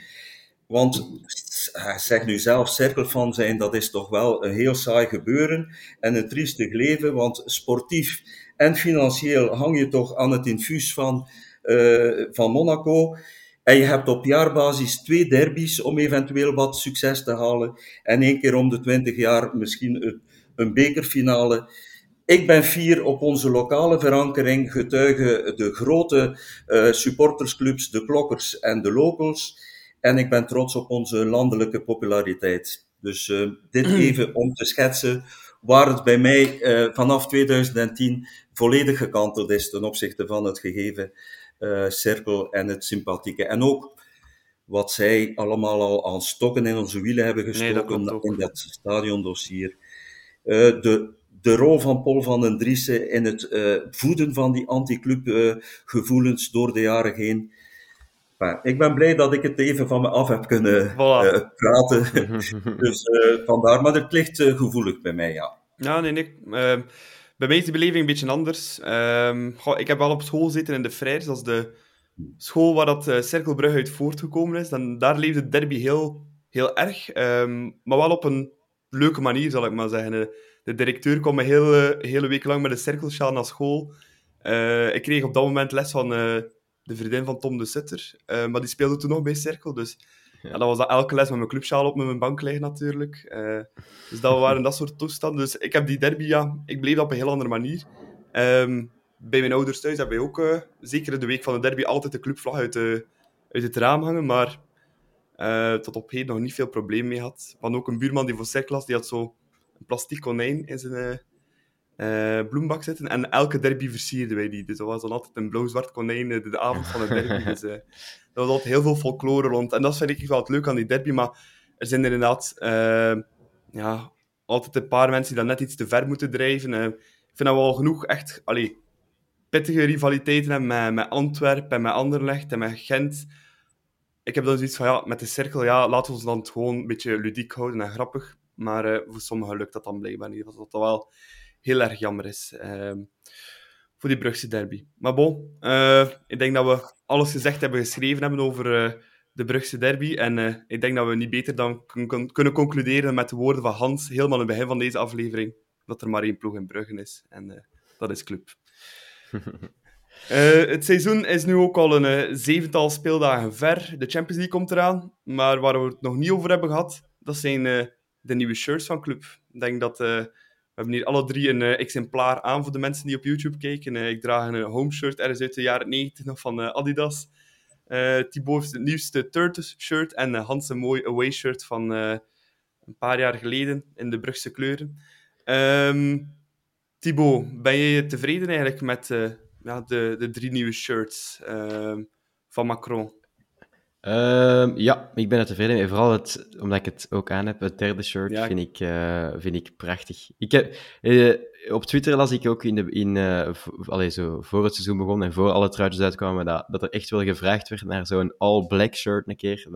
Want 0.68 1.10
zeg 1.98 2.26
nu 2.26 2.40
zelf 2.40 2.70
cirkelfan 2.70 3.34
zijn, 3.34 3.58
dat 3.58 3.76
is 3.76 3.90
toch 3.92 4.10
wel 4.10 4.46
een 4.46 4.54
heel 4.54 4.76
saai 4.76 5.08
gebeuren 5.08 5.76
en 6.00 6.16
een 6.16 6.30
triestig 6.30 6.74
leven, 6.74 7.14
want 7.14 7.42
sportief 7.46 8.22
en 8.58 8.76
financieel 8.76 9.56
hang 9.56 9.80
je 9.80 9.88
toch 9.88 10.16
aan 10.16 10.32
het 10.32 10.46
infuus 10.46 10.94
van, 10.94 11.28
uh, 11.64 12.26
van 12.32 12.52
Monaco. 12.52 13.18
En 13.64 13.78
je 13.78 13.84
hebt 13.84 14.08
op 14.08 14.26
jaarbasis 14.26 15.02
twee 15.02 15.30
derbies 15.30 15.82
om 15.82 16.00
eventueel 16.00 16.54
wat 16.54 16.78
succes 16.78 17.24
te 17.24 17.36
halen. 17.36 17.80
En 18.04 18.22
één 18.22 18.40
keer 18.40 18.56
om 18.56 18.70
de 18.70 18.80
twintig 18.80 19.16
jaar 19.16 19.58
misschien 19.58 20.22
een 20.56 20.74
bekerfinale. 20.74 21.70
Ik 22.26 22.48
ben 22.48 22.64
fier 22.64 23.04
op 23.04 23.22
onze 23.22 23.50
lokale 23.50 24.00
verankering, 24.00 24.72
getuigen 24.72 25.56
de 25.56 25.74
grote 25.74 26.38
uh, 26.68 26.92
supportersclubs, 26.92 27.90
de 27.90 28.06
klokkers 28.06 28.60
en 28.60 28.82
de 28.82 28.92
locals. 28.92 29.60
En 30.00 30.18
ik 30.18 30.30
ben 30.30 30.48
trots 30.48 30.76
op 30.76 30.90
onze 30.90 31.26
landelijke 31.26 31.82
populariteit. 31.82 32.88
Dus 33.02 33.28
uh, 33.28 33.50
dit 33.70 33.86
even 33.86 34.36
om 34.36 34.54
te 34.54 34.66
schetsen 34.66 35.24
waar 35.62 35.88
het 35.88 36.04
bij 36.04 36.18
mij 36.18 36.62
uh, 36.62 36.94
vanaf 36.94 37.28
2010 37.28 38.28
volledig 38.54 38.98
gekanteld 38.98 39.52
is 39.52 39.70
ten 39.70 39.84
opzichte 39.84 40.28
van 40.28 40.46
het 40.46 40.60
gegeven 40.60 41.12
cirkel 41.88 42.52
en 42.52 42.68
het 42.68 42.84
sympathieke. 42.84 43.46
En 43.46 43.64
ook 43.64 44.02
wat 44.64 44.92
zij 44.92 45.32
allemaal 45.36 45.82
al 45.82 46.14
aan 46.14 46.22
stokken 46.22 46.66
in 46.66 46.78
onze 46.78 47.02
wielen 47.02 47.26
hebben 47.26 47.44
gestoken 47.44 47.98
nee, 47.98 48.06
dat 48.06 48.24
in 48.24 48.36
dat 48.38 48.58
stadiondossier. 48.58 49.78
de 50.44 51.14
de 51.46 51.56
rol 51.56 51.80
van 51.80 52.04
Paul 52.04 52.22
van 52.22 52.42
den 52.42 52.58
Driessen 52.58 53.10
in 53.12 53.26
het 53.26 53.48
uh, 53.52 53.76
voeden 53.90 54.34
van 54.34 54.52
die 54.52 54.68
anticlub 54.68 55.28
uh, 55.28 55.56
gevoelens 55.86 56.52
door 56.52 56.74
de 56.74 56.82
jaren 56.82 57.16
heen. 57.16 57.52
Maar 58.38 58.60
ik 58.64 58.78
ben 58.78 58.94
blij 58.94 59.16
dat 59.16 59.34
ik 59.34 59.42
het 59.42 59.60
even 59.60 59.88
van 59.88 60.02
me 60.02 60.10
af 60.10 60.28
heb 60.28 60.48
kunnen 60.48 60.92
voilà. 60.92 60.96
uh, 60.96 61.40
praten. 61.56 62.32
dus 62.84 63.10
vandaar, 63.46 63.82
maar 63.82 63.94
het 63.94 64.12
ligt 64.12 64.42
gevoelig 64.42 65.02
bij 65.02 65.14
mij, 65.14 65.34
ja. 65.34 65.58
Ja, 65.78 66.00
nee, 66.00 66.12
nee. 66.12 66.38
Ehm, 66.52 66.82
bij 67.38 67.48
mij 67.48 67.58
is 67.58 67.66
de 67.66 67.72
beleving 67.72 68.00
een 68.00 68.06
beetje 68.06 68.28
anders. 68.28 68.80
Ehm, 68.80 69.52
goh, 69.58 69.80
ik 69.80 69.88
heb 69.88 69.98
wel 69.98 70.12
op 70.12 70.22
school 70.22 70.50
zitten 70.50 70.76
in 70.76 70.82
de 70.82 70.92
Freires, 70.92 71.26
dat 71.26 71.38
is 71.38 71.44
de 71.44 71.74
school 72.38 72.76
waar 72.76 72.86
dat 72.86 73.04
Cirkelbrug 73.20 73.74
uit 73.74 73.90
voortgekomen 73.90 74.60
is. 74.60 74.70
Dan, 74.70 74.98
daar 74.98 75.18
leefde 75.18 75.40
het 75.40 75.52
derby 75.52 75.80
heel, 75.80 76.26
heel 76.50 76.76
erg, 76.76 77.16
um, 77.16 77.80
maar 77.84 77.98
wel 77.98 78.10
op 78.10 78.24
een 78.24 78.52
leuke 78.90 79.22
manier, 79.22 79.52
zal 79.52 79.66
ik 79.66 79.72
maar 79.72 79.90
zeggen 79.90 80.30
de 80.66 80.76
directeur 80.76 81.20
kwam 81.20 81.36
me 81.36 81.44
heel, 81.44 81.74
uh, 81.74 81.90
hele 82.00 82.28
week 82.28 82.44
lang 82.44 82.62
met 82.62 82.72
een 82.72 82.78
cirkelsjaal 82.78 83.32
naar 83.32 83.46
school. 83.46 83.94
Uh, 84.44 84.96
ik 84.96 85.02
kreeg 85.02 85.24
op 85.24 85.34
dat 85.34 85.44
moment 85.44 85.72
les 85.72 85.92
van 85.92 86.12
uh, 86.12 86.36
de 86.84 86.96
vriendin 86.96 87.26
van 87.26 87.40
Tom 87.40 87.58
de 87.58 87.66
Sutter. 87.66 88.16
maar 88.26 88.62
die 88.62 88.68
speelde 88.70 88.98
toen 88.98 89.10
nog 89.10 89.22
bij 89.22 89.34
Cirkel. 89.34 89.74
Dus 89.74 89.98
ja. 90.42 90.52
dat 90.52 90.60
was 90.60 90.78
dat 90.78 90.90
elke 90.90 91.16
les 91.16 91.30
met 91.30 91.38
mijn 91.38 91.50
clubsjaal 91.50 91.86
op 91.86 91.96
met 91.96 92.06
mijn 92.06 92.20
bank 92.20 92.42
liggen 92.42 92.62
natuurlijk. 92.62 93.36
dus 94.10 94.22
dat 94.22 94.40
waren 94.40 94.64
dat 94.64 94.76
soort 94.76 94.98
toestanden. 94.98 95.40
Dus 95.40 95.58
ik 95.58 95.74
heb 95.74 95.88
die 95.88 95.98
derby, 95.98 96.24
ja, 96.24 96.58
ik 96.66 96.82
bleef 96.82 96.98
op 96.98 97.12
een 97.12 97.18
heel 97.18 97.30
andere 97.30 97.50
manier. 97.50 97.84
Um, 98.32 98.92
bij 99.18 99.40
mijn 99.40 99.54
ouders 99.54 99.82
thuis 99.82 99.98
hebben 99.98 100.18
wij 100.18 100.28
ook, 100.28 100.66
zeker 100.80 101.20
de 101.20 101.26
week 101.26 101.44
van 101.44 101.54
de 101.54 101.60
derby, 101.60 101.84
altijd 101.84 102.14
de 102.14 102.20
clubvlag 102.20 102.56
uit, 102.56 102.74
de, 102.74 103.06
uit 103.52 103.64
het 103.64 103.76
raam 103.76 104.04
hangen. 104.04 104.26
Maar 104.26 104.60
tot 105.82 105.96
op 105.96 106.12
heden 106.12 106.28
nog 106.28 106.44
niet 106.44 106.54
veel 106.54 106.68
probleem 106.68 107.08
mee 107.08 107.22
had. 107.22 107.56
Van 107.60 107.76
ook 107.76 107.88
een 107.88 107.98
buurman 108.00 108.26
die 108.26 108.36
voor 108.36 108.46
Cirkel 108.46 108.76
was, 108.76 108.86
die 108.86 108.96
had 108.96 109.08
zo 109.08 109.36
plastic 109.86 110.20
konijn 110.20 110.66
in 110.66 110.80
zijn 110.80 111.22
uh, 111.98 112.50
bloembak 112.50 112.84
zitten. 112.84 113.08
En 113.08 113.30
elke 113.30 113.60
derby 113.60 113.90
versierden 113.90 114.38
wij 114.38 114.50
die. 114.50 114.66
Dus 114.66 114.78
dat 114.78 114.88
was 114.88 115.02
dan 115.02 115.12
altijd 115.12 115.36
een 115.36 115.50
blauw-zwart 115.50 115.92
konijn 115.92 116.30
de, 116.30 116.50
de, 116.50 116.60
avond 116.60 116.88
van 116.88 117.02
de 117.02 117.08
derby. 117.08 117.44
dus 117.50 117.64
uh, 117.64 117.76
was 118.34 118.48
altijd 118.48 118.68
heel 118.68 118.82
veel 118.82 118.96
folklore 118.96 119.48
rond. 119.48 119.74
En 119.74 119.82
dat 119.82 119.98
vind 119.98 120.10
ik 120.10 120.28
wel 120.28 120.40
het 120.40 120.50
leuk 120.50 120.68
aan 120.68 120.76
die 120.76 120.86
derby. 120.86 121.12
Maar 121.12 121.40
er 121.78 121.88
zijn 121.88 122.06
er 122.06 122.12
inderdaad 122.12 122.54
ja, 123.72 124.12
altijd 124.46 124.76
een 124.76 124.88
paar 124.88 125.10
mensen 125.10 125.36
die 125.36 125.44
dan 125.44 125.52
net 125.52 125.60
iets 125.60 125.76
te 125.76 125.88
ver 125.88 126.08
moeten 126.08 126.32
drijven. 126.32 126.74
ik 126.74 127.00
vind 127.34 127.50
dat 127.50 127.54
we 127.54 127.62
al 127.62 127.74
genoeg 127.74 128.06
echt 128.06 128.42
allee, 128.46 128.78
pittige 129.50 129.84
rivaliteiten 129.84 130.52
hebben 130.52 130.68
met, 130.68 130.94
met 130.94 131.10
Antwerpen 131.10 131.70
en 131.70 131.82
met 131.82 131.92
Anderlecht 131.92 132.52
en 132.52 132.60
met 132.60 132.80
Gent. 132.80 133.28
Ik 134.24 134.36
heb 134.36 134.46
dan 134.46 134.58
zoiets 134.58 134.76
van, 134.76 134.88
ja, 134.88 135.04
met 135.06 135.20
de 135.20 135.26
cirkel, 135.26 135.64
ja, 135.64 135.90
laten 135.90 136.12
we 136.12 136.18
ons 136.18 136.26
dan 136.26 136.48
gewoon 136.48 136.76
een 136.76 136.88
beetje 136.88 137.20
ludiek 137.20 137.52
houden 137.52 137.82
en 137.82 137.90
grappig. 137.90 138.38
Maar 138.56 138.94
uh, 138.94 139.00
voor 139.08 139.22
sommigen 139.22 139.58
lukt 139.58 139.74
dat 139.74 139.84
dan 139.84 140.00
blijkbaar 140.00 140.30
niet. 140.30 140.46
Wat 140.46 140.56
dat 140.56 140.72
wel 140.72 141.12
heel 141.66 141.82
erg 141.82 142.00
jammer 142.00 142.26
is. 142.26 142.54
Uh, 142.64 142.92
voor 143.98 144.10
die 144.10 144.18
Brugse 144.18 144.48
derby. 144.48 144.86
Maar 144.98 145.14
bon, 145.14 145.58
uh, 145.62 146.10
ik 146.28 146.40
denk 146.40 146.54
dat 146.54 146.66
we 146.66 146.94
alles 147.06 147.32
gezegd 147.32 147.62
hebben, 147.62 147.80
geschreven 147.80 148.22
hebben 148.22 148.40
over 148.40 148.84
uh, 148.84 149.02
de 149.32 149.46
Brugse 149.46 149.78
derby. 149.78 150.16
En 150.16 150.64
ik 150.68 150.82
denk 150.82 150.96
dat 150.96 151.08
we 151.08 151.16
niet 151.16 151.30
beter 151.30 151.56
dan 151.56 151.86
kunnen 152.32 152.54
concluderen 152.54 153.14
met 153.14 153.30
de 153.30 153.36
woorden 153.36 153.62
van 153.62 153.72
Hans, 153.72 154.10
helemaal 154.10 154.34
in 154.34 154.40
het 154.40 154.48
begin 154.48 154.68
van 154.68 154.80
deze 154.80 154.98
aflevering, 154.98 155.56
dat 155.86 156.02
er 156.02 156.10
maar 156.10 156.24
één 156.24 156.38
ploeg 156.38 156.56
in 156.56 156.68
Bruggen 156.68 156.98
is. 156.98 157.26
En 157.30 157.68
dat 157.98 158.10
is 158.10 158.24
Club. 158.24 158.56
het 160.76 160.86
seizoen 160.86 161.26
is 161.26 161.46
nu 161.46 161.56
ook 161.56 161.78
al 161.78 162.04
een 162.04 162.38
zevental 162.38 162.90
speeldagen 162.90 163.56
ver. 163.56 163.96
De 163.98 164.06
Champions 164.06 164.36
League 164.36 164.48
komt 164.48 164.72
eraan. 164.72 165.14
Maar 165.24 165.60
waar 165.60 165.80
we 165.82 165.88
het 165.88 166.02
nog 166.02 166.16
niet 166.16 166.32
over 166.32 166.50
hebben 166.50 166.70
gehad, 166.70 167.02
dat 167.20 167.36
zijn 167.36 167.92
de 168.26 168.36
nieuwe 168.36 168.54
shirts 168.54 168.86
van 168.86 169.02
Club. 169.02 169.24
Ik 169.52 169.60
denk 169.60 169.80
dat 169.80 170.00
uh, 170.00 170.08
we 170.08 170.32
hebben 170.76 170.94
hier 170.94 171.06
alle 171.06 171.26
drie 171.26 171.50
een 171.50 171.62
uh, 171.62 171.80
exemplaar 171.80 172.42
aan 172.42 172.64
voor 172.64 172.72
de 172.72 172.80
mensen 172.80 173.08
die 173.08 173.16
op 173.16 173.24
YouTube 173.24 173.58
kijken. 173.58 173.96
Uh, 173.96 174.10
ik 174.10 174.22
draag 174.22 174.48
een 174.48 174.62
home 174.62 174.92
shirt 174.92 175.20
ergens 175.20 175.42
uit 175.42 175.54
de 175.54 175.62
jaren 175.62 175.90
90 175.90 176.26
nog 176.26 176.40
van 176.40 176.74
Adidas. 176.74 177.30
Thibaut 178.30 178.62
heeft 178.62 178.74
het 178.74 178.82
nieuwste 178.82 179.30
Turtles 179.30 179.76
shirt 179.78 180.14
en 180.14 180.34
Hans 180.34 180.70
een 180.70 180.78
mooi 180.78 181.06
away 181.06 181.32
shirt 181.32 181.66
van 181.66 181.90
een 181.90 182.98
paar 183.00 183.20
jaar 183.20 183.34
geleden 183.34 183.84
in 183.96 184.10
de 184.10 184.20
Brugse 184.20 184.52
kleuren. 184.52 185.00
Um, 185.44 186.34
Thibaut, 187.00 187.62
ben 187.62 187.76
je 187.76 188.06
tevreden 188.06 188.48
eigenlijk 188.48 188.82
met 188.82 189.08
ja, 189.64 189.82
de, 189.82 190.16
de 190.20 190.30
drie 190.30 190.52
nieuwe 190.52 190.72
shirts 190.72 191.42
ehm, 191.44 192.04
van 192.48 192.66
Macron? 192.66 193.14
Uh, 194.08 194.72
ja, 194.76 195.12
ik 195.16 195.30
ben 195.30 195.40
er 195.40 195.46
tevreden 195.46 195.76
mee. 195.76 195.88
Vooral 195.88 196.12
het, 196.12 196.48
omdat 196.60 196.78
ik 196.78 196.86
het 196.86 197.08
ook 197.10 197.32
aan 197.32 197.46
heb, 197.46 197.60
het 197.60 197.78
derde 197.78 198.04
shirt 198.04 198.40
vind, 198.40 198.60
ik, 198.60 198.80
uh, 198.80 199.30
vind 199.38 199.56
ik 199.56 199.72
prachtig. 199.78 200.30
Ik 200.38 200.52
heb, 200.52 200.76
uh, 201.02 201.34
op 201.70 201.86
Twitter 201.86 202.16
las 202.16 202.32
ik 202.32 202.48
ook 202.48 202.64
in 202.64 202.76
de, 202.76 202.90
in, 202.90 203.16
uh, 203.16 203.50
allee, 203.86 204.10
zo, 204.10 204.42
voor 204.42 204.64
het 204.64 204.74
seizoen 204.74 204.98
begon 204.98 205.24
en 205.24 205.34
voor 205.34 205.52
alle 205.52 205.70
truitjes 205.70 206.04
uitkwamen, 206.04 206.46
dat, 206.46 206.66
dat 206.68 206.84
er 206.84 206.90
echt 206.90 207.10
wel 207.10 207.24
gevraagd 207.24 207.70
werd 207.70 207.84
naar 207.84 208.08
zo'n 208.08 208.34
all-black 208.38 208.96
shirt 208.96 209.28
een 209.28 209.36
keer. 209.36 209.68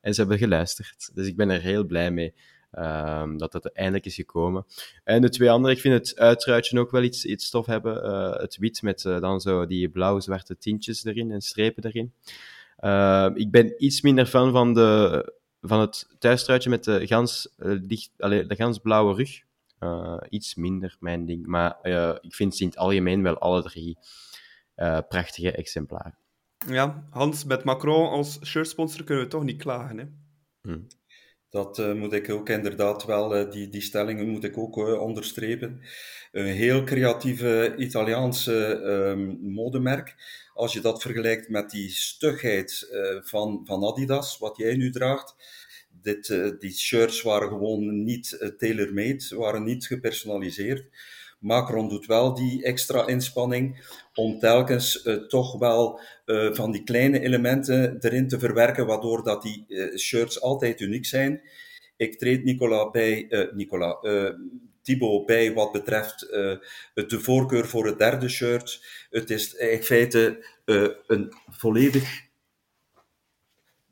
en 0.00 0.14
ze 0.14 0.20
hebben 0.20 0.38
geluisterd. 0.38 1.10
Dus 1.14 1.26
ik 1.26 1.36
ben 1.36 1.50
er 1.50 1.60
heel 1.60 1.84
blij 1.84 2.10
mee. 2.10 2.34
Um, 2.78 3.38
dat 3.38 3.52
dat 3.52 3.66
eindelijk 3.66 4.06
is 4.06 4.14
gekomen. 4.14 4.66
En 5.04 5.20
de 5.20 5.28
twee 5.28 5.50
andere, 5.50 5.74
ik 5.74 5.80
vind 5.80 5.94
het 5.94 6.18
uitruitje 6.18 6.80
ook 6.80 6.90
wel 6.90 7.02
iets, 7.02 7.24
iets 7.24 7.50
tof 7.50 7.66
hebben. 7.66 7.94
het 8.40 8.56
wit 8.56 8.82
met 8.82 9.02
dan 9.02 9.40
zo 9.40 9.66
die 9.66 9.88
blauw-zwarte 9.88 10.58
tintjes 10.58 11.04
erin 11.04 11.30
en 11.30 11.40
strepen 11.40 11.84
erin. 11.84 12.12
Uh, 12.80 13.30
ik 13.34 13.50
ben 13.50 13.84
iets 13.84 14.00
minder 14.00 14.26
fan 14.26 14.52
van, 14.52 14.74
de, 14.74 15.32
van 15.60 15.80
het 15.80 16.16
thuistruitje 16.18 16.70
met 16.70 16.84
de 16.84 17.06
gans, 17.06 17.54
uh, 17.58 17.80
licht, 17.88 18.10
allez, 18.18 18.46
de 18.46 18.56
gans 18.56 18.78
blauwe 18.78 19.14
rug. 19.14 19.42
Uh, 19.80 20.16
iets 20.28 20.54
minder 20.54 20.96
mijn 21.00 21.26
ding. 21.26 21.46
Maar 21.46 21.80
eh, 21.82 22.16
ik 22.20 22.34
vind 22.34 22.56
ze 22.56 22.62
in 22.62 22.68
het 22.68 22.78
algemeen 22.78 23.22
wel 23.22 23.38
alle 23.38 23.62
drie 23.62 23.98
prachtige 25.08 25.52
exemplaren. 25.52 26.18
Ja, 26.66 27.06
Hans, 27.10 27.44
met 27.44 27.64
Macron 27.64 28.08
als 28.08 28.38
shirtsponsor 28.44 29.04
kunnen 29.04 29.24
we 29.24 29.30
toch 29.30 29.44
niet 29.44 29.62
klagen. 29.62 29.98
Hè? 29.98 30.04
Hm. 30.62 30.80
Dat 31.50 31.78
uh, 31.78 31.92
moet 31.92 32.12
ik 32.12 32.30
ook 32.30 32.48
inderdaad 32.48 33.04
wel, 33.04 33.36
uh, 33.36 33.50
die, 33.50 33.68
die 33.68 33.80
stellingen 33.80 34.28
moet 34.28 34.44
ik 34.44 34.58
ook 34.58 34.76
uh, 34.76 35.00
onderstrepen. 35.00 35.80
Een 36.32 36.44
heel 36.44 36.84
creatieve 36.84 37.74
Italiaanse 37.76 38.80
ehm, 38.80 39.52
modemerk. 39.52 40.14
Als 40.60 40.72
je 40.72 40.80
dat 40.80 41.02
vergelijkt 41.02 41.48
met 41.48 41.70
die 41.70 41.88
stugheid 41.88 42.88
van, 43.22 43.60
van 43.64 43.84
Adidas, 43.84 44.38
wat 44.38 44.56
jij 44.56 44.76
nu 44.76 44.90
draagt. 44.90 45.34
Dit, 46.02 46.26
die 46.58 46.72
shirts 46.72 47.22
waren 47.22 47.48
gewoon 47.48 48.04
niet 48.04 48.54
tailor-made, 48.58 49.36
waren 49.36 49.64
niet 49.64 49.86
gepersonaliseerd. 49.86 50.84
Macron 51.38 51.88
doet 51.88 52.06
wel 52.06 52.34
die 52.34 52.64
extra 52.64 53.06
inspanning 53.06 53.92
om 54.14 54.38
telkens 54.38 55.08
toch 55.28 55.58
wel 55.58 56.00
van 56.52 56.72
die 56.72 56.82
kleine 56.82 57.20
elementen 57.20 57.96
erin 58.00 58.28
te 58.28 58.38
verwerken, 58.38 58.86
waardoor 58.86 59.24
dat 59.24 59.42
die 59.42 59.66
shirts 59.98 60.40
altijd 60.40 60.80
uniek 60.80 61.06
zijn. 61.06 61.42
Ik 61.96 62.18
treed 62.18 62.44
Nicola 62.44 62.90
bij, 62.90 63.26
Nicola, 63.54 63.98
Thibaut 64.90 65.26
bij 65.26 65.52
wat 65.52 65.72
betreft 65.72 66.20
de 66.94 67.18
voorkeur 67.20 67.66
voor 67.66 67.86
het 67.86 67.98
derde 67.98 68.28
shirt. 68.28 68.84
Het 69.10 69.30
is 69.30 69.54
in 69.54 69.82
feite 69.82 70.44
een 71.06 71.32
volledig 71.50 72.28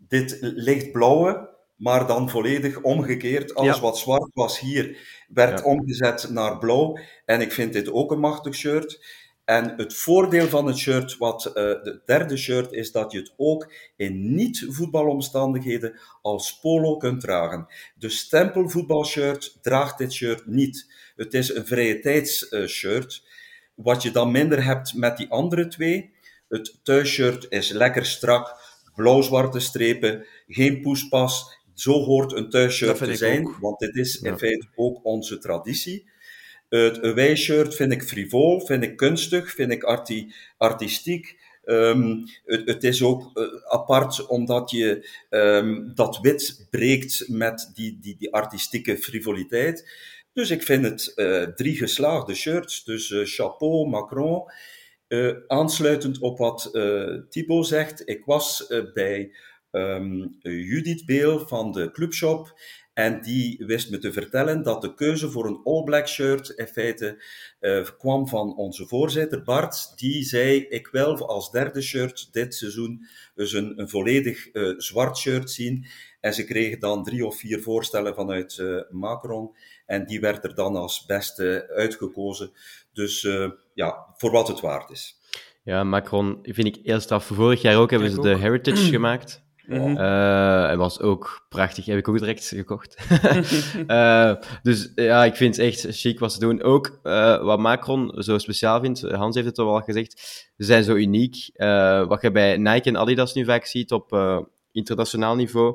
dit 0.09 0.39
lichtblauwe, 0.41 1.49
maar 1.77 2.07
dan 2.07 2.31
volledig 2.31 2.81
omgekeerd. 2.81 3.55
Alles 3.55 3.77
ja. 3.77 3.83
wat 3.83 3.99
zwart 3.99 4.31
was 4.35 4.61
hier, 4.61 4.99
werd 5.29 5.59
ja. 5.59 5.65
omgezet 5.65 6.31
naar 6.31 6.59
blauw. 6.59 6.99
En 7.25 7.41
ik 7.41 7.53
vind 7.53 7.73
dit 7.73 7.93
ook 7.93 8.11
een 8.11 8.21
machtig 8.21 8.55
shirt. 8.55 9.05
En 9.49 9.75
het 9.77 9.95
voordeel 9.95 10.49
van 10.49 10.67
het 10.67 10.77
shirt, 10.77 11.17
wat 11.17 11.47
uh, 11.47 11.55
de 11.55 12.01
derde 12.05 12.37
shirt, 12.37 12.73
is 12.73 12.93
dat 12.93 13.13
je 13.13 13.19
het 13.19 13.35
ook 13.37 13.73
in 13.97 14.35
niet-voetbalomstandigheden 14.35 15.99
als 16.23 16.59
polo 16.59 16.97
kunt 16.97 17.21
dragen. 17.21 17.67
De 17.95 18.09
stempelvoetbalshirt 18.09 19.59
draagt 19.63 19.99
dit 19.99 20.13
shirt 20.13 20.47
niet. 20.47 20.93
Het 21.17 21.35
is 21.35 21.55
een 21.55 21.67
vrije 21.67 22.01
tijdsshirt. 22.01 23.25
Wat 23.75 24.03
je 24.03 24.11
dan 24.11 24.31
minder 24.31 24.65
hebt 24.65 24.95
met 24.95 25.17
die 25.17 25.31
andere 25.31 25.69
twee, 25.69 26.13
het 26.49 26.81
thuisshirt 26.83 27.47
is 27.49 27.71
lekker 27.71 28.07
strak, 28.07 28.57
blauw-zwarte 28.95 29.61
strepen, 29.61 30.27
geen 30.47 30.81
poespas. 30.83 31.59
Zo 31.75 31.93
hoort 31.93 32.33
een 32.33 32.51
thuisshirt 32.51 32.99
te 32.99 33.17
zijn, 33.17 33.57
want 33.61 33.79
dit 33.79 33.97
is 33.97 34.21
in 34.21 34.39
feite 34.39 34.67
ook 34.75 35.05
onze 35.05 35.39
traditie. 35.39 36.09
Het 36.69 37.03
away-shirt 37.03 37.75
vind 37.75 37.93
ik 37.93 38.03
frivol, 38.03 38.61
vind 38.61 38.83
ik 38.83 38.97
kunstig, 38.97 39.51
vind 39.51 39.73
ik 39.73 39.83
arti 39.83 40.35
artistiek. 40.57 41.39
Um, 41.65 42.25
het, 42.45 42.69
het, 42.69 42.85
is 42.85 43.03
ook 43.03 43.31
uh, 43.35 43.45
apart 43.65 44.27
omdat 44.27 44.71
je 44.71 45.09
um, 45.31 45.93
dat 45.95 46.19
wit 46.21 46.67
breekt 46.71 47.25
met 47.29 47.71
die, 47.75 47.99
die, 48.01 48.17
die 48.17 48.33
artistieke 48.33 48.99
frivoliteit. 48.99 49.91
Dus 50.33 50.51
ik 50.51 50.63
vind 50.63 50.85
het 50.85 51.13
uh, 51.17 51.43
drie 51.43 51.77
geslaagde 51.77 52.35
shirts. 52.35 52.85
Dus 52.85 53.11
uh, 53.11 53.25
chapeau, 53.25 53.89
Macron. 53.89 54.43
aansluitend 55.47 56.19
op 56.19 56.39
wat 56.39 56.71
Thibaut 57.29 57.67
zegt, 57.67 58.03
ik 58.09 58.25
was 58.25 58.67
bij 58.95 59.33
um, 59.71 60.37
Judith 60.41 61.07
Beel 61.07 61.47
van 61.47 61.73
de 61.73 61.91
Clubshop 61.91 62.61
en 62.99 63.21
die 63.23 63.65
wist 63.67 63.91
me 63.91 63.99
te 63.99 64.13
vertellen 64.13 64.63
dat 64.63 64.83
de 64.83 64.95
keuze 64.95 65.31
voor 65.31 65.47
een 65.47 65.61
All 65.65 65.85
Black 65.85 66.09
shirt 66.09 66.49
in 66.49 66.67
feite 66.67 67.23
uh, 67.61 67.87
kwam 67.99 68.29
van 68.29 68.57
onze 68.57 68.87
voorzitter 68.87 69.43
Bart. 69.43 69.93
Die 69.97 70.25
zei, 70.25 70.67
ik 70.69 70.89
wil 70.93 71.29
als 71.29 71.51
derde 71.51 71.83
shirt 71.83 72.29
dit 72.33 72.55
seizoen 72.55 73.07
dus 73.35 73.53
een, 73.53 73.81
een 73.81 73.89
volledig 73.89 74.55
uh, 74.55 74.79
zwart 74.79 75.19
shirt 75.19 75.51
zien. 75.51 75.87
En 76.21 76.35
ze 76.35 76.45
kregen 76.45 76.81
dan 76.81 77.05
drie 77.05 77.27
of 77.27 77.39
vier 77.39 77.63
voorstellen 77.63 78.15
vanuit 78.15 78.57
uh, 78.61 78.81
Macron. 78.91 79.57
En 79.87 80.07
die 80.07 80.21
werd 80.21 80.45
er 80.45 80.55
dan 80.55 80.77
als 80.77 81.07
beste 81.07 81.73
uitgekozen. 81.75 82.51
Dus 82.93 83.29
ja, 83.75 84.15
voor 84.17 84.31
wat 84.31 84.49
het 84.49 84.61
waard 84.61 84.91
is. 84.91 85.21
Ja, 85.63 85.85
Macron 85.85 86.39
vind 86.43 86.77
ik 86.77 86.79
heel 86.83 87.01
straf. 87.01 87.25
Vorig 87.25 87.63
jaar 87.63 87.77
ook 87.77 87.91
hebben 87.91 88.11
ze 88.11 88.21
de 88.21 88.37
Heritage 88.37 88.85
gemaakt. 88.97 89.47
Mm 89.69 89.97
en 89.97 90.79
was 90.79 91.01
ook 91.01 91.47
prachtig, 91.49 91.85
heb 91.85 91.99
ik 91.99 92.09
ook 92.09 92.19
direct 92.19 92.47
gekocht. 92.47 92.97
uh, 93.87 94.35
dus 94.63 94.93
ja, 94.95 95.25
ik 95.25 95.37
vind 95.37 95.57
het 95.57 95.65
echt 95.65 95.87
chic 95.91 96.19
wat 96.19 96.33
ze 96.33 96.39
doen. 96.39 96.63
Ook 96.63 97.01
uh, 97.03 97.43
wat 97.43 97.59
Macron 97.59 98.13
zo 98.23 98.39
speciaal 98.39 98.81
vindt, 98.81 99.01
Hans 99.01 99.35
heeft 99.35 99.47
het 99.47 99.59
al 99.59 99.67
wel 99.67 99.81
gezegd, 99.81 100.21
ze 100.57 100.65
zijn 100.65 100.85
zo 100.85 100.95
uniek. 100.95 101.51
wat 102.09 102.23
je 102.23 102.31
bij 102.33 102.57
Nike 102.57 102.89
en 102.89 102.97
Adidas 102.97 103.35
nu 103.35 103.45
vaak 103.45 103.65
ziet 103.65 103.93
op 103.93 104.13
internationaal 104.73 105.35
niveau, 105.35 105.75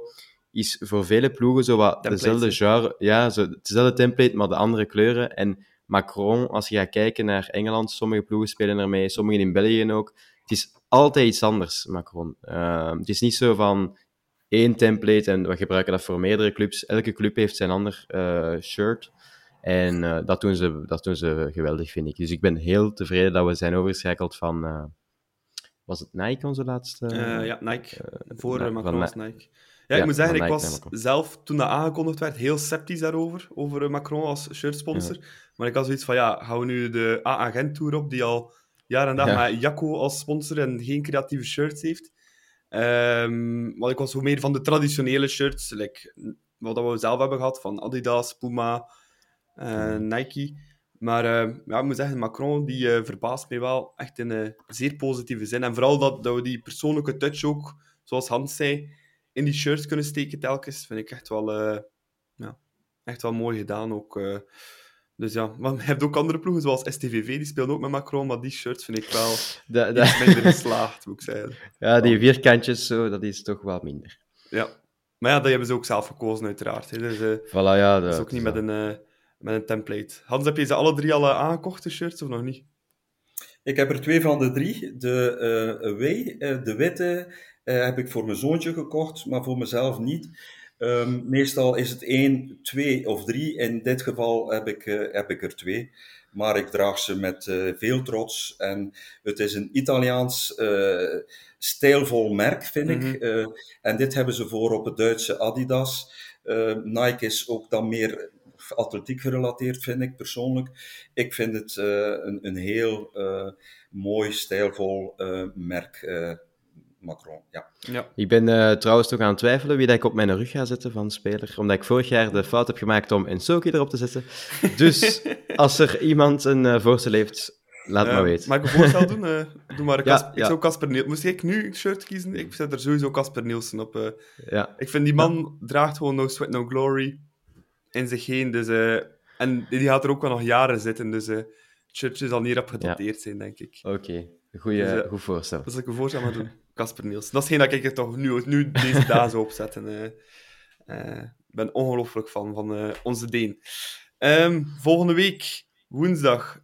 is 0.51 0.77
voor 0.79 1.05
vele 1.05 1.29
ploegen 1.31 1.63
zo 1.63 1.77
wat 1.77 2.03
dezelfde 2.03 2.51
genre, 2.51 2.95
ja, 2.97 3.29
zo, 3.29 3.41
hetzelfde 3.41 3.93
template, 3.93 4.35
maar 4.35 4.47
de 4.47 4.55
andere 4.55 4.85
kleuren. 4.85 5.35
En 5.35 5.65
Macron, 5.85 6.47
als 6.47 6.69
je 6.69 6.75
gaat 6.75 6.89
kijken 6.89 7.25
naar 7.25 7.47
Engeland, 7.47 7.91
sommige 7.91 8.21
ploegen 8.21 8.49
spelen 8.49 8.79
ermee, 8.79 9.09
sommigen 9.09 9.41
in 9.41 9.53
België 9.53 9.91
ook. 9.91 10.13
Het 10.41 10.51
is 10.51 10.71
altijd 10.93 11.27
iets 11.27 11.43
anders, 11.43 11.85
Macron. 11.85 12.35
Uh, 12.41 12.91
het 12.91 13.09
is 13.09 13.21
niet 13.21 13.35
zo 13.35 13.55
van 13.55 13.97
één 14.47 14.75
template 14.75 15.31
en 15.31 15.47
we 15.47 15.57
gebruiken 15.57 15.91
dat 15.91 16.03
voor 16.03 16.19
meerdere 16.19 16.51
clubs. 16.51 16.85
Elke 16.85 17.11
club 17.11 17.35
heeft 17.35 17.55
zijn 17.55 17.69
ander 17.69 18.05
uh, 18.07 18.59
shirt. 18.61 19.11
En 19.61 20.03
uh, 20.03 20.19
dat, 20.25 20.41
doen 20.41 20.55
ze, 20.55 20.83
dat 20.85 21.03
doen 21.03 21.15
ze 21.15 21.49
geweldig, 21.51 21.91
vind 21.91 22.07
ik. 22.07 22.15
Dus 22.15 22.31
ik 22.31 22.41
ben 22.41 22.55
heel 22.55 22.93
tevreden 22.93 23.33
dat 23.33 23.45
we 23.45 23.53
zijn 23.53 23.75
overgeschakeld 23.75 24.35
van... 24.35 24.65
Uh, 24.65 24.83
was 25.83 25.99
het 25.99 26.09
Nike 26.11 26.47
onze 26.47 26.63
laatste? 26.63 27.07
ja, 27.45 27.57
Nike. 27.59 27.97
voor 28.27 28.73
Macron 28.73 28.99
was 28.99 29.15
Nike. 29.15 29.47
Ja, 29.87 29.95
ik 29.95 30.05
moet 30.05 30.15
zeggen, 30.15 30.35
ik 30.35 30.47
was 30.47 30.79
zelf, 30.89 31.39
toen 31.43 31.57
dat 31.57 31.67
aangekondigd 31.67 32.19
werd, 32.19 32.37
heel 32.37 32.57
sceptisch 32.57 32.99
daarover. 32.99 33.47
Over 33.53 33.91
Macron 33.91 34.23
als 34.23 34.53
shirtsponsor. 34.53 35.15
Ja. 35.15 35.21
Maar 35.55 35.67
ik 35.67 35.75
had 35.75 35.85
zoiets 35.85 36.05
van, 36.05 36.15
ja, 36.15 36.43
gaan 36.43 36.59
we 36.59 36.65
nu 36.65 36.89
de 36.89 37.19
A-agent 37.27 37.75
tour 37.75 37.95
op, 37.95 38.09
die 38.09 38.23
al 38.23 38.53
jaar 38.93 39.07
en 39.07 39.15
dag 39.15 39.27
ja. 39.27 39.49
met 39.49 39.61
Jacco 39.61 39.95
als 39.95 40.19
sponsor 40.19 40.59
en 40.59 40.83
geen 40.83 41.01
creatieve 41.01 41.45
shirts 41.45 41.81
heeft. 41.81 42.11
Um, 42.69 43.77
maar 43.77 43.89
ik 43.89 43.97
was 43.97 44.11
zo 44.11 44.21
meer 44.21 44.39
van 44.39 44.53
de 44.53 44.61
traditionele 44.61 45.27
shirts, 45.27 45.69
like, 45.69 46.13
wat 46.57 46.91
we 46.91 46.97
zelf 46.97 47.19
hebben 47.19 47.37
gehad, 47.37 47.61
van 47.61 47.81
Adidas, 47.81 48.37
Puma, 48.37 48.89
uh, 49.55 49.97
Nike. 49.97 50.57
Maar 50.91 51.23
uh, 51.25 51.55
ja, 51.65 51.79
ik 51.79 51.85
moet 51.85 51.95
zeggen, 51.95 52.17
Macron 52.17 52.65
die 52.65 52.85
uh, 52.85 53.03
verbaast 53.03 53.49
mij 53.49 53.59
wel 53.59 53.93
echt 53.95 54.19
in 54.19 54.29
een 54.29 54.55
zeer 54.67 54.95
positieve 54.95 55.45
zin. 55.45 55.63
En 55.63 55.73
vooral 55.73 55.99
dat, 55.99 56.23
dat 56.23 56.35
we 56.35 56.41
die 56.41 56.61
persoonlijke 56.61 57.17
touch 57.17 57.43
ook, 57.43 57.75
zoals 58.03 58.27
Hans 58.27 58.55
zei, 58.55 58.89
in 59.31 59.45
die 59.45 59.53
shirts 59.53 59.85
kunnen 59.85 60.05
steken 60.05 60.39
telkens, 60.39 60.85
vind 60.85 60.99
ik 60.99 61.11
echt 61.11 61.29
wel, 61.29 61.51
ja, 62.35 62.57
echt 63.03 63.21
wel 63.21 63.33
mooi 63.33 63.57
gedaan. 63.57 63.93
Ook, 63.93 64.21
dus 65.23 65.33
ja, 65.33 65.51
maar 65.59 65.73
je 65.73 65.81
hebt 65.81 66.03
ook 66.03 66.15
andere 66.15 66.39
ploegen, 66.39 66.61
zoals 66.61 66.81
STVV, 66.83 67.25
die 67.25 67.45
speelt 67.45 67.69
ook 67.69 67.79
met 67.79 67.89
Macron, 67.89 68.27
maar 68.27 68.41
die 68.41 68.51
shirts 68.51 68.85
vind 68.85 68.97
ik 68.97 69.09
wel 69.09 69.35
de... 69.93 70.01
iets 70.01 70.19
minder 70.19 70.43
geslaagd, 70.43 71.05
moet 71.05 71.21
ik 71.21 71.21
zeggen. 71.21 71.55
Ja, 71.79 71.99
die 71.99 72.19
vierkantjes, 72.19 72.87
zo, 72.87 73.09
dat 73.09 73.23
is 73.23 73.43
toch 73.43 73.61
wel 73.61 73.79
minder. 73.83 74.19
Ja, 74.49 74.67
maar 75.17 75.31
ja, 75.31 75.39
dat 75.39 75.49
hebben 75.49 75.67
ze 75.67 75.73
ook 75.73 75.85
zelf 75.85 76.07
gekozen, 76.07 76.45
uiteraard. 76.45 76.89
Hè. 76.89 76.97
Dus, 76.97 77.19
uh, 77.19 77.35
voilà, 77.47 77.51
ja, 77.51 77.99
dat 77.99 78.13
is 78.13 78.19
ook 78.19 78.31
niet 78.31 78.41
met 78.41 78.55
een, 78.55 78.69
uh, 78.69 78.91
met 79.37 79.55
een 79.55 79.65
template. 79.65 80.13
Hans, 80.25 80.45
heb 80.45 80.57
je 80.57 80.65
ze 80.65 80.73
alle 80.73 80.93
drie 80.93 81.13
al 81.13 81.23
uh, 81.23 81.29
aangekocht, 81.29 81.83
de 81.83 81.89
shirts, 81.89 82.21
of 82.21 82.29
nog 82.29 82.43
niet? 82.43 82.63
Ik 83.63 83.75
heb 83.75 83.89
er 83.89 84.01
twee 84.01 84.21
van 84.21 84.39
de 84.39 84.51
drie. 84.51 84.97
De 84.97 85.77
away, 85.81 86.37
de 86.63 86.75
witte, 86.75 87.33
heb 87.63 87.97
ik 87.97 88.09
voor 88.09 88.25
mijn 88.25 88.37
zoontje 88.37 88.73
gekocht, 88.73 89.25
maar 89.25 89.43
voor 89.43 89.57
mezelf 89.57 89.99
niet. 89.99 90.29
Um, 90.83 91.23
meestal 91.29 91.75
is 91.75 91.89
het 91.89 92.03
één, 92.03 92.59
twee 92.61 93.07
of 93.09 93.25
drie. 93.25 93.57
In 93.57 93.83
dit 93.83 94.01
geval 94.01 94.51
heb 94.51 94.67
ik, 94.67 94.85
uh, 94.85 95.11
heb 95.11 95.29
ik 95.29 95.43
er 95.43 95.55
twee. 95.55 95.91
Maar 96.31 96.57
ik 96.57 96.67
draag 96.67 96.99
ze 96.99 97.19
met 97.19 97.45
uh, 97.45 97.73
veel 97.77 98.01
trots. 98.01 98.55
En 98.57 98.93
het 99.23 99.39
is 99.39 99.53
een 99.53 99.69
Italiaans 99.71 100.53
uh, 100.57 101.15
stijlvol 101.57 102.33
merk, 102.33 102.63
vind 102.63 102.89
mm 102.89 103.01
-hmm. 103.01 103.13
ik. 103.13 103.47
en 103.81 103.97
dit 103.97 104.13
hebben 104.13 104.33
ze 104.33 104.47
voor 104.47 104.71
op 104.71 104.85
het 104.85 104.97
Duitse 104.97 105.39
Adidas. 105.39 106.11
Nike 106.83 107.25
is 107.25 107.49
ook 107.49 107.69
dan 107.69 107.87
meer 107.87 108.29
atletiek 108.69 109.21
gerelateerd, 109.21 109.83
vind 109.83 110.01
ik 110.01 110.15
persoonlijk. 110.15 110.69
Ik 111.13 111.33
vind 111.33 111.53
het 111.53 111.75
een, 111.75 112.39
een 112.41 112.55
heel 112.55 113.11
mooi, 113.89 114.31
stijlvol 114.31 115.15
merk 115.53 116.07
Macron. 117.03 117.39
Ja. 117.51 117.65
ja. 117.79 118.07
Ik 118.15 118.27
ben 118.27 118.47
uh, 118.47 118.71
trouwens 118.71 119.07
toch 119.07 119.19
aan 119.19 119.27
het 119.27 119.37
twijfelen 119.37 119.77
wie 119.77 119.87
dat 119.87 119.95
ik 119.95 120.03
op 120.03 120.13
mijn 120.13 120.35
rug 120.35 120.49
ga 120.49 120.65
zetten 120.65 120.91
van 120.91 121.11
speler. 121.11 121.53
Omdat 121.57 121.75
ik 121.75 121.83
vorig 121.83 122.09
jaar 122.09 122.31
de 122.31 122.43
fout 122.43 122.67
heb 122.67 122.77
gemaakt 122.77 123.11
om 123.11 123.27
een 123.27 123.39
Soki 123.39 123.69
erop 123.69 123.89
te 123.89 123.97
zetten. 123.97 124.23
Dus 124.77 125.21
als 125.55 125.79
er 125.79 126.01
iemand 126.01 126.43
een 126.43 126.63
uh, 126.63 126.79
voorstel 126.79 127.11
heeft, 127.11 127.61
laat 127.85 128.07
uh, 128.07 128.13
maar 128.13 128.23
weten. 128.23 128.49
Mag 128.49 128.57
ik 128.57 128.63
een 128.63 128.69
voorstel 128.69 129.07
doen? 129.07 129.23
Uh, 129.23 129.41
doe 129.77 129.85
maar 129.85 130.05
ja, 130.05 130.31
Ik 130.35 130.45
zou 130.45 130.59
Casper 130.59 130.87
Nielsen... 130.87 131.09
Moest 131.09 131.23
ik 131.23 131.43
nu 131.43 131.65
een 131.65 131.75
shirt 131.75 132.03
kiezen? 132.03 132.35
Ik 132.35 132.53
zet 132.53 132.73
er 132.73 132.79
sowieso 132.79 133.11
Casper 133.11 133.45
Nielsen 133.45 133.79
op. 133.79 134.13
ja. 134.49 134.75
Ik 134.77 134.89
vind 134.89 135.05
die 135.05 135.13
man 135.13 135.57
draagt 135.59 135.97
gewoon 135.97 136.15
No 136.15 136.27
Sweat, 136.27 136.51
No 136.51 136.65
Glory 136.65 137.19
in 137.91 138.07
zich 138.07 138.25
heen. 138.25 138.51
Dus, 138.51 138.67
en 139.37 139.65
die 139.69 139.79
gaat 139.79 140.03
er 140.03 140.09
ook 140.09 140.21
wel 140.21 140.29
nog 140.29 140.41
jaren 140.41 140.79
zitten. 140.79 141.11
Dus 141.11 141.27
het 141.27 141.47
shirtje 141.91 142.27
zal 142.27 142.41
niet 142.41 142.57
op 142.57 142.67
gedateerd 142.67 143.21
zijn, 143.21 143.37
denk 143.37 143.59
ik. 143.59 143.79
Oké. 143.83 143.95
Okay. 143.95 144.29
Goeie, 144.57 144.83
dus, 144.83 145.03
goed 145.09 145.21
voorstel. 145.21 145.63
Dat 145.63 145.73
zal 145.73 145.81
ik 145.81 145.87
een 145.87 145.93
voorstel 145.93 146.21
maar 146.21 146.33
doen. 146.33 146.49
Casper 146.73 147.05
Niels. 147.05 147.31
Dat 147.31 147.41
is 147.41 147.47
geen 147.47 147.59
dat 147.59 147.73
ik 147.73 147.83
er 147.83 147.93
toch 147.93 148.15
nu, 148.17 148.41
nu 148.45 148.71
deze 148.71 149.05
dagen 149.13 149.29
zou 149.29 149.43
opzetten. 149.43 149.87
Ik 149.87 150.13
uh, 150.85 150.97
uh, 150.97 151.23
ben 151.47 151.75
ongelooflijk 151.75 152.29
van, 152.29 152.53
van 152.53 152.77
uh, 152.77 152.89
onze 153.03 153.29
Deen. 153.29 153.63
Um, 154.17 154.67
volgende 154.79 155.13
week, 155.13 155.65
woensdag, 155.87 156.59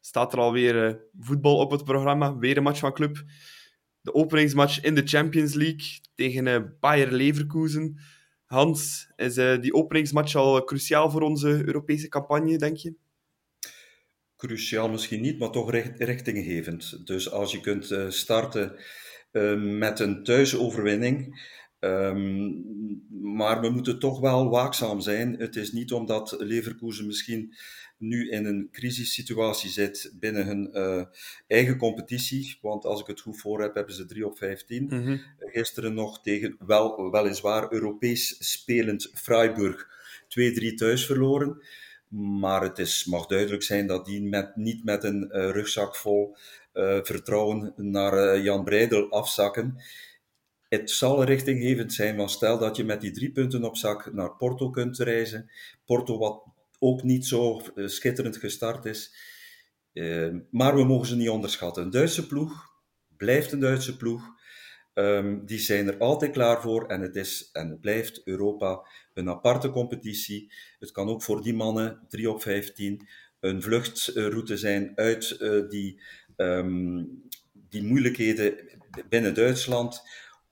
staat 0.00 0.32
er 0.32 0.38
alweer 0.38 1.02
voetbal 1.18 1.56
op 1.56 1.70
het 1.70 1.84
programma. 1.84 2.36
Weer 2.36 2.56
een 2.56 2.62
match 2.62 2.78
van 2.78 2.92
club. 2.92 3.24
De 4.00 4.14
openingsmatch 4.14 4.80
in 4.80 4.94
de 4.94 5.06
Champions 5.06 5.54
League 5.54 6.00
tegen 6.14 6.76
Bayer 6.80 7.12
Leverkusen. 7.12 8.00
Hans, 8.44 9.12
is 9.16 9.34
die 9.34 9.74
openingsmatch 9.74 10.34
al 10.34 10.64
cruciaal 10.64 11.10
voor 11.10 11.20
onze 11.20 11.62
Europese 11.66 12.08
campagne, 12.08 12.58
denk 12.58 12.76
je? 12.76 12.94
Cruciaal 14.36 14.88
misschien 14.88 15.20
niet, 15.20 15.38
maar 15.38 15.50
toch 15.50 15.70
richtinggevend. 15.96 17.06
Dus 17.06 17.30
als 17.30 17.52
je 17.52 17.60
kunt 17.60 17.94
starten 18.08 18.66
Ehm, 18.68 18.78
met 19.56 20.00
een 20.00 20.24
thuisoverwinning. 20.24 21.46
Um, 21.80 22.64
maar 23.10 23.60
we 23.60 23.70
moeten 23.70 23.98
toch 23.98 24.20
wel 24.20 24.50
waakzaam 24.50 25.00
zijn. 25.00 25.34
Het 25.38 25.56
is 25.56 25.72
niet 25.72 25.92
omdat 25.92 26.36
Leverkusen 26.38 27.06
misschien 27.06 27.54
nu 27.98 28.30
in 28.30 28.44
een 28.44 28.68
crisissituatie 28.72 29.70
zit 29.70 30.12
binnen 30.14 30.46
hun 30.46 30.70
uh, 30.72 31.02
eigen 31.46 31.76
competitie. 31.76 32.58
Want 32.60 32.84
als 32.84 33.00
ik 33.00 33.06
het 33.06 33.20
goed 33.20 33.40
voor 33.40 33.62
heb, 33.62 33.74
hebben 33.74 33.94
ze 33.94 34.06
3 34.06 34.26
op 34.26 34.38
15. 34.38 34.82
Mm 34.82 35.04
-hmm. 35.04 35.20
Gisteren 35.38 35.94
nog 35.94 36.22
tegen 36.22 36.56
wel, 36.66 37.10
weliswaar 37.10 37.72
Europees 37.72 38.36
spelend 38.52 39.10
Freiburg 39.14 39.88
2-3 40.72 40.74
thuis 40.74 41.06
verloren. 41.06 41.62
Maar 42.40 42.62
het 42.62 42.78
is, 42.78 43.04
mag 43.04 43.26
duidelijk 43.26 43.62
zijn 43.62 43.86
dat 43.86 44.06
die 44.06 44.22
met, 44.22 44.56
niet 44.56 44.84
met 44.84 45.04
een 45.04 45.28
rugzak 45.30 45.96
vol 45.96 46.36
vertrouwen 47.02 47.72
naar 47.76 48.40
Jan 48.40 48.64
Breidel 48.64 49.10
afzakken 49.10 49.76
het 50.68 50.90
zal 50.90 51.24
richtinggevend 51.24 51.92
zijn, 51.92 52.16
want 52.16 52.30
stel 52.30 52.58
dat 52.58 52.76
je 52.76 52.84
met 52.84 53.00
die 53.00 53.10
drie 53.10 53.32
punten 53.32 53.64
op 53.64 53.76
zak 53.76 54.12
naar 54.12 54.36
Porto 54.36 54.70
kunt 54.70 54.98
reizen. 54.98 55.50
Porto, 55.84 56.18
wat 56.18 56.44
ook 56.78 57.02
niet 57.02 57.26
zo 57.26 57.60
eh, 57.60 57.86
schitterend 57.86 58.36
gestart 58.36 58.84
is. 58.84 59.16
Uh, 59.92 60.34
maar 60.50 60.74
we 60.76 60.84
mogen 60.84 61.06
ze 61.06 61.16
niet 61.16 61.28
onderschatten. 61.28 61.82
Een 61.82 61.90
Duitse 61.90 62.26
ploeg 62.26 62.68
blijft 63.16 63.52
een 63.52 63.60
Duitse 63.60 63.96
ploeg. 63.96 64.36
Um, 64.94 65.46
die 65.46 65.58
zijn 65.58 65.86
er 65.86 65.98
altijd 65.98 66.32
klaar 66.32 66.62
voor 66.62 66.86
en 66.86 67.00
het 67.00 67.16
is 67.16 67.50
en 67.52 67.68
het 67.68 67.80
blijft 67.80 68.22
Europa 68.24 68.86
een 69.14 69.28
aparte 69.28 69.70
competitie. 69.70 70.52
Het 70.78 70.90
kan 70.90 71.08
ook 71.08 71.22
voor 71.22 71.42
die 71.42 71.54
mannen, 71.54 72.06
3 72.08 72.30
op 72.30 72.42
15, 72.42 73.08
een 73.40 73.62
vluchtroute 73.62 74.56
zijn 74.56 74.92
uit 74.94 75.38
die, 75.68 76.00
um, 76.40 77.22
die 77.52 77.84
moeilijkheden 77.84 78.54
binnen 79.08 79.34
Duitsland 79.34 80.02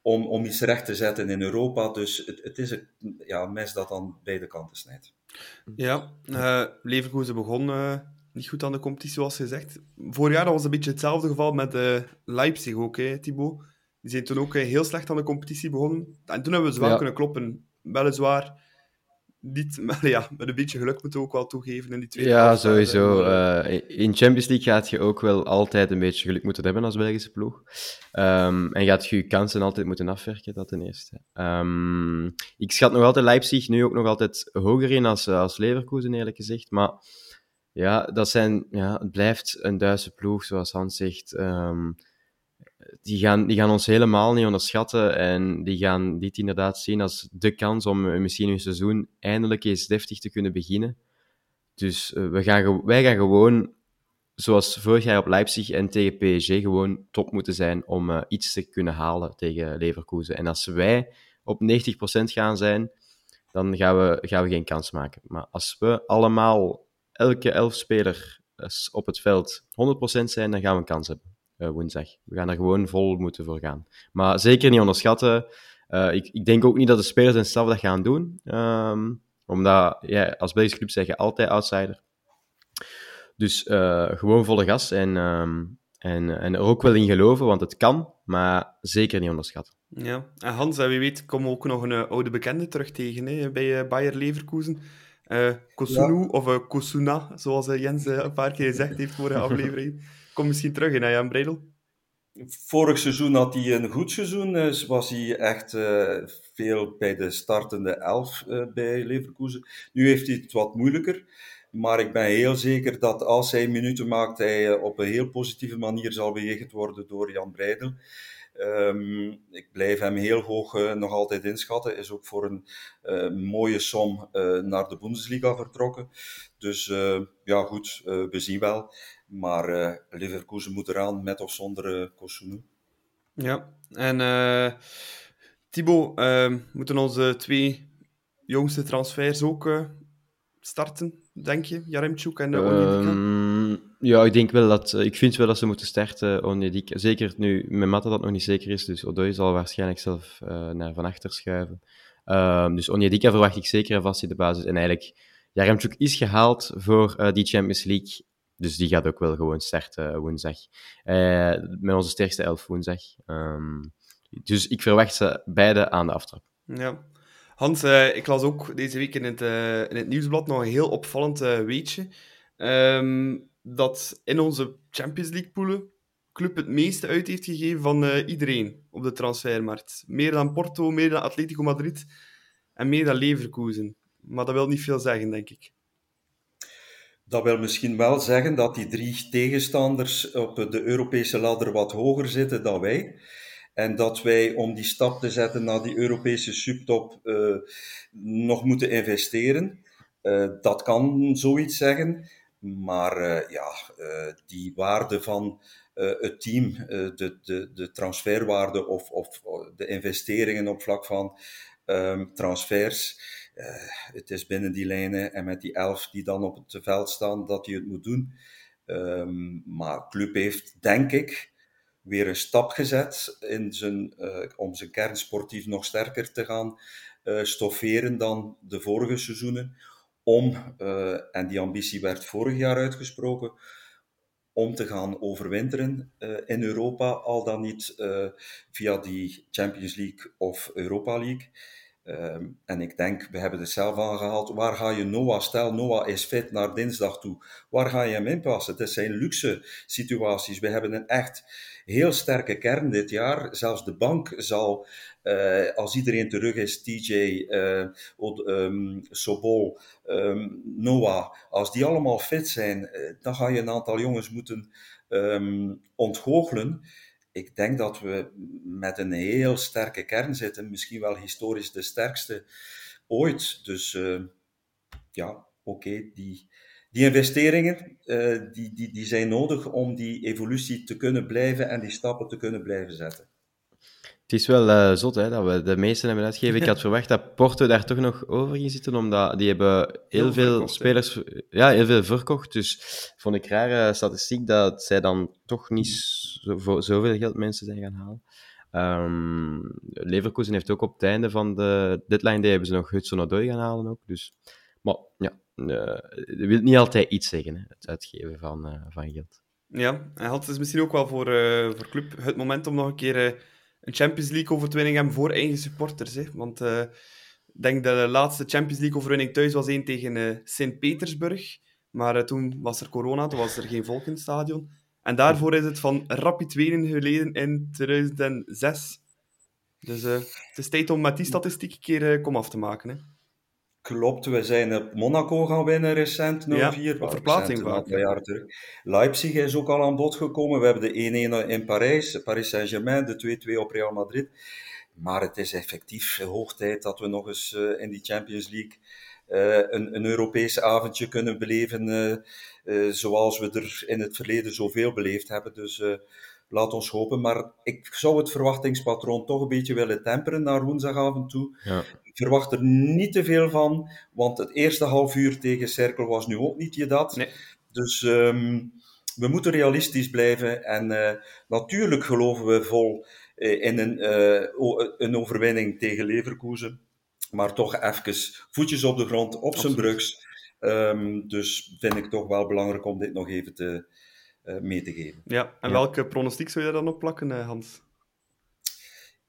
om, 0.02 0.26
om 0.26 0.44
iets 0.44 0.60
recht 0.60 0.84
te 0.84 0.94
zetten 0.94 1.30
in 1.30 1.42
Europa. 1.42 1.88
Dus 1.88 2.22
het, 2.26 2.40
het 2.42 2.58
is 2.58 2.70
een 2.70 2.88
ja, 3.26 3.46
mes 3.46 3.72
dat 3.72 3.90
aan 3.90 4.18
beide 4.22 4.46
kanten 4.46 4.76
snijdt. 4.76 5.14
Ja, 5.76 6.12
uh, 6.24 6.64
Leverkusen 6.82 7.34
begon 7.34 7.68
uh, 7.68 7.96
niet 8.32 8.48
goed 8.48 8.62
aan 8.62 8.72
de 8.72 8.78
competitie, 8.78 9.14
zoals 9.14 9.36
gezegd. 9.36 9.78
Vorig 9.96 10.36
jaar 10.36 10.44
was 10.44 10.64
een 10.64 10.70
beetje 10.70 10.90
hetzelfde 10.90 11.28
geval 11.28 11.52
met 11.52 11.74
uh, 11.74 12.00
Leipzig 12.24 12.74
ook, 12.74 12.96
hè, 12.96 13.18
Thibaut. 13.18 13.62
Die 14.00 14.10
zijn 14.10 14.24
toen 14.24 14.38
ook 14.38 14.54
heel 14.54 14.84
slecht 14.84 15.10
aan 15.10 15.16
de 15.16 15.22
competitie 15.22 15.70
begonnen. 15.70 16.18
En 16.24 16.42
toen 16.42 16.52
hebben 16.52 16.70
we 16.70 16.76
ze 16.76 16.80
wel 16.80 16.90
ja. 16.90 16.96
kunnen 16.96 17.14
kloppen. 17.14 17.68
Weliswaar 17.82 18.64
niet, 19.52 19.78
maar 19.86 20.08
ja, 20.08 20.28
met 20.36 20.48
een 20.48 20.54
beetje 20.54 20.78
geluk 20.78 21.02
moeten 21.02 21.20
we 21.20 21.26
ook 21.26 21.32
wel 21.32 21.46
toegeven 21.46 21.92
in 21.92 22.00
die 22.00 22.08
tweede 22.08 22.30
Ja, 22.30 22.56
sowieso. 22.56 23.22
Uh, 23.22 23.80
in 23.86 24.16
Champions 24.16 24.46
League 24.46 24.72
gaat 24.72 24.90
je 24.90 25.00
ook 25.00 25.20
wel 25.20 25.44
altijd 25.44 25.90
een 25.90 25.98
beetje 25.98 26.26
geluk 26.26 26.42
moeten 26.42 26.64
hebben 26.64 26.84
als 26.84 26.96
Belgische 26.96 27.30
ploeg. 27.30 27.62
Um, 28.12 28.72
en 28.72 28.86
gaat 28.86 29.06
je 29.06 29.16
je 29.16 29.26
kansen 29.26 29.62
altijd 29.62 29.86
moeten 29.86 30.08
afwerken, 30.08 30.54
dat 30.54 30.68
ten 30.68 30.82
eerste. 30.82 31.20
Um, 31.34 32.34
ik 32.56 32.72
schat 32.72 32.92
nog 32.92 33.02
altijd 33.02 33.24
Leipzig 33.24 33.68
nu 33.68 33.84
ook 33.84 33.94
nog 33.94 34.06
altijd 34.06 34.48
hoger 34.52 34.90
in 34.90 35.06
als, 35.06 35.28
als 35.28 35.58
Leverkusen, 35.58 36.14
eerlijk 36.14 36.36
gezegd. 36.36 36.70
Maar 36.70 36.90
ja, 37.72 38.04
dat 38.04 38.28
zijn, 38.28 38.66
ja, 38.70 38.98
het 38.98 39.10
blijft 39.10 39.58
een 39.60 39.78
Duitse 39.78 40.10
ploeg, 40.10 40.44
zoals 40.44 40.72
Hans 40.72 40.96
zegt. 40.96 41.38
Um, 41.38 41.94
die 43.02 43.18
gaan, 43.18 43.46
die 43.46 43.56
gaan 43.56 43.70
ons 43.70 43.86
helemaal 43.86 44.32
niet 44.32 44.44
onderschatten 44.44 45.16
en 45.16 45.64
die 45.64 45.78
gaan 45.78 46.18
dit 46.18 46.38
inderdaad 46.38 46.78
zien 46.78 47.00
als 47.00 47.28
de 47.32 47.54
kans 47.54 47.86
om 47.86 48.20
misschien 48.22 48.48
een 48.48 48.60
seizoen 48.60 49.08
eindelijk 49.18 49.64
eens 49.64 49.86
deftig 49.86 50.18
te 50.18 50.30
kunnen 50.30 50.52
beginnen. 50.52 50.96
Dus 51.74 52.12
uh, 52.12 52.28
we 52.28 52.42
gaan, 52.42 52.84
wij 52.84 53.02
gaan 53.02 53.16
gewoon, 53.16 53.72
zoals 54.34 54.76
vorig 54.76 55.04
jaar 55.04 55.18
op 55.18 55.26
Leipzig 55.26 55.70
en 55.70 55.88
tegen 55.88 56.16
PSG, 56.16 56.46
gewoon 56.46 57.06
top 57.10 57.32
moeten 57.32 57.54
zijn 57.54 57.86
om 57.86 58.10
uh, 58.10 58.22
iets 58.28 58.52
te 58.52 58.68
kunnen 58.68 58.94
halen 58.94 59.36
tegen 59.36 59.76
Leverkusen. 59.76 60.36
En 60.36 60.46
als 60.46 60.66
wij 60.66 61.12
op 61.44 61.60
90% 61.62 61.64
gaan 62.22 62.56
zijn, 62.56 62.90
dan 63.50 63.76
gaan 63.76 63.96
we, 63.98 64.18
gaan 64.20 64.42
we 64.42 64.48
geen 64.48 64.64
kans 64.64 64.90
maken. 64.90 65.22
Maar 65.24 65.46
als 65.50 65.76
we 65.78 66.06
allemaal, 66.06 66.86
elke 67.12 67.50
elf 67.50 67.74
speler 67.74 68.40
op 68.92 69.06
het 69.06 69.20
veld 69.20 69.62
100% 70.20 70.24
zijn, 70.24 70.50
dan 70.50 70.60
gaan 70.60 70.72
we 70.72 70.78
een 70.78 70.84
kans 70.84 71.08
hebben 71.08 71.35
uh, 71.58 71.68
woensdag. 71.68 72.08
We 72.24 72.36
gaan 72.36 72.48
er 72.48 72.56
gewoon 72.56 72.88
vol 72.88 73.16
moeten 73.16 73.44
voor 73.44 73.58
gaan. 73.58 73.86
Maar 74.12 74.40
zeker 74.40 74.70
niet 74.70 74.80
onderschatten. 74.80 75.46
Uh, 75.88 76.14
ik, 76.14 76.28
ik, 76.32 76.44
denk 76.44 76.64
ook 76.64 76.76
niet 76.76 76.88
dat 76.88 76.96
de 76.96 77.02
spelers 77.02 77.36
een 77.36 77.44
staf 77.44 77.68
dat 77.68 77.78
gaan 77.78 78.02
doen. 78.02 78.40
Um, 78.44 79.22
omdat, 79.46 79.98
ja, 80.00 80.34
als 80.38 80.52
Belgische 80.52 80.78
club 80.78 80.90
zeggen 80.90 81.16
altijd 81.16 81.48
outsider. 81.48 82.00
Dus 83.36 83.66
uh, 83.66 84.10
gewoon 84.10 84.44
volle 84.44 84.64
gas 84.64 84.90
en, 84.90 85.16
um, 85.16 85.78
en, 85.98 86.40
en 86.40 86.54
er 86.54 86.60
ook 86.60 86.82
wel 86.82 86.94
in 86.94 87.06
geloven, 87.06 87.46
want 87.46 87.60
het 87.60 87.76
kan, 87.76 88.12
maar 88.24 88.76
zeker 88.80 89.20
niet 89.20 89.30
onderschatten. 89.30 89.74
Ja, 89.88 90.26
en 90.38 90.52
Hans, 90.52 90.76
wie 90.76 90.98
weet 90.98 91.24
komen 91.24 91.46
we 91.46 91.54
ook 91.54 91.66
nog 91.66 91.82
een 91.82 92.08
oude 92.08 92.30
bekende 92.30 92.68
terug 92.68 92.90
tegen 92.90 93.26
hè, 93.26 93.50
bij 93.50 93.88
Bayer 93.88 94.14
Leverkusen. 94.16 94.78
Uh, 95.28 95.50
Kosunu, 95.74 96.20
ja. 96.20 96.26
of 96.26 96.46
uh, 96.46 96.58
Kosuna, 96.68 97.30
zoals 97.34 97.66
Jens 97.66 98.06
een 98.06 98.32
paar 98.32 98.52
keer 98.52 98.66
gezegd 98.66 98.96
heeft 98.96 99.14
voor 99.14 99.28
de 99.28 99.38
aflevering. 99.48 100.04
Kom 100.36 100.46
misschien 100.46 100.72
terug 100.72 100.92
in 100.92 101.10
Jan 101.10 101.28
Bredel. 101.28 101.58
Vorig 102.46 102.98
seizoen 102.98 103.34
had 103.34 103.54
hij 103.54 103.74
een 103.74 103.88
goed 103.88 104.10
seizoen. 104.10 104.52
Dus 104.52 104.86
was 104.86 105.10
hij 105.10 105.36
echt 105.36 105.72
uh, 105.72 106.18
veel 106.54 106.96
bij 106.98 107.16
de 107.16 107.30
startende 107.30 107.90
elf 107.90 108.44
uh, 108.48 108.64
bij 108.74 109.04
Leverkusen. 109.04 109.66
Nu 109.92 110.06
heeft 110.06 110.26
hij 110.26 110.36
het 110.36 110.52
wat 110.52 110.74
moeilijker. 110.74 111.24
Maar 111.70 112.00
ik 112.00 112.12
ben 112.12 112.24
heel 112.24 112.54
zeker 112.54 112.98
dat 112.98 113.22
als 113.22 113.52
hij 113.52 113.68
minuten 113.68 114.08
maakt, 114.08 114.38
hij 114.38 114.74
op 114.74 114.98
een 114.98 115.06
heel 115.06 115.28
positieve 115.28 115.78
manier 115.78 116.12
zal 116.12 116.32
bejegend 116.32 116.72
worden 116.72 117.08
door 117.08 117.32
Jan 117.32 117.50
Breidel. 117.50 117.92
Um, 118.58 119.40
ik 119.50 119.68
blijf 119.72 119.98
hem 119.98 120.14
heel 120.14 120.40
hoog 120.40 120.94
nog 120.94 121.12
altijd 121.12 121.44
inschatten. 121.44 121.96
Is 121.96 122.10
ook 122.10 122.26
voor 122.26 122.44
een 123.02 123.44
mooie 123.44 123.78
som 123.78 124.28
naar 124.62 124.88
de 124.88 124.98
Bundesliga 125.00 125.56
vertrokken. 125.56 126.08
Dus 126.58 126.86
ja, 127.44 127.62
goed, 127.62 128.02
we 128.04 128.40
zien 128.40 128.60
wel. 128.60 128.94
Maar 129.26 129.68
uh, 129.68 129.92
Leverkusen 130.10 130.72
moet 130.72 130.88
eraan 130.88 131.22
met 131.22 131.40
of 131.40 131.52
zonder 131.52 132.00
uh, 132.00 132.06
Kosunu. 132.16 132.62
Ja, 133.34 133.68
en 133.90 134.20
uh, 134.20 134.72
Thibaut, 135.70 136.18
uh, 136.18 136.54
moeten 136.72 136.98
onze 136.98 137.34
twee 137.38 137.88
jongste 138.46 138.82
transfers 138.82 139.42
ook 139.42 139.88
starten, 140.60 141.14
denk 141.32 141.64
je? 141.64 141.82
Jaremchuk 141.86 142.38
en 142.38 142.58
Onyedika? 142.58 143.10
Um, 143.10 143.82
ja, 143.98 144.24
ik 144.24 144.32
denk 144.32 144.50
wel 144.50 144.68
dat... 144.68 144.92
Ik 144.92 145.16
vind 145.16 145.36
wel 145.36 145.46
dat 145.46 145.58
ze 145.58 145.66
moeten 145.66 145.86
starten, 145.86 146.44
Onyedika. 146.44 146.98
Zeker 146.98 147.34
nu 147.36 147.66
met 147.68 147.88
Matta 147.88 148.10
dat 148.10 148.20
nog 148.20 148.30
niet 148.30 148.42
zeker 148.42 148.70
is, 148.70 148.84
dus 148.84 149.04
Odoi 149.04 149.32
zal 149.32 149.52
waarschijnlijk 149.52 150.00
zelf 150.00 150.40
naar 150.72 150.94
van 150.94 151.04
achter 151.04 151.32
schuiven. 151.32 151.80
Um, 152.24 152.76
dus 152.76 152.88
Onyedika 152.88 153.30
verwacht 153.30 153.56
ik 153.56 153.66
zeker 153.66 153.96
en 153.96 154.02
vast 154.02 154.22
in 154.22 154.28
de 154.28 154.34
basis. 154.34 154.64
En 154.64 154.76
eigenlijk, 154.76 155.14
Jaremchuk 155.52 155.94
is 155.94 156.14
gehaald 156.14 156.72
voor 156.74 157.32
die 157.32 157.46
Champions 157.46 157.84
League 157.84 158.24
dus 158.56 158.76
die 158.76 158.88
gaat 158.88 159.06
ook 159.06 159.18
wel 159.18 159.36
gewoon 159.36 159.60
starten 159.60 160.18
woensdag. 160.18 160.56
Uh, 161.04 161.54
met 161.80 161.94
onze 161.94 162.08
sterkste 162.08 162.42
elf 162.42 162.66
woensdag. 162.66 163.00
Um, 163.26 163.92
dus 164.30 164.68
ik 164.68 164.82
verwacht 164.82 165.14
ze 165.14 165.42
beide 165.44 165.90
aan 165.90 166.06
de 166.06 166.12
aftrap. 166.12 166.42
Ja. 166.64 167.06
Hans, 167.54 167.84
uh, 167.84 168.16
ik 168.16 168.26
las 168.26 168.42
ook 168.42 168.76
deze 168.76 168.98
week 168.98 169.14
in 169.14 169.24
het, 169.24 169.40
uh, 169.40 169.90
in 169.90 169.96
het 169.96 170.08
nieuwsblad 170.08 170.46
nog 170.46 170.60
een 170.60 170.70
heel 170.70 170.88
opvallend 170.88 171.38
weetje. 171.38 172.08
Um, 172.56 173.50
dat 173.62 174.20
in 174.24 174.38
onze 174.38 174.76
Champions 174.90 175.30
League 175.30 175.50
poelen 175.50 175.90
club 176.32 176.56
het 176.56 176.68
meeste 176.68 177.06
uit 177.06 177.26
heeft 177.26 177.44
gegeven 177.44 177.82
van 177.82 178.04
iedereen 178.04 178.86
op 178.90 179.02
de 179.02 179.12
transfermarkt. 179.12 180.04
Meer 180.06 180.30
dan 180.30 180.52
Porto, 180.52 180.90
meer 180.90 181.10
dan 181.10 181.22
Atletico 181.22 181.62
Madrid 181.62 182.06
en 182.74 182.88
meer 182.88 183.04
dan 183.04 183.16
Leverkusen. 183.16 183.96
Maar 184.20 184.44
dat 184.44 184.54
wil 184.54 184.68
niet 184.68 184.82
veel 184.82 184.98
zeggen, 184.98 185.30
denk 185.30 185.50
ik. 185.50 185.72
Dat 187.28 187.42
wil 187.42 187.58
misschien 187.58 187.96
wel 187.96 188.20
zeggen 188.20 188.54
dat 188.54 188.74
die 188.74 188.86
drie 188.86 189.28
tegenstanders 189.30 190.30
op 190.30 190.56
de 190.56 190.82
Europese 190.82 191.38
ladder 191.38 191.72
wat 191.72 191.92
hoger 191.92 192.28
zitten 192.28 192.62
dan 192.62 192.80
wij. 192.80 193.18
En 193.74 193.96
dat 193.96 194.22
wij 194.22 194.54
om 194.54 194.74
die 194.74 194.84
stap 194.84 195.20
te 195.20 195.30
zetten 195.30 195.64
naar 195.64 195.82
die 195.82 195.96
Europese 195.96 196.52
subtop 196.52 197.20
uh, 197.22 197.56
nog 198.22 198.64
moeten 198.64 198.90
investeren. 198.90 199.84
Uh, 200.22 200.48
dat 200.60 200.82
kan 200.82 201.36
zoiets 201.36 201.76
zeggen. 201.76 202.28
Maar 202.58 203.20
uh, 203.20 203.48
ja, 203.48 203.72
die 204.46 204.72
waarde 204.74 205.22
van 205.22 205.60
het 205.94 206.40
team, 206.40 206.74
de, 206.86 207.38
de, 207.42 207.70
de 207.74 207.90
transferwaarde 207.90 208.86
of, 208.86 209.10
of 209.10 209.40
de 209.76 209.86
investeringen 209.86 210.68
op 210.68 210.82
vlak 210.82 211.04
van 211.04 211.38
um, 211.86 212.34
transfers 212.34 213.18
uh, 213.56 213.64
het 214.12 214.30
is 214.30 214.46
binnen 214.46 214.72
die 214.72 214.86
lijnen 214.86 215.32
en 215.32 215.44
met 215.44 215.60
die 215.60 215.74
elf 215.74 216.08
die 216.10 216.24
dan 216.24 216.42
op 216.42 216.56
het 216.56 216.84
veld 216.84 217.10
staan, 217.10 217.46
dat 217.46 217.66
hij 217.66 217.74
het 217.74 217.86
moet 217.86 218.04
doen. 218.04 218.32
Um, 218.86 219.62
maar 219.66 220.08
Club 220.08 220.34
heeft, 220.34 220.82
denk 220.82 221.12
ik, 221.12 221.52
weer 222.00 222.28
een 222.28 222.36
stap 222.36 222.70
gezet 222.70 223.36
in 223.40 223.72
zijn, 223.72 224.14
uh, 224.18 224.48
om 224.56 224.74
zijn 224.74 224.90
kern 224.90 225.16
sportief 225.16 225.66
nog 225.66 225.84
sterker 225.84 226.32
te 226.32 226.44
gaan 226.44 226.78
uh, 227.24 227.42
stofferen 227.42 228.18
dan 228.18 228.56
de 228.60 228.80
vorige 228.80 229.16
seizoenen. 229.16 229.76
Om, 230.22 230.74
en 231.32 231.46
die 231.48 231.60
ambitie 231.60 232.00
werd 232.00 232.24
vorig 232.24 232.56
jaar 232.58 232.76
uitgesproken, 232.76 233.52
om 234.52 234.74
te 234.74 234.86
gaan 234.86 235.20
overwinteren 235.20 236.12
in 236.46 236.62
Europa, 236.62 237.10
al 237.10 237.44
dan 237.44 237.60
niet 237.60 237.94
via 238.70 238.98
die 238.98 239.46
Champions 239.50 239.94
League 239.94 240.32
of 240.38 240.70
Europa 240.74 241.18
League. 241.18 241.50
Ehm, 242.06 242.46
en 242.64 242.80
ik 242.80 242.96
denk, 242.96 243.28
we 243.30 243.38
hebben 243.38 243.60
het 243.60 243.70
zelf 243.70 243.98
aangehaald, 243.98 244.50
waar 244.54 244.76
ga 244.76 244.90
je 244.90 245.04
Noah, 245.04 245.40
stel 245.40 245.74
Noah 245.74 246.08
is 246.08 246.24
fit 246.24 246.52
naar 246.52 246.74
dinsdag 246.74 247.20
toe, 247.20 247.44
waar 247.70 247.90
ga 247.90 248.02
je 248.02 248.14
hem 248.14 248.26
inpassen? 248.26 248.74
Het 248.76 248.90
zijn 248.90 249.10
luxe 249.10 249.66
situaties. 249.86 250.58
We 250.58 250.68
hebben 250.68 250.92
een 250.92 251.06
echt 251.06 251.44
heel 251.84 252.12
sterke 252.12 252.58
kern 252.58 252.90
dit 252.90 253.10
jaar. 253.10 253.56
Zelfs 253.56 253.84
de 253.84 253.96
bank 253.96 254.32
zal, 254.36 254.86
uh, 255.22 255.74
als 255.74 255.96
iedereen 255.96 256.28
terug 256.28 256.54
is, 256.54 256.82
TJ, 256.82 257.12
uh, 257.48 257.86
um, 258.46 259.02
Sobol, 259.10 259.78
um, 260.06 260.62
Noah, 260.76 261.34
als 261.50 261.72
die 261.72 261.84
allemaal 261.84 262.18
fit 262.18 262.48
zijn, 262.48 262.90
uh, 262.92 263.12
dan 263.20 263.34
ga 263.34 263.48
je 263.48 263.60
een 263.60 263.70
aantal 263.70 264.00
jongens 264.00 264.30
moeten 264.30 264.70
ontgoochelen 265.94 266.80
ik 267.36 267.56
denk 267.56 267.78
dat 267.78 268.00
we 268.00 268.30
met 268.64 268.98
een 268.98 269.12
heel 269.12 269.56
sterke 269.56 270.04
kern 270.04 270.34
zitten, 270.34 270.70
misschien 270.70 271.00
wel 271.00 271.16
historisch 271.16 271.72
de 271.72 271.82
sterkste 271.82 272.44
ooit. 273.06 273.64
Dus 273.64 273.94
uh, 273.94 274.20
ja, 275.10 275.46
oké, 275.62 276.10
die, 276.14 276.48
die 276.90 277.04
investeringen 277.04 277.98
uh, 278.04 278.52
die, 278.52 278.74
die, 278.74 278.92
die 278.92 279.04
zijn 279.04 279.28
nodig 279.28 279.72
om 279.72 279.94
die 279.94 280.26
evolutie 280.26 280.84
te 280.84 280.96
kunnen 280.96 281.26
blijven 281.26 281.68
en 281.68 281.80
die 281.80 281.90
stappen 281.90 282.28
te 282.28 282.36
kunnen 282.36 282.62
blijven 282.62 282.94
zetten. 282.94 283.28
Het 284.26 284.40
is 284.40 284.46
wel 284.46 284.68
uh, 284.68 284.94
zot 284.94 285.14
hè, 285.14 285.30
dat 285.30 285.44
we 285.44 285.62
de 285.62 285.76
meeste 285.76 286.06
hebben 286.06 286.24
uitgegeven. 286.24 286.60
Ik 286.60 286.66
had 286.66 286.80
verwacht 286.86 287.08
dat 287.08 287.34
Porto 287.34 287.66
daar 287.66 287.84
toch 287.84 287.98
nog 287.98 288.26
over 288.26 288.56
ging 288.56 288.70
zitten, 288.70 288.94
omdat 288.94 289.38
die 289.38 289.48
hebben 289.48 290.00
heel, 290.08 290.22
heel 290.22 290.32
veel 290.32 290.50
verkocht, 290.50 290.74
spelers 290.74 291.20
ja, 291.48 291.68
heel 291.68 291.86
veel 291.86 292.04
verkocht. 292.04 292.52
Dus 292.52 292.80
vond 293.16 293.34
ik 293.34 293.46
rare 293.46 293.94
statistiek 293.94 294.46
dat 294.46 294.82
zij 294.82 295.00
dan 295.00 295.36
toch 295.44 295.70
niet 295.70 295.86
zo, 295.86 296.58
voor 296.58 296.82
zoveel 296.82 297.16
geld 297.16 297.34
mensen 297.34 297.66
zijn 297.66 297.78
gaan 297.78 297.92
halen. 297.92 298.22
Um, 298.72 299.62
Leverkusen 299.82 300.52
heeft 300.52 300.70
ook 300.70 300.82
op 300.82 300.92
het 300.92 301.02
einde 301.02 301.30
van 301.30 301.54
de 301.54 302.02
deadline 302.06 302.40
day 302.40 302.50
hebben 302.50 302.68
ze 302.68 302.74
nog 302.74 302.90
Hudson 302.90 303.20
Odoi 303.20 303.48
gaan 303.48 303.60
halen 303.60 303.86
ook. 303.86 304.00
Dus, 304.06 304.34
maar 304.82 304.96
ja, 305.16 305.32
uh, 305.54 305.66
dat 305.66 306.46
wil 306.48 306.60
niet 306.60 306.76
altijd 306.76 307.10
iets 307.10 307.28
zeggen, 307.28 307.54
hè, 307.54 307.62
het 307.68 307.88
uitgeven 307.88 308.38
van, 308.38 308.66
uh, 308.66 308.82
van 308.88 309.10
geld. 309.10 309.40
Ja, 309.66 310.10
en 310.14 310.26
had 310.26 310.46
het 310.46 310.58
misschien 310.58 310.80
ook 310.80 310.92
wel 310.92 311.08
voor, 311.08 311.28
uh, 311.28 311.64
voor 311.64 311.88
club 311.88 312.16
het 312.20 312.36
moment 312.36 312.66
om 312.66 312.74
nog 312.74 312.86
een 312.86 312.96
keer 312.96 313.54
een 313.86 313.94
Champions 313.94 314.30
League 314.30 314.56
overwinning 314.56 314.96
hebben 314.96 315.14
voor 315.14 315.30
eigen 315.30 315.58
supporters. 315.58 316.14
Hè? 316.14 316.24
Want 316.32 316.60
uh, 316.60 316.80
ik 317.46 317.62
denk 317.62 317.84
dat 317.84 317.96
de 317.96 318.08
laatste 318.08 318.44
Champions 318.46 318.80
League 318.80 318.98
overwinning 318.98 319.32
thuis 319.32 319.52
was 319.52 319.66
één 319.66 319.84
tegen 319.84 320.16
uh, 320.16 320.36
Sint-Petersburg. 320.44 321.58
Maar 321.90 322.16
uh, 322.16 322.22
toen 322.22 322.58
was 322.60 322.80
er 322.80 322.88
corona, 322.88 323.26
toen 323.26 323.38
was 323.38 323.56
er 323.56 323.62
geen 323.62 323.84
volk 323.84 324.06
in 324.06 324.12
het 324.12 324.20
stadion. 324.20 324.70
En 325.02 325.16
daarvoor 325.16 325.54
is 325.54 325.64
het 325.64 325.78
van 325.78 326.04
Rapid 326.06 326.54
Wenen 326.54 326.86
geleden 326.86 327.32
in 327.32 327.68
2006. 327.72 329.00
Dus 329.80 330.02
het 330.02 330.54
is 330.54 330.68
tijd 330.68 330.90
om 330.90 331.00
met 331.00 331.16
die 331.16 331.26
statistiek 331.26 331.72
een 331.72 331.80
keer 331.80 332.20
kom 332.20 332.36
af 332.36 332.50
te 332.50 332.58
maken. 332.58 332.88
Hè? 332.88 332.96
Klopt, 333.86 334.26
we 334.26 334.42
zijn 334.42 334.76
op 334.76 334.94
Monaco 334.94 335.46
gaan 335.46 335.64
winnen 335.64 335.94
recent, 335.94 336.44
0-4. 336.44 336.48
Ja, 336.48 336.94
op 336.98 337.10
verplaatsing 337.10 337.60
vaak. 337.60 337.86
jaar 337.86 338.22
terug. 338.22 338.44
Leipzig 338.82 339.32
is 339.32 339.56
ook 339.56 339.68
al 339.68 339.82
aan 339.82 339.96
bod 339.96 340.14
gekomen. 340.14 340.60
We 340.60 340.66
hebben 340.66 340.92
de 340.92 341.44
1-1 341.44 341.48
in 341.48 341.64
Parijs, 341.64 342.22
Paris 342.22 342.48
Saint-Germain, 342.48 343.04
de 343.04 343.38
2-2 343.54 343.58
op 343.58 343.70
Real 343.70 343.92
Madrid. 343.92 344.28
Maar 344.94 345.20
het 345.20 345.36
is 345.36 345.52
effectief 345.52 346.18
hoog 346.18 346.54
tijd 346.54 346.82
dat 346.82 347.00
we 347.00 347.06
nog 347.06 347.26
eens 347.26 347.52
uh, 347.56 347.80
in 347.80 347.90
die 347.90 348.00
Champions 348.02 348.50
League 348.50 348.72
uh, 349.28 349.70
een, 349.70 349.94
een 349.94 350.04
Europees 350.04 350.60
avondje 350.60 351.08
kunnen 351.08 351.38
beleven, 351.38 351.88
uh, 352.64 352.90
zoals 352.90 353.38
we 353.38 353.50
er 353.50 353.82
in 353.86 354.00
het 354.00 354.16
verleden 354.16 354.54
zoveel 354.54 354.92
beleefd 354.92 355.28
hebben. 355.28 355.54
Dus 355.54 355.82
laat 356.48 356.72
ons 356.72 356.90
hopen. 356.90 357.20
Maar 357.20 357.52
ik 357.62 357.88
zou 357.92 358.18
het 358.18 358.30
verwachtingspatroon 358.30 359.26
toch 359.26 359.42
een 359.42 359.48
beetje 359.48 359.74
willen 359.74 360.02
temperen 360.02 360.42
naar 360.42 360.64
woensdagavond 360.64 361.30
toe. 361.30 361.58
Ja. 361.64 361.82
Ik 362.02 362.16
verwacht 362.16 362.52
er 362.52 362.62
niet 362.64 363.12
te 363.12 363.24
veel 363.24 363.50
van, 363.50 363.88
want 364.12 364.38
het 364.38 364.54
eerste 364.54 364.84
half 364.84 365.14
uur 365.14 365.40
tegen 365.40 365.68
Cerkel 365.68 366.06
was 366.06 366.26
nu 366.26 366.36
ook 366.36 366.56
niet 366.56 366.74
je 366.74 366.86
dat. 366.86 367.16
Nee. 367.16 367.28
Dus 367.72 368.02
um, 368.02 368.72
we 369.16 369.28
moeten 369.28 369.52
realistisch 369.52 370.10
blijven. 370.10 370.64
En 370.64 370.90
uh, 370.90 371.10
natuurlijk 371.48 372.04
geloven 372.04 372.46
we 372.46 372.62
vol 372.62 373.06
uh, 373.36 373.64
in 373.64 373.78
een, 373.78 373.98
uh, 373.98 374.46
een 374.98 375.16
overwinning 375.16 375.78
tegen 375.78 376.04
Leverkusen. 376.04 376.80
Maar 377.30 377.54
toch 377.54 377.80
even 377.80 378.46
voetjes 378.50 378.84
op 378.84 378.96
de 378.96 379.06
grond, 379.06 379.40
op 379.40 379.56
zijn 379.56 379.74
brugs. 379.74 380.24
Um, 380.60 381.28
dus 381.28 381.76
vind 381.78 381.96
ik 381.96 382.10
toch 382.10 382.26
wel 382.26 382.46
belangrijk 382.46 382.84
om 382.84 382.98
dit 382.98 383.12
nog 383.12 383.28
even 383.28 383.54
te, 383.54 383.86
mee 384.60 384.82
te 384.82 384.92
geven. 384.92 385.22
Ja, 385.24 385.56
en 385.60 385.68
ja. 385.68 385.74
welke 385.74 386.06
pronostiek 386.06 386.48
zou 386.48 386.64
je 386.64 386.72
daar 386.72 386.82
dan 386.82 386.92
op 386.92 386.98
plakken, 386.98 387.30
uh, 387.30 387.46
Hans? 387.46 387.82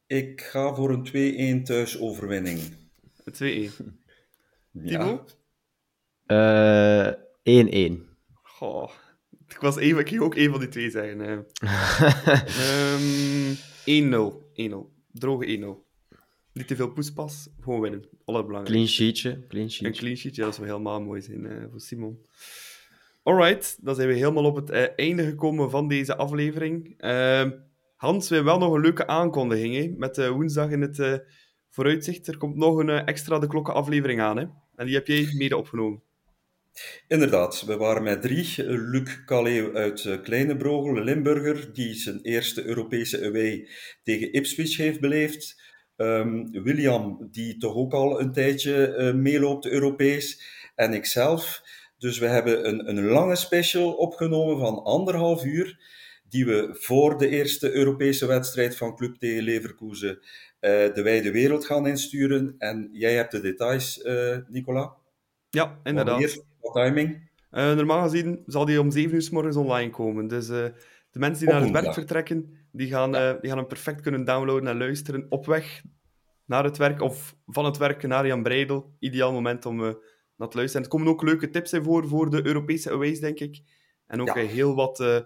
Ik 0.08 0.42
ga 0.42 0.76
voor 0.76 0.90
een 0.90 1.62
2-1 1.62 1.64
thuisoverwinning. 1.64 2.60
Een 3.24 3.72
2-1. 3.72 3.74
Timo? 4.86 5.26
Uh, 6.28 7.12
1-1. 7.92 8.06
Goh, 8.44 8.92
ik 9.48 9.58
was 9.60 9.78
even, 9.78 10.00
ik 10.00 10.10
ging 10.10 10.22
ook 10.22 10.36
één 10.36 10.52
van 10.52 10.60
die 10.60 10.70
twee 10.70 10.90
zeggen. 10.90 11.20
um, 12.90 13.56
1-0. 13.86 14.72
1-0. 14.72 14.76
Droge 15.12 15.78
1-0. 15.82 15.86
Niet 16.54 16.68
te 16.68 16.76
veel 16.76 16.92
poespas, 16.92 17.50
gewoon 17.60 17.82
winnen. 17.82 18.10
Allerbelangrijkste. 18.26 18.74
Clean 18.74 18.88
sheetje. 18.88 19.48
Clean 19.48 19.70
sheetje. 19.70 19.86
Een 19.88 19.94
clean 19.94 20.16
sheetje, 20.18 20.42
dat 20.42 20.56
zou 20.56 20.68
helemaal 20.68 21.02
mooi 21.02 21.22
zijn 21.22 21.46
uh, 21.46 21.64
voor 21.70 21.80
Simon. 21.80 22.26
Alright, 23.28 23.78
dan 23.82 23.96
zijn 23.96 24.08
we 24.08 24.14
helemaal 24.14 24.46
op 24.46 24.56
het 24.56 24.70
uh, 24.70 24.84
einde 24.96 25.26
gekomen 25.26 25.70
van 25.70 25.88
deze 25.88 26.16
aflevering. 26.16 27.04
Uh, 27.04 27.44
Hans, 27.96 28.30
we 28.30 28.36
hebben 28.36 28.54
wel 28.54 28.68
nog 28.68 28.76
een 28.76 28.82
leuke 28.82 29.08
aankondiging 29.08 29.98
met 29.98 30.18
uh, 30.18 30.30
woensdag 30.30 30.70
in 30.70 30.82
het 30.82 30.98
uh, 30.98 31.14
vooruitzicht. 31.70 32.28
Er 32.28 32.38
komt 32.38 32.56
nog 32.56 32.78
een 32.78 32.90
extra 32.90 33.40
de 33.40 33.48
klokken 33.48 33.74
aflevering 33.74 34.22
aan. 34.22 34.38
Hè? 34.38 34.46
En 34.76 34.86
die 34.86 34.96
heb 34.96 35.08
jij 35.08 35.30
mede 35.34 35.58
opgenomen. 35.58 36.02
Inderdaad, 37.08 37.64
we 37.66 37.78
waren 37.78 38.04
met 38.04 38.22
drie. 38.22 38.64
Luc 38.66 39.24
Calais 39.26 39.74
uit 39.74 40.20
Kleine 40.24 41.04
Limburger, 41.04 41.74
die 41.74 41.94
zijn 41.94 42.22
eerste 42.22 42.66
Europese 42.66 43.26
away 43.26 43.68
tegen 44.04 44.34
Ipswich 44.34 44.78
heeft 44.78 45.00
beleefd. 45.00 45.62
Um, 45.98 46.52
William, 46.64 47.28
die 47.32 47.58
toch 47.58 47.76
ook 47.76 47.94
al 47.94 48.22
een 48.22 48.32
tijdje 48.32 49.14
meeloopt 49.16 49.66
Europees. 49.66 50.56
En 50.76 50.94
ikzelf. 50.94 51.62
Dus 51.98 52.18
we 52.20 52.28
hebben 52.28 52.68
een, 52.68 52.90
een 52.90 53.06
lange 53.06 53.36
special 53.36 53.94
opgenomen 53.94 54.60
van 54.60 54.84
anderhalf 54.84 55.44
uur, 55.44 55.80
die 56.30 56.46
we 56.46 56.70
voor 56.80 57.18
de 57.18 57.28
eerste 57.28 57.72
Europese 57.72 58.26
wedstrijd 58.26 58.78
van 58.78 58.96
Club 58.96 59.16
tegen 59.16 59.44
Leverkusen 59.44 60.20
uh, 60.20 60.22
de 60.94 61.02
wijde 61.04 61.32
wereld 61.32 61.66
gaan 61.66 61.88
insturen. 61.88 62.56
En 62.58 62.90
jij 62.92 63.14
hebt 63.14 63.32
de 63.32 63.42
details, 63.42 64.04
uh, 64.04 64.38
Nicola? 64.48 64.94
Ja, 65.50 65.80
inderdaad. 65.84 66.20
Wanneer? 66.20 66.44
Wat 66.60 66.74
timing? 66.74 67.30
Uh, 67.52 67.74
normaal 67.74 68.04
gezien 68.04 68.44
zal 68.46 68.66
die 68.66 68.80
om 68.80 68.92
7 68.92 69.16
uur 69.16 69.22
s 69.22 69.30
morgens 69.30 69.56
online 69.56 69.90
komen. 69.90 70.28
Dus 70.28 70.48
de 70.48 70.74
mensen 71.12 71.46
die 71.46 71.48
op 71.48 71.54
naar 71.54 71.74
het 71.74 71.82
werk 71.82 71.94
vertrekken, 71.94 72.68
die 72.72 72.88
gaan, 72.88 73.12
ja. 73.12 73.34
die 73.34 73.50
gaan 73.50 73.60
hem 73.60 73.68
perfect 73.68 74.02
kunnen 74.02 74.24
downloaden 74.24 74.68
en 74.68 74.78
luisteren 74.78 75.26
op 75.30 75.46
weg 75.46 75.82
naar 76.46 76.64
het 76.64 76.78
werk 76.78 77.02
of 77.02 77.36
van 77.46 77.66
het 77.66 77.78
werk 77.78 78.08
naar 78.08 78.28
Jan 78.28 78.44
Breidel. 78.44 78.96
Ideaal 79.00 79.34
moment 79.34 79.66
om 79.66 79.98
naar 80.38 80.50
te 80.50 80.58
luisteren. 80.58 80.86
Er 80.86 80.92
komen 80.92 81.08
ook 81.08 81.22
leuke 81.22 81.50
tips 81.50 81.74
in 81.74 81.84
voor, 81.84 82.08
voor 82.08 82.30
de 82.30 82.46
Europese 82.46 82.92
aways, 82.92 83.20
denk 83.20 83.40
ik. 83.40 83.62
En 84.08 84.22
ook 84.22 84.28
ja. 84.28 84.36
heel 84.36 84.76
wat 84.76 85.00
uh, 85.00 85.20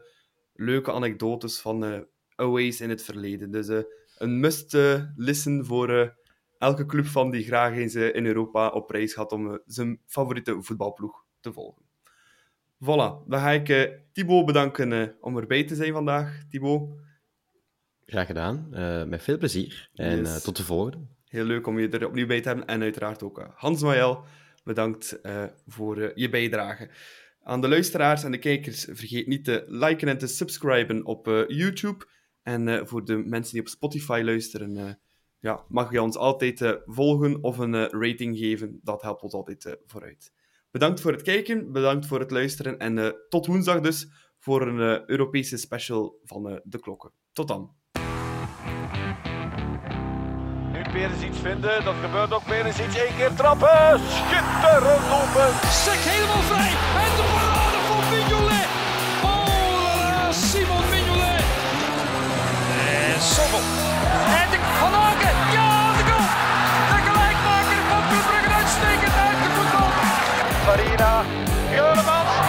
leuke 0.53 0.91
anekdotes 0.91 1.59
van 1.59 1.83
uh, 1.83 1.99
aways 2.35 2.81
in 2.81 2.89
het 2.89 3.03
verleden. 3.03 3.51
Dus 3.51 3.67
uh, 3.67 3.79
een 4.17 4.39
must-listen 4.39 5.65
voor 5.65 6.15
elke 6.57 6.85
club 6.85 7.05
van 7.05 7.31
die 7.31 7.43
graag 7.43 7.75
eens 7.75 7.95
in 7.95 8.25
Europa 8.25 8.69
op 8.69 8.89
reis 8.89 9.13
gaat 9.13 9.31
om 9.31 9.61
zijn 9.65 9.99
favoriete 10.05 10.61
voetbalploeg 10.61 11.25
te 11.39 11.53
volgen. 11.53 11.83
Voilà, 12.83 13.27
dan 13.27 13.39
ga 13.39 13.49
ik 13.49 13.99
Thibaut 14.11 14.45
bedanken 14.45 15.15
om 15.19 15.37
erbij 15.37 15.63
te 15.63 15.75
zijn 15.75 15.93
vandaag. 15.93 16.43
Thibaut. 16.49 16.89
Graag 18.05 18.25
gedaan, 18.25 18.67
met 19.09 19.23
veel 19.23 19.37
plezier. 19.37 19.89
En 19.93 20.17
yes. 20.17 20.43
tot 20.43 20.57
de 20.57 20.63
volgende. 20.63 20.97
Heel 21.25 21.45
leuk 21.45 21.67
om 21.67 21.79
je 21.79 21.89
er 21.89 22.07
opnieuw 22.07 22.27
bij 22.27 22.41
te 22.41 22.47
hebben. 22.47 22.67
En 22.67 22.81
uiteraard 22.81 23.23
ook 23.23 23.51
Hans 23.55 23.81
Noël 23.81 24.25
bedankt 24.63 25.19
uh, 25.23 25.43
voor 25.65 25.97
uh, 25.97 26.09
je 26.15 26.29
bijdrage. 26.29 26.89
Aan 27.43 27.61
de 27.61 27.67
luisteraars 27.67 28.23
en 28.23 28.31
de 28.31 28.37
kijkers, 28.37 28.83
vergeet 28.83 29.27
niet 29.27 29.45
te 29.45 29.63
liken 29.67 30.07
en 30.07 30.17
te 30.17 30.27
subscriben 30.27 31.05
op 31.05 31.27
uh, 31.27 31.47
YouTube. 31.47 32.05
En 32.41 32.87
voor 32.87 33.05
de 33.05 33.17
mensen 33.17 33.53
die 33.53 33.61
op 33.61 33.67
Spotify 33.67 34.21
luisteren, 34.23 34.99
ja, 35.39 35.65
mag 35.67 35.91
je 35.91 36.01
ons 36.01 36.15
altijd 36.15 36.81
volgen 36.85 37.43
of 37.43 37.57
een 37.57 37.75
rating 37.75 38.37
geven. 38.37 38.79
Dat 38.83 39.01
helpt 39.01 39.21
ons 39.21 39.33
altijd 39.33 39.77
vooruit. 39.85 40.33
Bedankt 40.71 41.01
voor 41.01 41.11
het 41.11 41.21
kijken, 41.21 41.71
bedankt 41.71 42.05
voor 42.05 42.19
het 42.19 42.31
luisteren 42.31 42.77
en 42.77 43.15
tot 43.29 43.45
woensdag 43.45 43.79
dus 43.79 44.07
voor 44.39 44.67
een 44.67 45.09
Europese 45.09 45.57
special 45.57 46.19
van 46.23 46.61
de 46.63 46.79
klokken. 46.79 47.11
Tot 47.33 47.47
dan. 47.47 47.80
Meer 50.93 51.09
eens 51.11 51.23
iets 51.29 51.39
vinden. 51.41 51.83
Dat 51.83 51.95
gebeurt 52.01 52.33
ook. 52.33 52.45
meer 52.45 52.65
eens 52.65 52.79
iets. 52.79 52.95
Eén 53.05 53.15
keer 53.17 53.33
trappen. 53.41 53.99
Schitterend 54.17 55.05
doelpunt. 55.11 55.57
Sek 55.85 56.01
helemaal 56.11 56.43
vrij. 56.51 56.73
En 57.05 57.11
de 57.19 57.25
parade 57.35 57.79
van 57.87 58.03
Mignolet. 58.11 58.69
Oh 59.31 60.09
la 60.13 60.31
Simon 60.31 60.85
Mignolet. 60.93 61.43
Eh, 62.77 63.13
en 63.13 63.21
Sobel. 63.33 63.63
En 64.39 64.47
de 64.53 64.59
Van 64.81 64.93
Aken. 65.07 65.35
Ja, 65.57 65.69
de 65.97 66.03
goal. 66.09 66.27
De 66.91 66.97
gelijkmaker 67.07 67.81
van 67.91 68.01
Club 68.09 68.25
Brugge 68.29 68.51
uitstekend 68.61 69.15
uit 69.25 69.39
de 69.43 69.49
voetbal. 69.55 69.89
Farina. 70.65 71.13
Helemaal 71.75 72.40